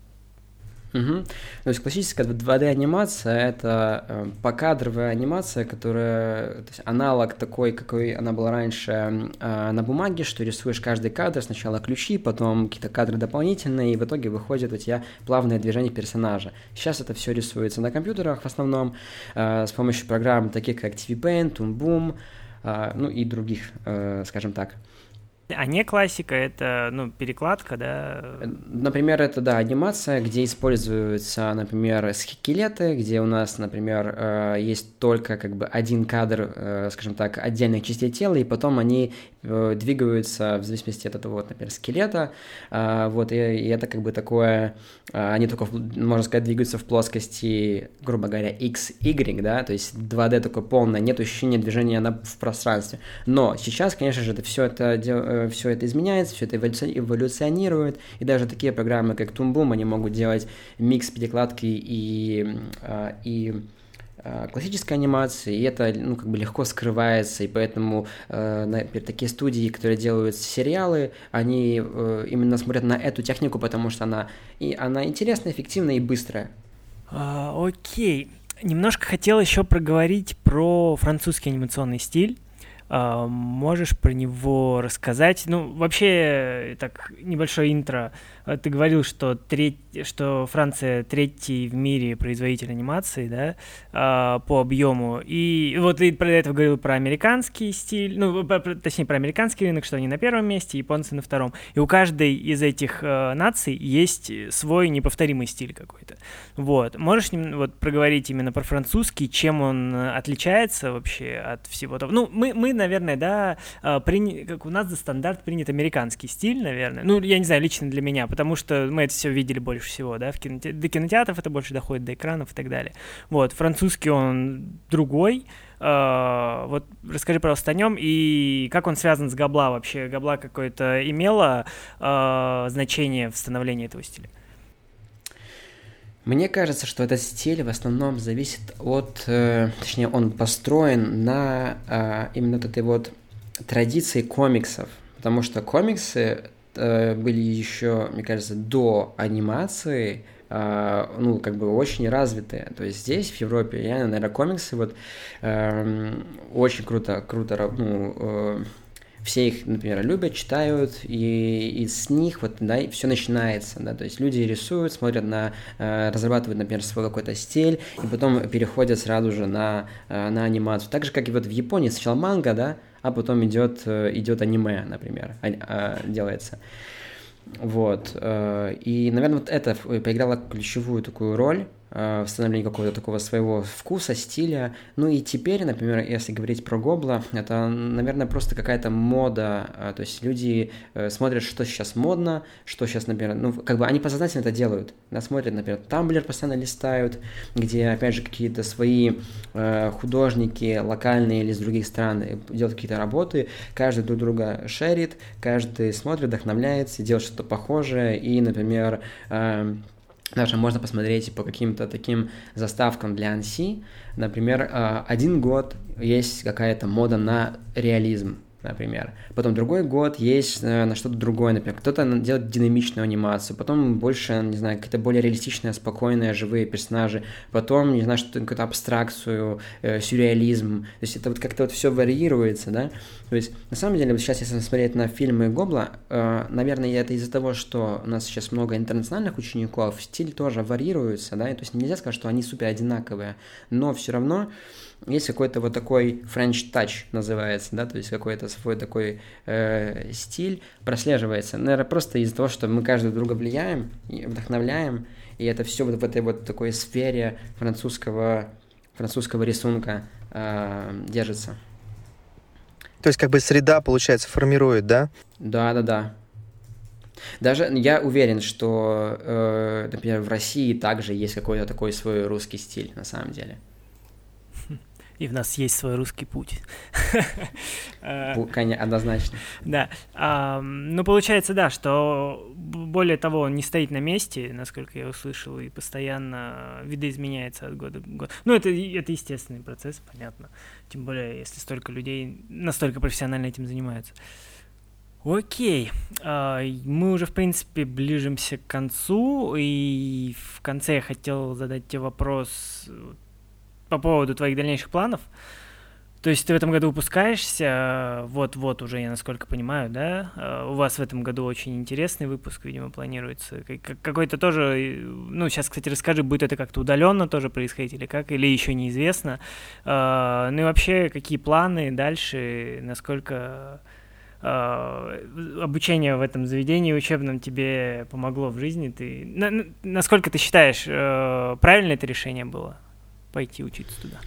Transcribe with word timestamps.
Угу. 0.93 1.23
То 1.63 1.69
есть 1.69 1.81
классическая 1.81 2.25
2D-анимация— 2.25 3.37
это 3.49 4.05
э, 4.07 4.25
покадровая 4.41 5.09
анимация, 5.09 5.65
которая... 5.65 6.61
То 6.61 6.67
есть 6.69 6.81
аналог 6.85 7.33
такой, 7.33 7.71
какой 7.71 8.13
она 8.13 8.33
была 8.33 8.51
раньше 8.51 9.29
э, 9.39 9.71
на 9.71 9.83
бумаге, 9.83 10.23
что 10.23 10.43
рисуешь 10.43 10.81
каждый 10.81 11.11
кадр, 11.11 11.41
сначала 11.43 11.79
ключи, 11.79 12.17
потом 12.17 12.67
какие-то 12.67 12.89
кадры 12.89 13.17
дополнительные, 13.17 13.93
и 13.93 13.97
в 13.97 14.03
итоге 14.03 14.29
выходит 14.29 14.73
у 14.73 14.77
тебя 14.77 15.03
плавное 15.25 15.59
движение 15.59 15.91
персонажа. 15.91 16.53
Сейчас 16.73 17.01
это 17.01 17.13
все 17.13 17.33
рисуется 17.33 17.81
на 17.81 17.91
компьютерах 17.91 18.41
в 18.41 18.45
основном, 18.45 18.95
э, 19.35 19.67
с 19.67 19.71
помощью 19.71 20.07
программ 20.07 20.49
таких 20.49 20.81
как 20.81 20.93
TV 20.93 21.19
Paint, 21.19 21.57
Toon 21.57 21.77
Boom, 21.77 22.15
э, 22.63 22.91
ну 22.95 23.09
и 23.09 23.25
других, 23.25 23.69
э, 23.85 24.23
скажем 24.25 24.53
так. 24.53 24.75
А 25.55 25.65
не 25.65 25.83
классика, 25.83 26.35
это, 26.35 26.89
ну, 26.91 27.09
перекладка, 27.09 27.75
да? 27.75 28.23
Например, 28.67 29.19
это, 29.19 29.41
да, 29.41 29.57
анимация, 29.57 30.21
где 30.21 30.43
используются, 30.43 31.51
например, 31.55 32.13
скелеты, 32.13 32.95
где 32.95 33.19
у 33.19 33.25
нас, 33.25 33.57
например, 33.57 34.13
э, 34.15 34.57
есть 34.59 34.99
только, 34.99 35.37
как 35.37 35.55
бы, 35.55 35.65
один 35.65 36.05
кадр, 36.05 36.53
э, 36.55 36.89
скажем 36.91 37.15
так, 37.15 37.39
отдельных 37.39 37.83
частей 37.83 38.11
тела, 38.11 38.35
и 38.35 38.43
потом 38.43 38.77
они 38.77 39.11
э, 39.41 39.73
двигаются 39.75 40.59
в 40.59 40.63
зависимости 40.63 41.07
от 41.07 41.15
этого, 41.15 41.33
вот, 41.33 41.49
например, 41.49 41.71
скелета, 41.71 42.31
вот, 42.69 43.31
и, 43.31 43.35
это, 43.35 43.87
как 43.87 44.01
бы, 44.03 44.11
такое, 44.11 44.75
они 45.13 45.47
только, 45.47 45.65
можно 45.65 46.23
сказать, 46.23 46.43
двигаются 46.43 46.77
в 46.77 46.83
плоскости, 46.83 47.89
грубо 48.01 48.27
говоря, 48.27 48.49
x, 48.49 48.91
y, 48.99 49.41
да, 49.41 49.63
то 49.63 49.73
есть 49.73 49.95
2D 49.95 50.41
такое 50.41 50.63
полное, 50.63 51.01
нет 51.01 51.19
ощущения 51.19 51.57
движения 51.57 51.99
в 52.01 52.37
пространстве. 52.37 52.99
Но 53.25 53.55
сейчас, 53.55 53.95
конечно 53.95 54.21
же, 54.21 54.33
это 54.33 54.43
все 54.43 54.65
это 54.65 54.97
все 55.47 55.69
это 55.69 55.85
изменяется, 55.85 56.35
все 56.35 56.45
это 56.45 56.57
эволюционирует, 56.57 57.99
и 58.19 58.25
даже 58.25 58.45
такие 58.45 58.71
программы, 58.71 59.15
как 59.15 59.31
Toon 59.31 59.73
они 59.73 59.85
могут 59.85 60.13
делать 60.13 60.47
микс 60.77 61.09
перекладки 61.09 61.65
и, 61.65 62.57
а, 62.81 63.15
и 63.23 63.61
а, 64.21 64.47
классической 64.47 64.93
анимации, 64.93 65.55
и 65.55 65.63
это 65.63 65.93
ну, 65.95 66.15
как 66.17 66.27
бы 66.27 66.37
легко 66.37 66.65
скрывается, 66.65 67.45
и 67.45 67.47
поэтому 67.47 68.05
э, 68.27 68.85
такие 69.05 69.29
студии, 69.29 69.69
которые 69.69 69.97
делают 69.97 70.35
сериалы, 70.35 71.11
они 71.31 71.81
э, 71.81 72.25
именно 72.29 72.57
смотрят 72.57 72.83
на 72.83 72.97
эту 72.97 73.21
технику, 73.21 73.59
потому 73.59 73.89
что 73.89 74.03
она, 74.03 74.27
и 74.59 74.75
она 74.77 75.05
интересная, 75.05 75.53
эффективная 75.53 75.95
и 75.95 75.99
быстрая. 76.01 76.51
А, 77.09 77.55
окей. 77.55 78.29
Немножко 78.61 79.05
хотел 79.05 79.39
еще 79.39 79.63
проговорить 79.63 80.35
про 80.43 80.97
французский 80.97 81.49
анимационный 81.49 81.99
стиль. 81.99 82.37
А, 82.89 83.27
можешь 83.27 83.97
про 83.97 84.11
него 84.11 84.81
рассказать? 84.81 85.43
Ну, 85.45 85.71
вообще, 85.73 86.75
так, 86.79 87.11
небольшое 87.21 87.71
интро. 87.71 88.11
А, 88.45 88.57
ты 88.57 88.71
говорил, 88.71 89.03
что, 89.03 89.35
треть, 89.35 89.77
что 90.03 90.47
Франция 90.51 91.03
третий 91.03 91.67
в 91.67 91.75
мире 91.75 92.15
производитель 92.15 92.71
анимации, 92.71 93.27
да, 93.27 93.55
а, 93.93 94.39
по 94.39 94.61
объему. 94.61 95.21
И 95.23 95.77
вот 95.79 95.97
ты 95.97 96.11
про 96.11 96.29
это 96.31 96.51
говорил 96.51 96.77
про 96.77 96.95
американский 96.95 97.71
стиль, 97.71 98.17
ну, 98.17 98.43
точнее, 98.43 99.05
про 99.05 99.17
американский 99.17 99.65
рынок, 99.65 99.85
что 99.85 99.97
они 99.97 100.07
на 100.07 100.17
первом 100.17 100.47
месте, 100.47 100.79
японцы 100.79 101.13
на 101.13 101.21
втором. 101.21 101.53
И 101.75 101.79
у 101.79 101.85
каждой 101.85 102.33
из 102.33 102.63
этих 102.63 103.03
наций 103.03 103.75
есть 103.75 104.31
свой 104.51 104.89
неповторимый 104.89 105.45
стиль 105.45 105.73
какой-то. 105.73 106.17
Вот. 106.55 106.97
Можешь 106.97 107.29
вот 107.31 107.75
проговорить 107.75 108.29
именно 108.31 108.51
про 108.51 108.63
французский, 108.63 109.29
чем 109.29 109.61
он 109.61 109.93
отличается 109.93 110.91
вообще 110.91 111.35
от 111.35 111.67
всего 111.67 111.99
того? 111.99 112.11
Ну, 112.11 112.27
мы, 112.31 112.53
мы 112.53 112.73
наверное, 112.79 113.15
да, 113.15 113.57
а, 113.81 113.99
приня... 113.99 114.45
как 114.45 114.65
у 114.65 114.69
нас 114.69 114.87
за 114.87 114.95
стандарт 114.95 115.43
принят 115.43 115.69
американский 115.69 116.27
стиль, 116.27 116.63
наверное. 116.63 117.03
Ну, 117.03 117.21
я 117.21 117.37
не 117.37 117.45
знаю, 117.45 117.61
лично 117.61 117.89
для 117.89 118.01
меня, 118.01 118.27
потому 118.27 118.55
что 118.55 118.87
мы 118.91 119.03
это 119.03 119.13
все 119.13 119.29
видели 119.29 119.59
больше 119.59 119.87
всего, 119.87 120.17
да, 120.17 120.31
в 120.31 120.39
киноте... 120.39 120.71
до 120.71 120.87
кинотеатров 120.89 121.37
это 121.37 121.49
больше 121.49 121.73
доходит, 121.73 122.05
до 122.05 122.13
экранов 122.13 122.51
и 122.51 122.55
так 122.55 122.69
далее. 122.69 122.93
Вот, 123.29 123.53
французский 123.53 124.09
он 124.09 124.79
другой, 124.89 125.45
Uh, 125.79 126.67
вот 126.67 126.85
расскажи, 127.09 127.39
пожалуйста, 127.39 127.71
о 127.71 127.73
нем 127.73 127.95
и 127.97 128.67
как 128.69 128.85
он 128.87 128.97
связан 128.97 129.29
с 129.29 129.33
Габла 129.33 129.69
вообще. 129.69 130.09
Габла 130.09 130.35
какое-то 130.35 131.09
имело 131.09 131.65
uh, 132.01 132.69
значение 132.69 133.29
в 133.29 133.37
становлении 133.37 133.85
этого 133.85 134.03
стиля? 134.03 134.29
Мне 136.29 136.47
кажется, 136.47 136.85
что 136.85 137.01
этот 137.01 137.19
стиль 137.21 137.63
в 137.63 137.69
основном 137.69 138.19
зависит 138.19 138.61
от, 138.77 139.23
э, 139.25 139.71
точнее, 139.79 140.09
он 140.09 140.29
построен 140.29 141.25
на 141.25 141.79
э, 141.87 142.27
именно 142.35 142.57
этой 142.57 142.83
вот 142.83 143.11
традиции 143.65 144.21
комиксов, 144.21 144.89
потому 145.17 145.41
что 145.41 145.63
комиксы 145.63 146.43
э, 146.75 147.15
были 147.15 147.39
еще, 147.39 148.09
мне 148.13 148.21
кажется, 148.21 148.53
до 148.53 149.15
анимации, 149.17 150.23
э, 150.51 151.05
ну, 151.17 151.39
как 151.39 151.55
бы 151.55 151.75
очень 151.75 152.07
развитые. 152.07 152.73
То 152.77 152.83
есть 152.83 152.99
здесь, 152.99 153.31
в 153.31 153.41
Европе, 153.41 153.83
я, 153.83 154.05
наверное, 154.05 154.29
комиксы 154.29 154.75
вот 154.75 154.93
э, 155.41 156.13
очень 156.53 156.85
круто, 156.85 157.23
круто, 157.27 157.73
ну, 157.75 158.13
э, 158.15 158.63
все 159.29 159.49
их, 159.49 159.67
например, 159.67 160.03
любят, 160.03 160.33
читают, 160.33 161.01
и, 161.03 161.69
и 161.83 161.87
с 161.87 162.09
них 162.09 162.41
вот, 162.41 162.55
да, 162.59 162.79
все 162.89 163.05
начинается, 163.05 163.79
да, 163.79 163.93
то 163.93 164.03
есть 164.03 164.19
люди 164.19 164.39
рисуют, 164.39 164.91
смотрят 164.91 165.23
на, 165.23 165.53
э, 165.77 166.09
разрабатывают, 166.09 166.57
например, 166.57 166.83
свой 166.83 167.05
какой-то 167.05 167.35
стиль, 167.35 167.79
и 168.03 168.07
потом 168.07 168.49
переходят 168.49 168.97
сразу 168.97 169.31
же 169.31 169.45
на, 169.45 169.85
э, 170.07 170.29
на 170.29 170.45
анимацию. 170.45 170.89
Так 170.89 171.05
же, 171.05 171.11
как 171.11 171.29
и 171.29 171.31
вот 171.31 171.45
в 171.45 171.49
Японии 171.51 171.89
сначала 171.89 172.15
манга, 172.15 172.55
да, 172.55 172.77
а 173.03 173.11
потом 173.11 173.45
идет, 173.45 173.81
э, 173.85 174.09
идет 174.15 174.41
аниме, 174.41 174.83
например, 174.89 175.35
а, 175.41 175.99
делается. 176.03 176.57
Вот. 177.59 178.15
И, 178.15 179.09
наверное, 179.11 179.39
вот 179.39 179.49
это 179.49 179.75
поиграло 179.75 180.37
ключевую 180.37 181.01
такую 181.01 181.35
роль 181.35 181.65
э, 181.91 182.25
становлении 182.27 182.63
какого-то 182.63 182.93
такого 182.93 183.17
своего 183.17 183.63
вкуса, 183.63 184.15
стиля. 184.15 184.75
Ну 184.95 185.07
и 185.07 185.21
теперь, 185.21 185.65
например, 185.65 185.99
если 185.99 186.31
говорить 186.31 186.63
про 186.63 186.77
Гобла, 186.77 187.23
это, 187.31 187.67
наверное, 187.67 188.27
просто 188.27 188.55
какая-то 188.55 188.89
мода, 188.89 189.69
э, 189.77 189.93
то 189.95 190.01
есть 190.01 190.23
люди 190.23 190.71
э, 190.93 191.09
смотрят, 191.09 191.43
что 191.43 191.65
сейчас 191.65 191.95
модно, 191.95 192.43
что 192.65 192.85
сейчас, 192.85 193.07
например, 193.07 193.35
ну, 193.35 193.53
как 193.53 193.77
бы 193.77 193.85
они 193.85 193.99
подсознательно 193.99 194.41
это 194.41 194.51
делают, 194.51 194.93
да, 195.11 195.21
смотрят, 195.21 195.53
например, 195.53 195.79
Тамблер 195.87 196.23
постоянно 196.23 196.59
листают, 196.59 197.19
где, 197.55 197.89
опять 197.89 198.15
же, 198.15 198.21
какие-то 198.21 198.63
свои 198.63 199.11
художники 199.99 200.77
локальные 200.77 201.41
или 201.41 201.51
из 201.51 201.57
других 201.57 201.85
стран 201.85 202.23
делают 202.49 202.75
какие-то 202.75 202.97
работы, 202.97 203.47
каждый 203.73 204.03
друг 204.03 204.19
друга 204.19 204.63
шерит, 204.67 205.17
каждый 205.41 205.93
смотрит, 205.93 206.27
вдохновляется, 206.27 207.03
делает 207.03 207.25
что-то 207.25 207.43
похожее, 207.43 208.19
и, 208.19 208.39
например, 208.41 209.01
э, 209.29 209.75
даже 210.35 210.57
можно 210.57 210.79
посмотреть 210.79 211.33
по 211.33 211.43
каким-то 211.43 211.87
таким 211.87 212.29
заставкам 212.55 213.15
для 213.15 213.33
анси. 213.33 213.83
Например, 214.15 214.61
э, 214.61 215.03
один 215.07 215.41
год 215.41 215.75
есть 215.99 216.43
какая-то 216.43 216.87
мода 216.87 217.17
на 217.17 217.57
реализм 217.75 218.37
например. 218.63 219.13
Потом 219.35 219.53
другой 219.53 219.83
год 219.83 220.19
есть 220.19 220.63
э, 220.63 220.85
на 220.85 220.95
что-то 220.95 221.15
другое, 221.15 221.53
например. 221.53 221.77
Кто-то 221.79 222.05
делает 222.19 222.49
динамичную 222.49 223.03
анимацию, 223.03 223.55
потом 223.55 223.99
больше, 223.99 224.33
не 224.43 224.57
знаю, 224.57 224.77
какие-то 224.77 224.97
более 224.97 225.21
реалистичные, 225.21 225.73
спокойные, 225.73 226.33
живые 226.33 226.65
персонажи, 226.65 227.23
потом, 227.51 227.93
не 227.93 228.01
знаю, 228.01 228.17
что-то, 228.17 228.41
какую-то 228.41 228.63
абстракцию, 228.63 229.59
э, 229.81 230.01
сюрреализм. 230.01 230.83
То 230.83 231.03
есть 231.03 231.15
это 231.15 231.29
вот 231.29 231.39
как-то 231.39 231.63
вот 231.63 231.71
все 231.71 231.91
варьируется, 231.91 232.71
да. 232.71 232.91
То 233.29 233.35
есть, 233.35 233.51
на 233.69 233.77
самом 233.77 233.97
деле, 233.97 234.11
вот 234.11 234.19
сейчас, 234.19 234.41
если 234.41 234.59
смотреть 234.59 234.95
на 234.95 235.07
фильмы 235.07 235.49
Гобла, 235.49 235.91
э, 236.09 236.45
наверное, 236.49 236.93
это 236.99 237.13
из-за 237.13 237.31
того, 237.31 237.53
что 237.53 238.01
у 238.03 238.09
нас 238.09 238.25
сейчас 238.25 238.51
много 238.51 238.75
интернациональных 238.75 239.37
учеников, 239.37 240.01
стиль 240.01 240.33
тоже 240.33 240.63
варьируется, 240.63 241.35
да, 241.35 241.49
и 241.49 241.53
то 241.53 241.61
есть 241.61 241.73
нельзя 241.73 241.95
сказать, 241.95 242.15
что 242.15 242.27
они 242.27 242.43
супер 242.43 242.67
одинаковые, 242.67 243.35
но 243.69 243.93
все 243.93 244.11
равно 244.11 244.49
есть 245.07 245.27
какой-то 245.27 245.61
вот 245.61 245.73
такой 245.73 246.23
French 246.33 246.71
touch 246.71 247.05
называется, 247.11 247.69
да, 247.71 247.85
то 247.85 247.97
есть 247.97 248.09
какой-то 248.09 248.49
свой 248.49 248.75
такой 248.75 249.21
э, 249.45 250.11
стиль 250.11 250.61
прослеживается. 250.83 251.57
Наверное, 251.57 251.85
просто 251.85 252.19
из-за 252.19 252.35
того, 252.35 252.49
что 252.49 252.67
мы 252.67 252.83
каждый 252.83 253.11
друга 253.11 253.33
влияем, 253.33 253.91
и 254.09 254.25
вдохновляем, 254.25 255.07
и 255.37 255.45
это 255.45 255.63
все 255.63 255.85
вот 255.85 255.95
в 255.95 256.03
этой 256.03 256.21
вот 256.21 256.45
такой 256.45 256.73
сфере 256.73 257.39
французского, 257.57 258.49
французского 258.95 259.43
рисунка 259.43 260.03
э, 260.31 260.91
держится. 261.07 261.55
То 263.01 263.07
есть 263.07 263.17
как 263.17 263.29
бы 263.29 263.39
среда, 263.39 263.79
получается, 263.79 264.27
формирует, 264.27 264.85
да? 264.85 265.09
Да, 265.39 265.73
да, 265.73 265.81
да. 265.81 266.15
Даже 267.39 267.69
я 267.73 268.01
уверен, 268.01 268.41
что, 268.41 269.17
э, 269.19 269.89
например, 269.91 270.21
в 270.21 270.27
России 270.27 270.73
также 270.73 271.13
есть 271.13 271.35
какой-то 271.35 271.65
такой 271.65 271.93
свой 271.93 272.27
русский 272.27 272.57
стиль, 272.57 272.91
на 272.95 273.05
самом 273.05 273.31
деле 273.31 273.57
и 275.19 275.27
в 275.27 275.33
нас 275.33 275.57
есть 275.57 275.75
свой 275.75 275.95
русский 275.95 276.25
путь. 276.25 276.61
Конечно, 278.01 278.83
однозначно. 278.83 279.37
Да. 279.61 279.89
Ну, 280.61 281.03
получается, 281.03 281.53
да, 281.53 281.69
что 281.69 282.51
более 282.55 283.17
того, 283.17 283.49
не 283.49 283.61
стоит 283.61 283.91
на 283.91 283.99
месте, 283.99 284.51
насколько 284.53 284.97
я 284.97 285.07
услышал, 285.07 285.59
и 285.59 285.69
постоянно 285.69 286.79
видоизменяется 286.83 287.67
от 287.67 287.75
года 287.75 287.99
к 287.99 288.07
году. 288.07 288.31
Ну, 288.45 288.55
это, 288.55 288.69
это 288.69 289.11
естественный 289.11 289.61
процесс, 289.61 290.01
понятно. 290.11 290.49
Тем 290.87 291.05
более, 291.05 291.39
если 291.39 291.59
столько 291.59 291.91
людей 291.91 292.45
настолько 292.47 293.01
профессионально 293.01 293.47
этим 293.47 293.67
занимаются. 293.67 294.13
Окей, 295.25 295.91
а, 296.23 296.61
мы 296.85 297.11
уже, 297.11 297.25
в 297.25 297.33
принципе, 297.33 297.83
ближимся 297.83 298.57
к 298.57 298.65
концу, 298.67 299.55
и 299.57 300.33
в 300.37 300.61
конце 300.61 300.95
я 300.95 301.01
хотел 301.01 301.55
задать 301.55 301.89
тебе 301.89 301.99
вопрос 301.99 302.89
по 303.89 303.97
поводу 303.97 304.35
твоих 304.35 304.55
дальнейших 304.55 304.89
планов. 304.89 305.21
То 306.21 306.29
есть 306.29 306.45
ты 306.45 306.53
в 306.53 306.55
этом 306.57 306.69
году 306.69 306.87
выпускаешься, 306.87 308.23
вот-вот 308.25 308.81
уже, 308.81 308.99
я 308.99 309.09
насколько 309.09 309.47
понимаю, 309.47 309.89
да? 309.89 310.33
А, 310.35 310.69
у 310.69 310.73
вас 310.73 310.99
в 310.99 311.01
этом 311.01 311.23
году 311.23 311.45
очень 311.45 311.77
интересный 311.77 312.27
выпуск, 312.27 312.65
видимо, 312.65 312.89
планируется. 312.89 313.63
Какой-то 314.01 314.37
тоже, 314.37 314.99
ну, 315.01 315.47
сейчас, 315.47 315.69
кстати, 315.69 315.87
расскажи, 315.87 316.23
будет 316.23 316.43
это 316.43 316.57
как-то 316.57 316.81
удаленно 316.81 317.29
тоже 317.29 317.49
происходить 317.49 317.93
или 317.93 318.05
как, 318.05 318.33
или 318.33 318.47
еще 318.47 318.73
неизвестно. 318.73 319.39
А, 319.85 320.51
ну 320.51 320.61
и 320.61 320.63
вообще, 320.65 321.09
какие 321.09 321.37
планы 321.37 321.89
дальше, 321.89 322.79
насколько 322.81 323.81
а, 324.41 325.17
обучение 325.61 326.17
в 326.17 326.21
этом 326.21 326.45
заведении 326.45 326.91
учебном 326.91 327.39
тебе 327.39 328.07
помогло 328.11 328.49
в 328.49 328.59
жизни? 328.59 328.89
Ты, 328.89 329.73
насколько 329.83 330.29
ты 330.29 330.37
считаешь, 330.37 330.83
э, 330.85 331.55
правильно 331.61 331.93
это 331.93 332.05
решение 332.05 332.43
было? 332.43 332.77
Пойти 333.31 333.63
учиться 333.63 334.01
туда? 334.01 334.17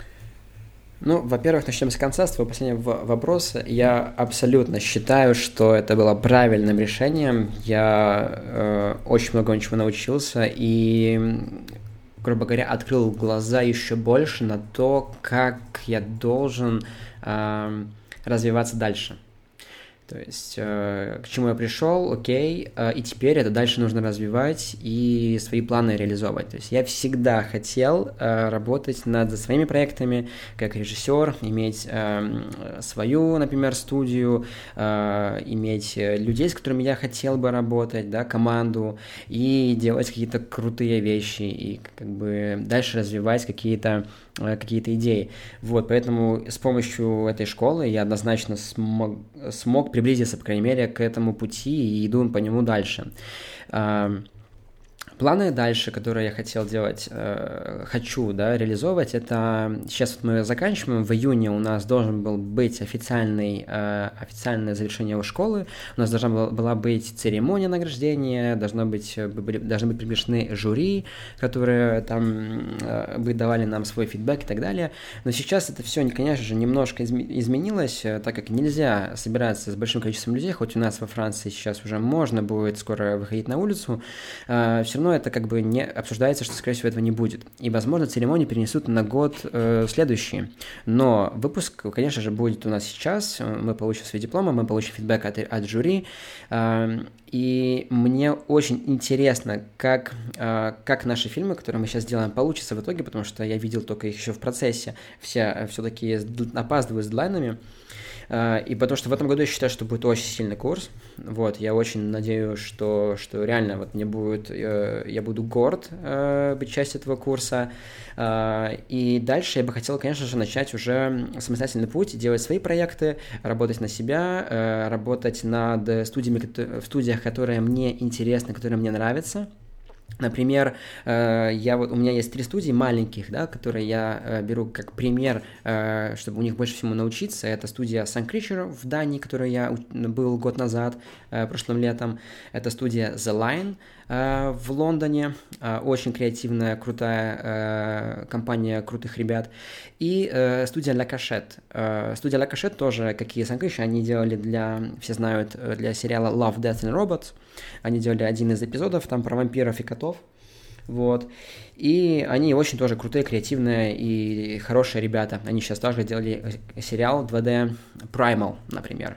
Ну, 1.05 1.21
во-первых, 1.21 1.67
начнем 1.67 1.91
с 1.91 1.97
конца, 1.97 2.29
с 2.29 2.33
твоего 2.33 2.49
последнего 2.49 3.05
вопроса. 3.05 3.65
Я 3.67 4.15
абсолютно 4.17 4.79
считаю, 4.79 5.35
что 5.35 5.75
это 5.75 5.97
было 5.97 6.15
правильным 6.15 6.79
решением. 6.79 7.51
Я 7.65 8.31
э, 8.37 8.97
очень 9.05 9.31
много 9.33 9.59
чего 9.59 9.77
научился 9.77 10.45
и, 10.45 11.21
грубо 12.23 12.45
говоря, 12.47 12.69
открыл 12.69 13.11
глаза 13.11 13.63
еще 13.63 13.97
больше 13.97 14.45
на 14.45 14.59
то, 14.59 15.13
как 15.23 15.59
я 15.87 16.01
должен 16.01 16.85
э, 17.23 17.85
развиваться 18.25 18.77
дальше. 18.77 19.19
То 20.13 20.19
есть, 20.19 20.57
э, 20.59 21.21
к 21.23 21.29
чему 21.29 21.49
я 21.49 21.55
пришел, 21.55 22.13
окей, 22.13 22.69
э, 22.77 22.93
и 22.93 23.03
теперь 23.03 23.39
это 23.39 23.49
дальше 23.49 23.81
нужно 23.81 24.03
развивать 24.03 24.77
и 24.83 25.39
свои 25.41 25.63
планы 25.63 25.93
реализовывать. 25.93 26.51
То 26.51 26.57
есть, 26.57 26.71
я 26.71 26.85
всегда 26.85 27.43
хотел 27.43 28.11
э, 28.19 28.51
работать 28.51 29.07
над 29.07 29.33
своими 29.39 29.65
проектами 29.65 30.29
как 30.59 30.77
режиссер, 30.77 31.37
иметь 31.41 31.89
свою, 32.81 33.39
например, 33.39 33.75
студию, 33.75 34.45
иметь 34.77 35.97
людей, 35.97 36.49
с 36.49 36.55
которыми 36.55 36.83
я 36.83 36.95
хотел 36.95 37.39
бы 37.39 37.51
работать, 37.51 38.11
да, 38.11 38.25
команду, 38.25 38.99
и 39.29 39.75
делать 39.79 40.09
какие-то 40.09 40.41
крутые 40.41 41.01
вещи, 41.01 41.43
и 41.43 41.81
как 41.97 42.09
бы 42.09 42.59
дальше 42.61 42.99
развивать 42.99 43.47
какие-то 43.47 44.07
какие-то 44.35 44.95
идеи. 44.95 45.31
Вот, 45.61 45.89
поэтому 45.89 46.45
с 46.49 46.57
помощью 46.57 47.27
этой 47.27 47.45
школы 47.45 47.87
я 47.87 48.03
однозначно 48.03 48.57
смог, 48.57 49.19
смог 49.51 49.93
приблизиться, 50.03 50.37
по 50.37 50.45
крайней 50.45 50.63
мере, 50.63 50.89
к 50.89 51.01
этому 51.01 51.33
пути 51.33 51.71
и 51.71 52.07
иду 52.07 52.29
по 52.29 52.39
нему 52.39 52.63
дальше. 52.63 53.13
Планы 55.23 55.53
дальше, 55.53 55.93
которые 55.93 56.27
я 56.27 56.33
хотел 56.33 56.67
делать, 56.67 57.07
э, 57.09 57.85
хочу, 57.87 58.33
да, 58.33 58.59
реализовывать, 58.59 59.15
это 59.15 59.81
сейчас 59.89 60.17
вот 60.17 60.25
мы 60.25 60.43
заканчиваем, 60.43 61.05
в 61.05 61.13
июне 61.13 61.49
у 61.49 61.61
нас 61.61 61.85
должен 61.85 62.25
был 62.25 62.37
быть 62.37 62.83
официальный, 62.83 63.65
э, 63.65 64.11
официальное 64.19 64.75
завершение 64.75 65.23
школы, 65.23 65.69
у 65.97 66.01
нас 66.01 66.11
должна 66.11 66.29
была, 66.29 66.51
была 66.51 66.75
быть 66.75 67.17
церемония 67.17 67.69
награждения, 67.69 68.57
должно 68.57 68.85
быть, 68.85 69.17
э, 69.17 69.29
были, 69.29 69.59
должны 69.59 69.87
быть 69.87 69.99
приглашены 69.99 70.49
жюри, 70.57 71.05
которые 71.39 72.01
там 72.01 72.79
э, 72.81 73.19
бы 73.19 73.33
давали 73.33 73.65
нам 73.65 73.85
свой 73.85 74.07
фидбэк 74.07 74.43
и 74.43 74.47
так 74.47 74.61
далее, 74.61 74.91
но 75.23 75.31
сейчас 75.31 75.71
это 75.71 75.85
все, 75.85 76.05
конечно 76.11 76.45
же, 76.45 76.57
немножко 76.57 77.05
изменилось, 77.05 78.05
э, 78.05 78.19
так 78.19 78.35
как 78.35 78.51
нельзя 78.51 79.13
собираться 79.15 79.71
с 79.71 79.77
большим 79.77 80.01
количеством 80.01 80.35
людей, 80.35 80.51
хоть 80.51 80.75
у 80.75 80.81
нас 80.81 81.01
во 81.01 81.07
Франции 81.07 81.49
сейчас 81.49 81.85
уже 81.85 82.01
можно 82.01 82.43
будет 82.43 82.77
скоро 82.77 83.19
выходить 83.19 83.47
на 83.47 83.57
улицу, 83.57 84.03
э, 84.49 84.83
все 84.85 84.99
равно 84.99 85.12
это 85.13 85.31
как 85.31 85.49
бы 85.49 85.63
не 85.63 85.85
обсуждается, 85.85 86.45
что, 86.45 86.55
скорее 86.55 86.75
всего, 86.75 86.89
этого 86.89 87.03
не 87.03 87.11
будет. 87.11 87.43
И, 87.59 87.71
возможно, 87.71 88.07
церемонию 88.07 88.49
перенесут 88.49 88.89
на 88.89 89.03
год 89.03 89.41
э, 89.45 89.87
следующий. 89.89 90.51
Но 90.87 91.33
выпуск, 91.37 91.85
конечно 91.93 92.23
же, 92.23 92.31
будет 92.31 92.67
у 92.67 92.69
нас 92.69 92.85
сейчас. 92.85 93.41
Мы 93.41 93.75
получим 93.75 94.05
свои 94.05 94.21
дипломы, 94.21 94.53
мы 94.53 94.67
получим 94.67 94.95
фидбэк 94.95 95.25
от, 95.25 95.39
от 95.39 95.65
жюри. 95.65 96.07
Э, 96.51 97.01
и 97.33 97.87
мне 97.89 98.33
очень 98.33 98.83
интересно, 98.87 99.63
как, 99.77 100.13
э, 100.37 100.75
как 100.85 101.05
наши 101.05 101.29
фильмы, 101.29 101.55
которые 101.55 101.81
мы 101.81 101.87
сейчас 101.87 102.05
делаем, 102.05 102.31
получатся 102.31 102.75
в 102.75 102.81
итоге, 102.81 103.05
потому 103.05 103.25
что 103.25 103.43
я 103.45 103.57
видел 103.57 103.81
только 103.81 104.09
их 104.09 104.17
еще 104.17 104.33
в 104.33 104.39
процессе. 104.39 104.95
Все 105.21 105.67
все-таки 105.71 106.19
опаздывают 106.55 107.07
с 107.07 107.09
дедлайнами. 107.09 107.59
И 108.33 108.75
потому 108.75 108.97
что 108.97 109.11
в 109.11 109.13
этом 109.13 109.29
году 109.29 109.43
я 109.43 109.47
считаю, 109.47 109.69
что 109.69 109.85
будет 109.85 110.05
очень 110.05 110.25
сильный 110.25 110.57
курс. 110.57 110.89
Вот, 111.19 111.59
я 111.59 111.75
очень 111.75 112.01
надеюсь, 112.01 112.59
что, 112.59 113.17
что 113.19 113.45
реально 113.45 113.77
вот 113.77 113.95
мне 113.95 114.05
будет, 114.05 114.51
э, 114.51 115.05
я 115.07 115.21
буду 115.21 115.43
горд 115.43 115.89
э, 115.91 116.57
быть 116.59 116.71
частью 116.71 117.01
этого 117.01 117.17
курса. 117.17 117.71
А, 118.17 118.73
и 118.89 119.19
дальше 119.19 119.59
я 119.59 119.65
бы 119.65 119.73
хотел, 119.73 119.99
конечно 119.99 120.27
же, 120.27 120.37
начать 120.37 120.73
уже 120.75 121.29
самостоятельный 121.39 121.89
путь, 121.89 122.17
делать 122.17 122.41
свои 122.41 122.59
проекты, 122.59 123.19
работать 123.43 123.81
на 123.81 123.89
себя, 123.89 124.47
э, 124.49 124.89
работать 124.89 125.45
над 125.45 126.07
студиями, 126.07 126.41
в 126.81 126.85
студиях, 126.85 127.23
которые 127.23 127.61
мне 127.61 128.03
интересны, 128.03 128.55
которые 128.55 128.79
мне 128.79 128.91
нравятся. 128.91 129.49
Например, 130.19 130.77
э, 131.05 131.51
я 131.53 131.77
вот 131.77 131.91
у 131.91 131.97
меня 131.97 132.13
есть 132.13 132.33
три 132.33 132.43
студии 132.43 132.71
маленьких, 132.71 133.31
да, 133.31 133.47
которые 133.47 133.87
я 133.87 134.23
э, 134.25 134.43
беру 134.43 134.67
как 134.67 134.93
пример, 134.93 135.43
э, 135.65 136.15
чтобы 136.17 136.39
у 136.39 136.43
них 136.43 136.57
больше 136.57 136.75
всему 136.75 136.95
научиться. 136.95 137.49
Это 137.49 137.67
студия 137.67 138.05
Sun 138.05 138.29
Creature 138.29 138.67
в 138.69 138.87
Дании, 138.87 139.19
которой 139.19 139.51
я 139.51 139.77
был 139.91 140.39
год 140.39 140.59
назад, 140.59 140.97
прошлым 141.31 141.79
летом. 141.79 142.19
Это 142.53 142.71
студия 142.71 143.15
The 143.15 143.33
Line 143.33 143.77
в 144.13 144.71
Лондоне. 144.71 145.35
Э, 145.61 145.79
очень 145.79 146.13
креативная, 146.13 146.77
крутая 146.77 147.41
э, 147.43 148.27
компания 148.27 148.83
крутых 148.83 149.17
ребят. 149.17 149.49
И 149.99 150.29
э, 150.31 150.67
студия 150.67 150.93
La 150.95 151.09
Cachette. 151.09 151.53
Э, 151.71 152.15
студия 152.17 152.39
La 152.39 152.51
Cachette 152.51 152.75
тоже, 152.75 153.15
как 153.15 153.37
и 153.37 153.45
Санкыш, 153.45 153.79
они 153.79 154.03
делали 154.03 154.37
для, 154.37 154.83
все 155.01 155.15
знают, 155.15 155.53
э, 155.55 155.77
для 155.77 155.95
сериала 155.95 156.35
Love, 156.35 156.59
Death 156.61 156.83
and 156.83 156.93
Robots. 156.93 157.33
Они 157.83 158.01
делали 158.01 158.25
один 158.25 158.51
из 158.53 158.63
эпизодов 158.63 159.07
там 159.07 159.23
про 159.23 159.37
вампиров 159.37 159.81
и 159.81 159.83
котов. 159.83 160.17
Вот. 160.89 161.27
И 161.77 162.27
они 162.29 162.55
очень 162.55 162.77
тоже 162.77 162.97
крутые, 162.97 163.25
креативные 163.25 163.97
и 163.97 164.59
хорошие 164.59 165.01
ребята. 165.01 165.41
Они 165.47 165.61
сейчас 165.61 165.79
тоже 165.79 166.05
делали 166.05 166.61
сериал 166.81 167.25
2D 167.25 167.77
Primal, 168.13 168.57
например. 168.69 169.17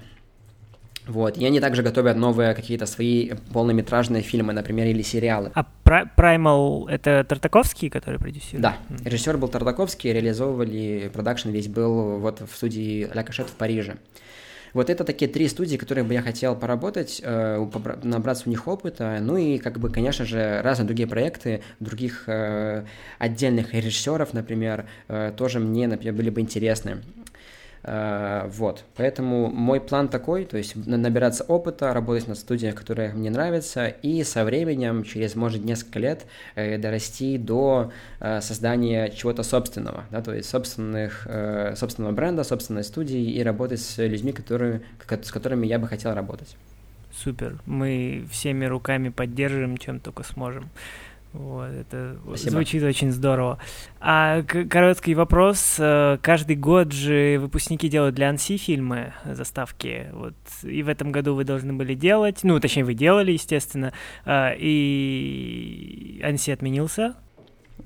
Вот, 1.08 1.38
и 1.38 1.45
они 1.45 1.60
также 1.60 1.84
готовят 1.84 2.18
новые 2.18 2.53
какие-то 2.53 2.86
свои 2.86 3.32
полнометражные 3.53 4.24
фильмы, 4.24 4.53
например, 4.53 4.88
или 4.88 5.01
сериалы. 5.01 5.51
А 5.53 5.66
Primal— 5.86 6.88
это 6.89 7.24
Тартаковский, 7.28 7.89
который 7.89 8.20
продюсирует? 8.20 8.62
Да, 8.62 8.78
режиссер 9.03 9.38
был 9.38 9.47
Тартаковский, 9.47 10.12
реализовывали, 10.12 11.10
продакшн 11.14 11.49
весь 11.49 11.68
был 11.68 12.18
вот 12.18 12.41
в 12.41 12.56
студии 12.56 13.08
Ля 13.14 13.24
Кашет 13.24 13.47
в 13.47 13.53
Париже. 13.53 13.97
Вот 14.76 14.89
это 14.89 15.06
такие 15.06 15.32
три 15.32 15.47
студии, 15.47 15.78
которые 15.78 16.03
бы 16.03 16.14
я 16.14 16.22
хотел 16.22 16.53
поработать, 16.53 17.22
э, 17.24 17.66
набраться 18.03 18.43
у 18.47 18.49
них 18.49 18.68
опыта, 18.68 19.20
ну 19.22 19.38
и, 19.38 19.58
как 19.58 19.80
бы, 19.80 19.89
конечно 19.89 20.26
же, 20.26 20.62
разные 20.62 20.86
другие 20.86 21.08
проекты, 21.08 21.62
других 21.80 22.26
э, 22.28 22.84
отдельных 23.18 23.74
режиссеров, 23.74 24.34
например, 24.34 24.86
э, 25.08 25.32
тоже 25.38 25.62
мне, 25.62 25.88
например, 25.88 26.14
были 26.14 26.30
бы 26.30 26.41
интересны. 26.41 26.97
Э, 27.88 28.48
вот, 28.48 28.84
поэтому 28.96 29.52
мой 29.52 29.80
план 29.80 30.08
такой, 30.08 30.46
то 30.46 30.58
есть 30.58 30.76
набираться 30.76 31.44
опыта, 31.44 31.94
работать 31.94 32.28
на 32.28 32.34
студиях, 32.34 32.74
которые 32.74 33.14
мне 33.14 33.30
нравятся, 33.30 33.88
и 33.88 34.24
со 34.24 34.44
временем, 34.44 35.04
через, 35.04 35.36
может, 35.36 35.64
несколько 35.64 36.00
лет, 36.00 36.26
э, 36.56 36.80
дорасти 36.80 37.38
до 37.38 37.92
э, 38.20 38.42
создания 38.42 39.10
чего-то 39.12 39.44
собственного, 39.44 40.06
да, 40.10 40.24
то 40.24 40.34
есть 40.34 40.50
собственных, 40.50 41.28
собственного 41.76 42.12
бренда, 42.12 42.44
собственной 42.44 42.84
студии 42.84 43.34
и 43.34 43.44
работать 43.44 43.80
с 43.80 44.04
людьми, 44.04 44.32
которые, 44.32 44.82
с 45.08 45.32
которыми 45.32 45.68
я 45.68 45.78
бы 45.78 45.88
хотел 45.88 46.14
работать. 46.14 46.58
Супер, 47.14 47.60
мы 47.66 48.26
всеми 48.32 48.66
руками 48.66 49.10
поддержим, 49.10 49.78
чем 49.78 50.00
только 50.00 50.24
сможем. 50.24 50.70
Вот, 51.38 51.70
это 51.70 52.18
Спасибо. 52.26 52.52
звучит 52.52 52.84
очень 52.84 53.12
здорово. 53.12 53.60
А 54.00 54.42
короткий 54.44 55.16
вопрос. 55.16 55.76
Э, 55.80 56.18
каждый 56.22 56.56
год 56.56 56.94
же 56.94 57.38
выпускники 57.40 57.90
делают 57.90 58.16
для 58.16 58.30
Анси 58.30 58.58
фильмы, 58.58 59.14
заставки. 59.26 60.08
Вот. 60.14 60.36
И 60.64 60.82
в 60.82 60.90
этом 60.90 61.12
году 61.12 61.36
вы 61.36 61.44
должны 61.44 61.74
были 61.74 61.94
делать, 61.94 62.40
ну, 62.44 62.60
точнее, 62.60 62.86
вы 62.86 62.94
делали, 62.94 63.34
естественно, 63.34 63.92
э, 64.26 64.56
и 64.58 66.22
Анси 66.24 66.52
отменился. 66.52 67.16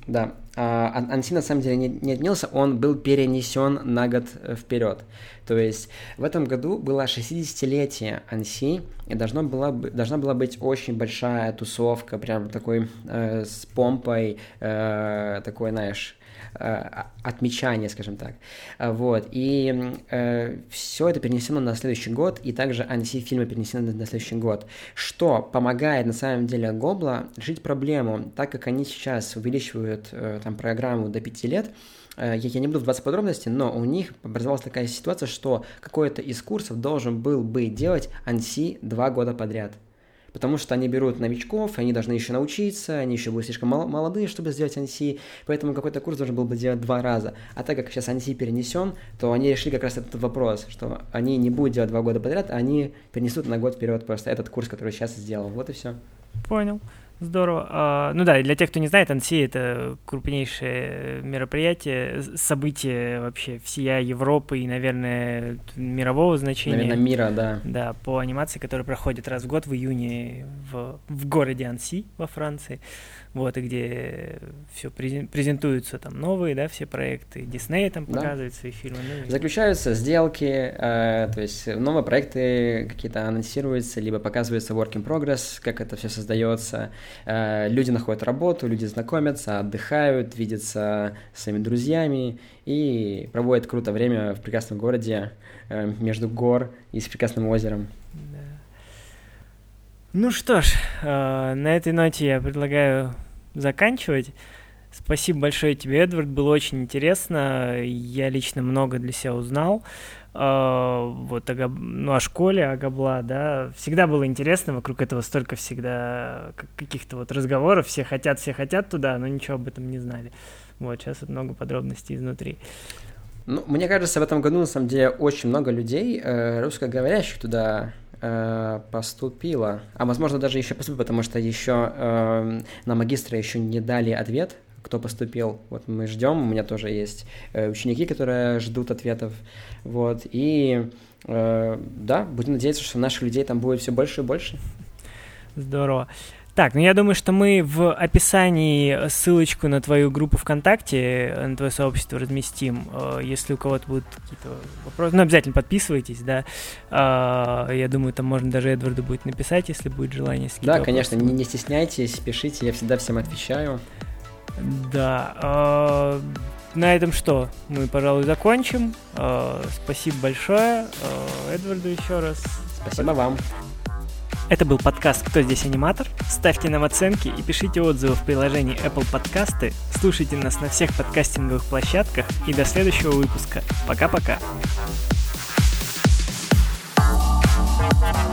Да, 0.05 0.33
Анси 0.59 1.33
на 1.33 1.41
самом 1.41 1.61
деле 1.61 1.77
не, 1.77 1.87
не 1.87 2.13
отменился, 2.13 2.47
он 2.51 2.79
был 2.79 2.95
перенесен 2.95 3.79
на 3.85 4.09
год 4.09 4.25
э, 4.43 4.55
вперед. 4.55 5.05
То 5.47 5.57
есть 5.57 5.89
в 6.17 6.23
этом 6.25 6.43
году 6.43 6.77
было 6.77 7.05
60-летие 7.05 8.21
Анси, 8.29 8.81
и 9.07 9.15
должно 9.15 9.43
было, 9.43 9.71
должна 9.71 10.17
была 10.17 10.33
быть 10.33 10.57
очень 10.59 10.97
большая 10.97 11.53
тусовка, 11.53 12.17
прям 12.17 12.49
такой 12.49 12.89
э, 13.07 13.45
с 13.45 13.65
помпой, 13.67 14.37
э, 14.59 15.41
такой, 15.45 15.71
знаешь, 15.71 16.18
Э, 16.55 17.03
отмечания, 17.23 17.89
скажем 17.89 18.17
так. 18.17 18.33
Вот. 18.79 19.27
И 19.31 19.93
э, 20.09 20.57
все 20.69 21.09
это 21.09 21.19
перенесено 21.19 21.59
на 21.59 21.75
следующий 21.75 22.11
год, 22.11 22.39
и 22.43 22.51
также 22.51 22.83
анси-фильмы 22.83 23.45
перенесены 23.45 23.93
на 23.93 24.05
следующий 24.05 24.35
год, 24.35 24.65
что 24.95 25.41
помогает 25.41 26.05
на 26.05 26.13
самом 26.13 26.47
деле 26.47 26.71
Гобла 26.71 27.27
решить 27.35 27.61
проблему, 27.61 28.31
так 28.35 28.51
как 28.51 28.67
они 28.67 28.85
сейчас 28.85 29.35
увеличивают 29.35 30.09
э, 30.11 30.39
там 30.43 30.55
программу 30.55 31.09
до 31.09 31.21
5 31.21 31.43
лет, 31.43 31.71
э, 32.17 32.35
я 32.37 32.59
не 32.59 32.67
буду 32.67 32.79
вдаваться 32.79 33.01
в 33.01 33.05
подробности, 33.05 33.49
но 33.49 33.71
у 33.75 33.85
них 33.85 34.13
образовалась 34.23 34.61
такая 34.61 34.87
ситуация, 34.87 35.27
что 35.27 35.65
какой-то 35.81 36.21
из 36.21 36.41
курсов 36.41 36.79
должен 36.79 37.21
был 37.21 37.43
бы 37.43 37.67
делать 37.67 38.09
анси 38.25 38.79
два 38.81 39.09
года 39.11 39.33
подряд– 39.33 39.73
потому 40.33 40.57
что 40.57 40.73
они 40.73 40.87
берут 40.87 41.19
новичков, 41.19 41.77
они 41.77 41.93
должны 41.93 42.13
еще 42.13 42.33
научиться, 42.33 42.99
они 42.99 43.15
еще 43.15 43.31
будут 43.31 43.45
слишком 43.45 43.69
молодые, 43.69 44.27
чтобы 44.27 44.51
сделать 44.51 44.77
анси, 44.77 45.19
поэтому 45.45 45.73
какой-то 45.73 45.99
курс 45.99 46.17
должен 46.17 46.35
был 46.35 46.45
бы 46.45 46.55
делать 46.55 46.81
два 46.81 47.01
раза. 47.01 47.33
А 47.55 47.63
так 47.63 47.77
как 47.77 47.91
сейчас 47.91 48.09
анси 48.09 48.33
перенесен, 48.33 48.93
то 49.19 49.31
они 49.31 49.49
решили 49.49 49.71
как 49.71 49.83
раз 49.83 49.97
этот 49.97 50.15
вопрос, 50.15 50.65
что 50.69 51.01
они 51.11 51.37
не 51.37 51.49
будут 51.49 51.73
делать 51.73 51.89
два 51.89 52.01
года 52.01 52.19
подряд, 52.19 52.51
а 52.51 52.55
они 52.55 52.93
перенесут 53.11 53.47
на 53.47 53.57
год 53.57 53.75
вперед 53.75 54.05
просто 54.05 54.29
этот 54.29 54.49
курс, 54.49 54.67
который 54.67 54.91
сейчас 54.91 55.15
сделал. 55.15 55.49
Вот 55.49 55.69
и 55.69 55.73
все. 55.73 55.95
Понял. 56.47 56.79
Здорово. 57.19 57.67
А, 57.69 58.13
ну 58.13 58.23
да, 58.23 58.41
для 58.41 58.55
тех, 58.55 58.69
кто 58.69 58.79
не 58.79 58.87
знает, 58.87 59.11
Анси— 59.11 59.41
это 59.43 59.97
крупнейшее 60.05 61.21
мероприятие, 61.21 62.21
событие 62.35 63.19
вообще 63.19 63.59
всея 63.59 63.99
Европы 63.99 64.59
и, 64.59 64.67
наверное, 64.67 65.59
мирового 65.75 66.37
значения. 66.37 66.77
Наверное, 66.77 67.03
мира, 67.03 67.29
да. 67.31 67.59
Да, 67.63 67.93
по 68.05 68.19
анимации, 68.19 68.59
которая 68.59 68.85
проходит 68.85 69.27
раз 69.27 69.43
в 69.43 69.47
год 69.47 69.67
в 69.67 69.73
июне 69.73 70.45
в, 70.71 70.99
в 71.09 71.27
городе 71.27 71.65
Анси 71.65 72.05
во 72.17 72.27
Франции 72.27 72.79
вот, 73.33 73.57
и 73.57 73.61
где 73.61 74.39
все 74.73 74.89
презентуются 74.89 75.99
там 75.99 76.19
новые, 76.19 76.55
да, 76.55 76.67
все 76.67 76.87
проекты, 76.87 77.41
Дисней 77.43 77.89
там 77.91 78.05
да. 78.07 78.35
свои 78.49 78.71
фильмы. 78.71 78.97
Ну, 79.07 79.25
и... 79.25 79.29
Заключаются 79.29 79.93
сделки, 79.93 80.45
э, 80.45 81.29
то 81.31 81.39
есть 81.39 81.67
новые 81.67 82.03
проекты 82.03 82.87
какие-то 82.89 83.27
анонсируются, 83.27 84.01
либо 84.01 84.17
показывается 84.17 84.73
work 84.73 84.93
in 84.93 85.05
progress, 85.05 85.61
как 85.61 85.79
это 85.79 85.95
все 85.95 86.09
создается, 86.09 86.91
э, 87.25 87.67
люди 87.69 87.91
находят 87.91 88.23
работу, 88.23 88.67
люди 88.67 88.85
знакомятся, 88.85 89.59
отдыхают, 89.59 90.35
видятся 90.35 91.15
с 91.33 91.43
своими 91.43 91.59
друзьями 91.59 92.39
и 92.65 93.29
проводят 93.31 93.67
круто 93.67 93.91
время 93.91 94.33
в 94.33 94.41
прекрасном 94.41 94.79
городе 94.79 95.33
э, 95.69 95.93
между 95.99 96.27
гор 96.27 96.71
и 96.91 96.99
с 96.99 97.07
прекрасным 97.07 97.47
озером. 97.47 97.87
Ну 100.11 100.31
что 100.31 100.61
ж, 100.61 100.73
э, 101.03 101.53
на 101.53 101.75
этой 101.75 101.93
ноте 101.93 102.25
я 102.25 102.41
предлагаю 102.41 103.13
заканчивать. 103.53 104.33
Спасибо 104.91 105.41
большое 105.41 105.75
тебе, 105.75 105.99
Эдвард, 105.99 106.27
было 106.27 106.49
очень 106.49 106.81
интересно. 106.81 107.79
Я 107.83 108.29
лично 108.29 108.63
много 108.63 108.97
для 108.97 109.11
себя 109.11 109.35
узнал. 109.35 109.83
Uh, 110.31 111.11
вот 111.25 111.49
о, 111.49 111.67
ну, 111.67 112.13
о 112.13 112.19
школе, 112.19 112.67
о 112.67 112.77
Габла, 112.77 113.21
да, 113.23 113.71
всегда 113.75 114.05
было 114.05 114.27
интересно, 114.27 114.73
вокруг 114.75 115.01
этого 115.01 115.21
столько 115.21 115.55
всегда 115.55 116.53
каких-то 116.75 117.17
вот 117.17 117.31
разговоров, 117.31 117.87
все 117.87 118.03
хотят, 118.03 118.39
все 118.39 118.53
хотят 118.53 118.89
туда, 118.89 119.17
но 119.17 119.27
ничего 119.27 119.55
об 119.55 119.67
этом 119.67 119.89
не 119.89 119.97
знали. 119.97 120.31
Вот, 120.77 121.01
сейчас 121.01 121.21
вот 121.21 121.31
много 121.31 121.55
подробностей 121.55 122.15
изнутри. 122.15 122.59
Ну, 123.47 123.63
мне 123.65 123.87
кажется, 123.87 124.19
в 124.19 124.23
этом 124.23 124.41
году, 124.41 124.59
на 124.59 124.67
самом 124.67 124.87
деле, 124.87 125.09
очень 125.09 125.49
много 125.49 125.71
людей, 125.71 126.21
э, 126.23 126.61
русскоговорящих 126.61 127.39
туда 127.39 127.93
э, 128.21 128.79
поступила, 128.91 129.81
а 129.95 130.05
возможно 130.05 130.39
даже 130.39 130.57
еще 130.57 130.75
поступит, 130.75 130.99
потому 130.99 131.23
что 131.23 131.39
еще 131.39 131.91
э, 131.95 132.61
на 132.85 132.95
магистра 132.95 133.37
еще 133.37 133.59
не 133.59 133.79
дали 133.79 134.11
ответ, 134.11 134.55
кто 134.81 134.99
поступил. 134.99 135.59
Вот 135.69 135.87
мы 135.87 136.07
ждем, 136.07 136.41
у 136.41 136.45
меня 136.45 136.63
тоже 136.63 136.89
есть 136.89 137.25
э, 137.53 137.69
ученики, 137.69 138.05
которые 138.05 138.59
ждут 138.59 138.91
ответов, 138.91 139.33
вот 139.83 140.21
и 140.31 140.89
э, 141.25 141.81
да, 141.97 142.23
будем 142.23 142.53
надеяться, 142.53 142.83
что 142.83 142.99
наших 142.99 143.23
людей 143.23 143.43
там 143.43 143.59
будет 143.59 143.81
все 143.81 143.91
больше 143.91 144.21
и 144.21 144.23
больше. 144.23 144.57
Здорово. 145.55 146.07
Так, 146.59 146.73
ну 146.73 146.81
я 146.81 146.93
думаю, 146.93 147.15
что 147.15 147.31
мы 147.31 147.63
в 147.63 147.93
описании 147.93 149.07
ссылочку 149.07 149.69
на 149.69 149.79
твою 149.79 150.11
группу 150.11 150.35
ВКонтакте, 150.35 151.33
на 151.47 151.55
твое 151.55 151.71
сообщество 151.71 152.19
разместим. 152.19 152.85
Э, 152.91 153.21
если 153.23 153.53
у 153.53 153.57
кого-то 153.57 153.87
будут 153.87 154.03
какие-то 154.13 154.49
вопросы, 154.83 155.15
ну 155.15 155.21
обязательно 155.21 155.53
подписывайтесь, 155.53 156.19
да. 156.19 156.43
Э, 156.91 157.73
я 157.73 157.87
думаю, 157.87 158.11
там 158.11 158.25
можно 158.25 158.51
даже 158.51 158.71
Эдварду 158.71 159.03
будет 159.03 159.23
написать, 159.23 159.69
если 159.69 159.87
будет 159.87 160.11
желание. 160.11 160.49
Да, 160.61 160.81
конечно, 160.81 161.15
не, 161.15 161.31
не 161.31 161.45
стесняйтесь, 161.45 162.19
пишите, 162.19 162.65
я 162.65 162.73
всегда 162.73 162.97
всем 162.97 163.17
отвечаю. 163.17 163.79
Да. 164.91 165.37
Э, 165.41 166.19
на 166.75 166.93
этом 166.93 167.13
что? 167.13 167.47
Мы, 167.69 167.87
пожалуй, 167.87 168.23
закончим. 168.23 168.93
Спасибо 169.13 170.17
большое 170.23 170.87
Эдварду 171.53 171.87
еще 171.87 172.19
раз. 172.19 172.43
Спасибо 172.83 173.11
вам. 173.11 173.37
Это 174.49 174.65
был 174.65 174.79
подкаст 174.79 175.23
«Кто 175.23 175.43
здесь 175.43 175.63
аниматор?». 175.65 176.07
Ставьте 176.27 176.69
нам 176.69 176.83
оценки 176.83 177.27
и 177.27 177.41
пишите 177.43 177.81
отзывы 177.81 178.15
в 178.15 178.23
приложении 178.23 178.75
Apple 178.83 179.05
Podcasts. 179.11 179.73
Слушайте 180.01 180.37
нас 180.37 180.59
на 180.59 180.69
всех 180.69 180.91
подкастинговых 180.95 181.63
площадках. 181.65 182.25
И 182.47 182.53
до 182.53 182.65
следующего 182.65 183.11
выпуска. 183.11 183.61
Пока-пока. 183.87 184.39
Thank 188.01 188.28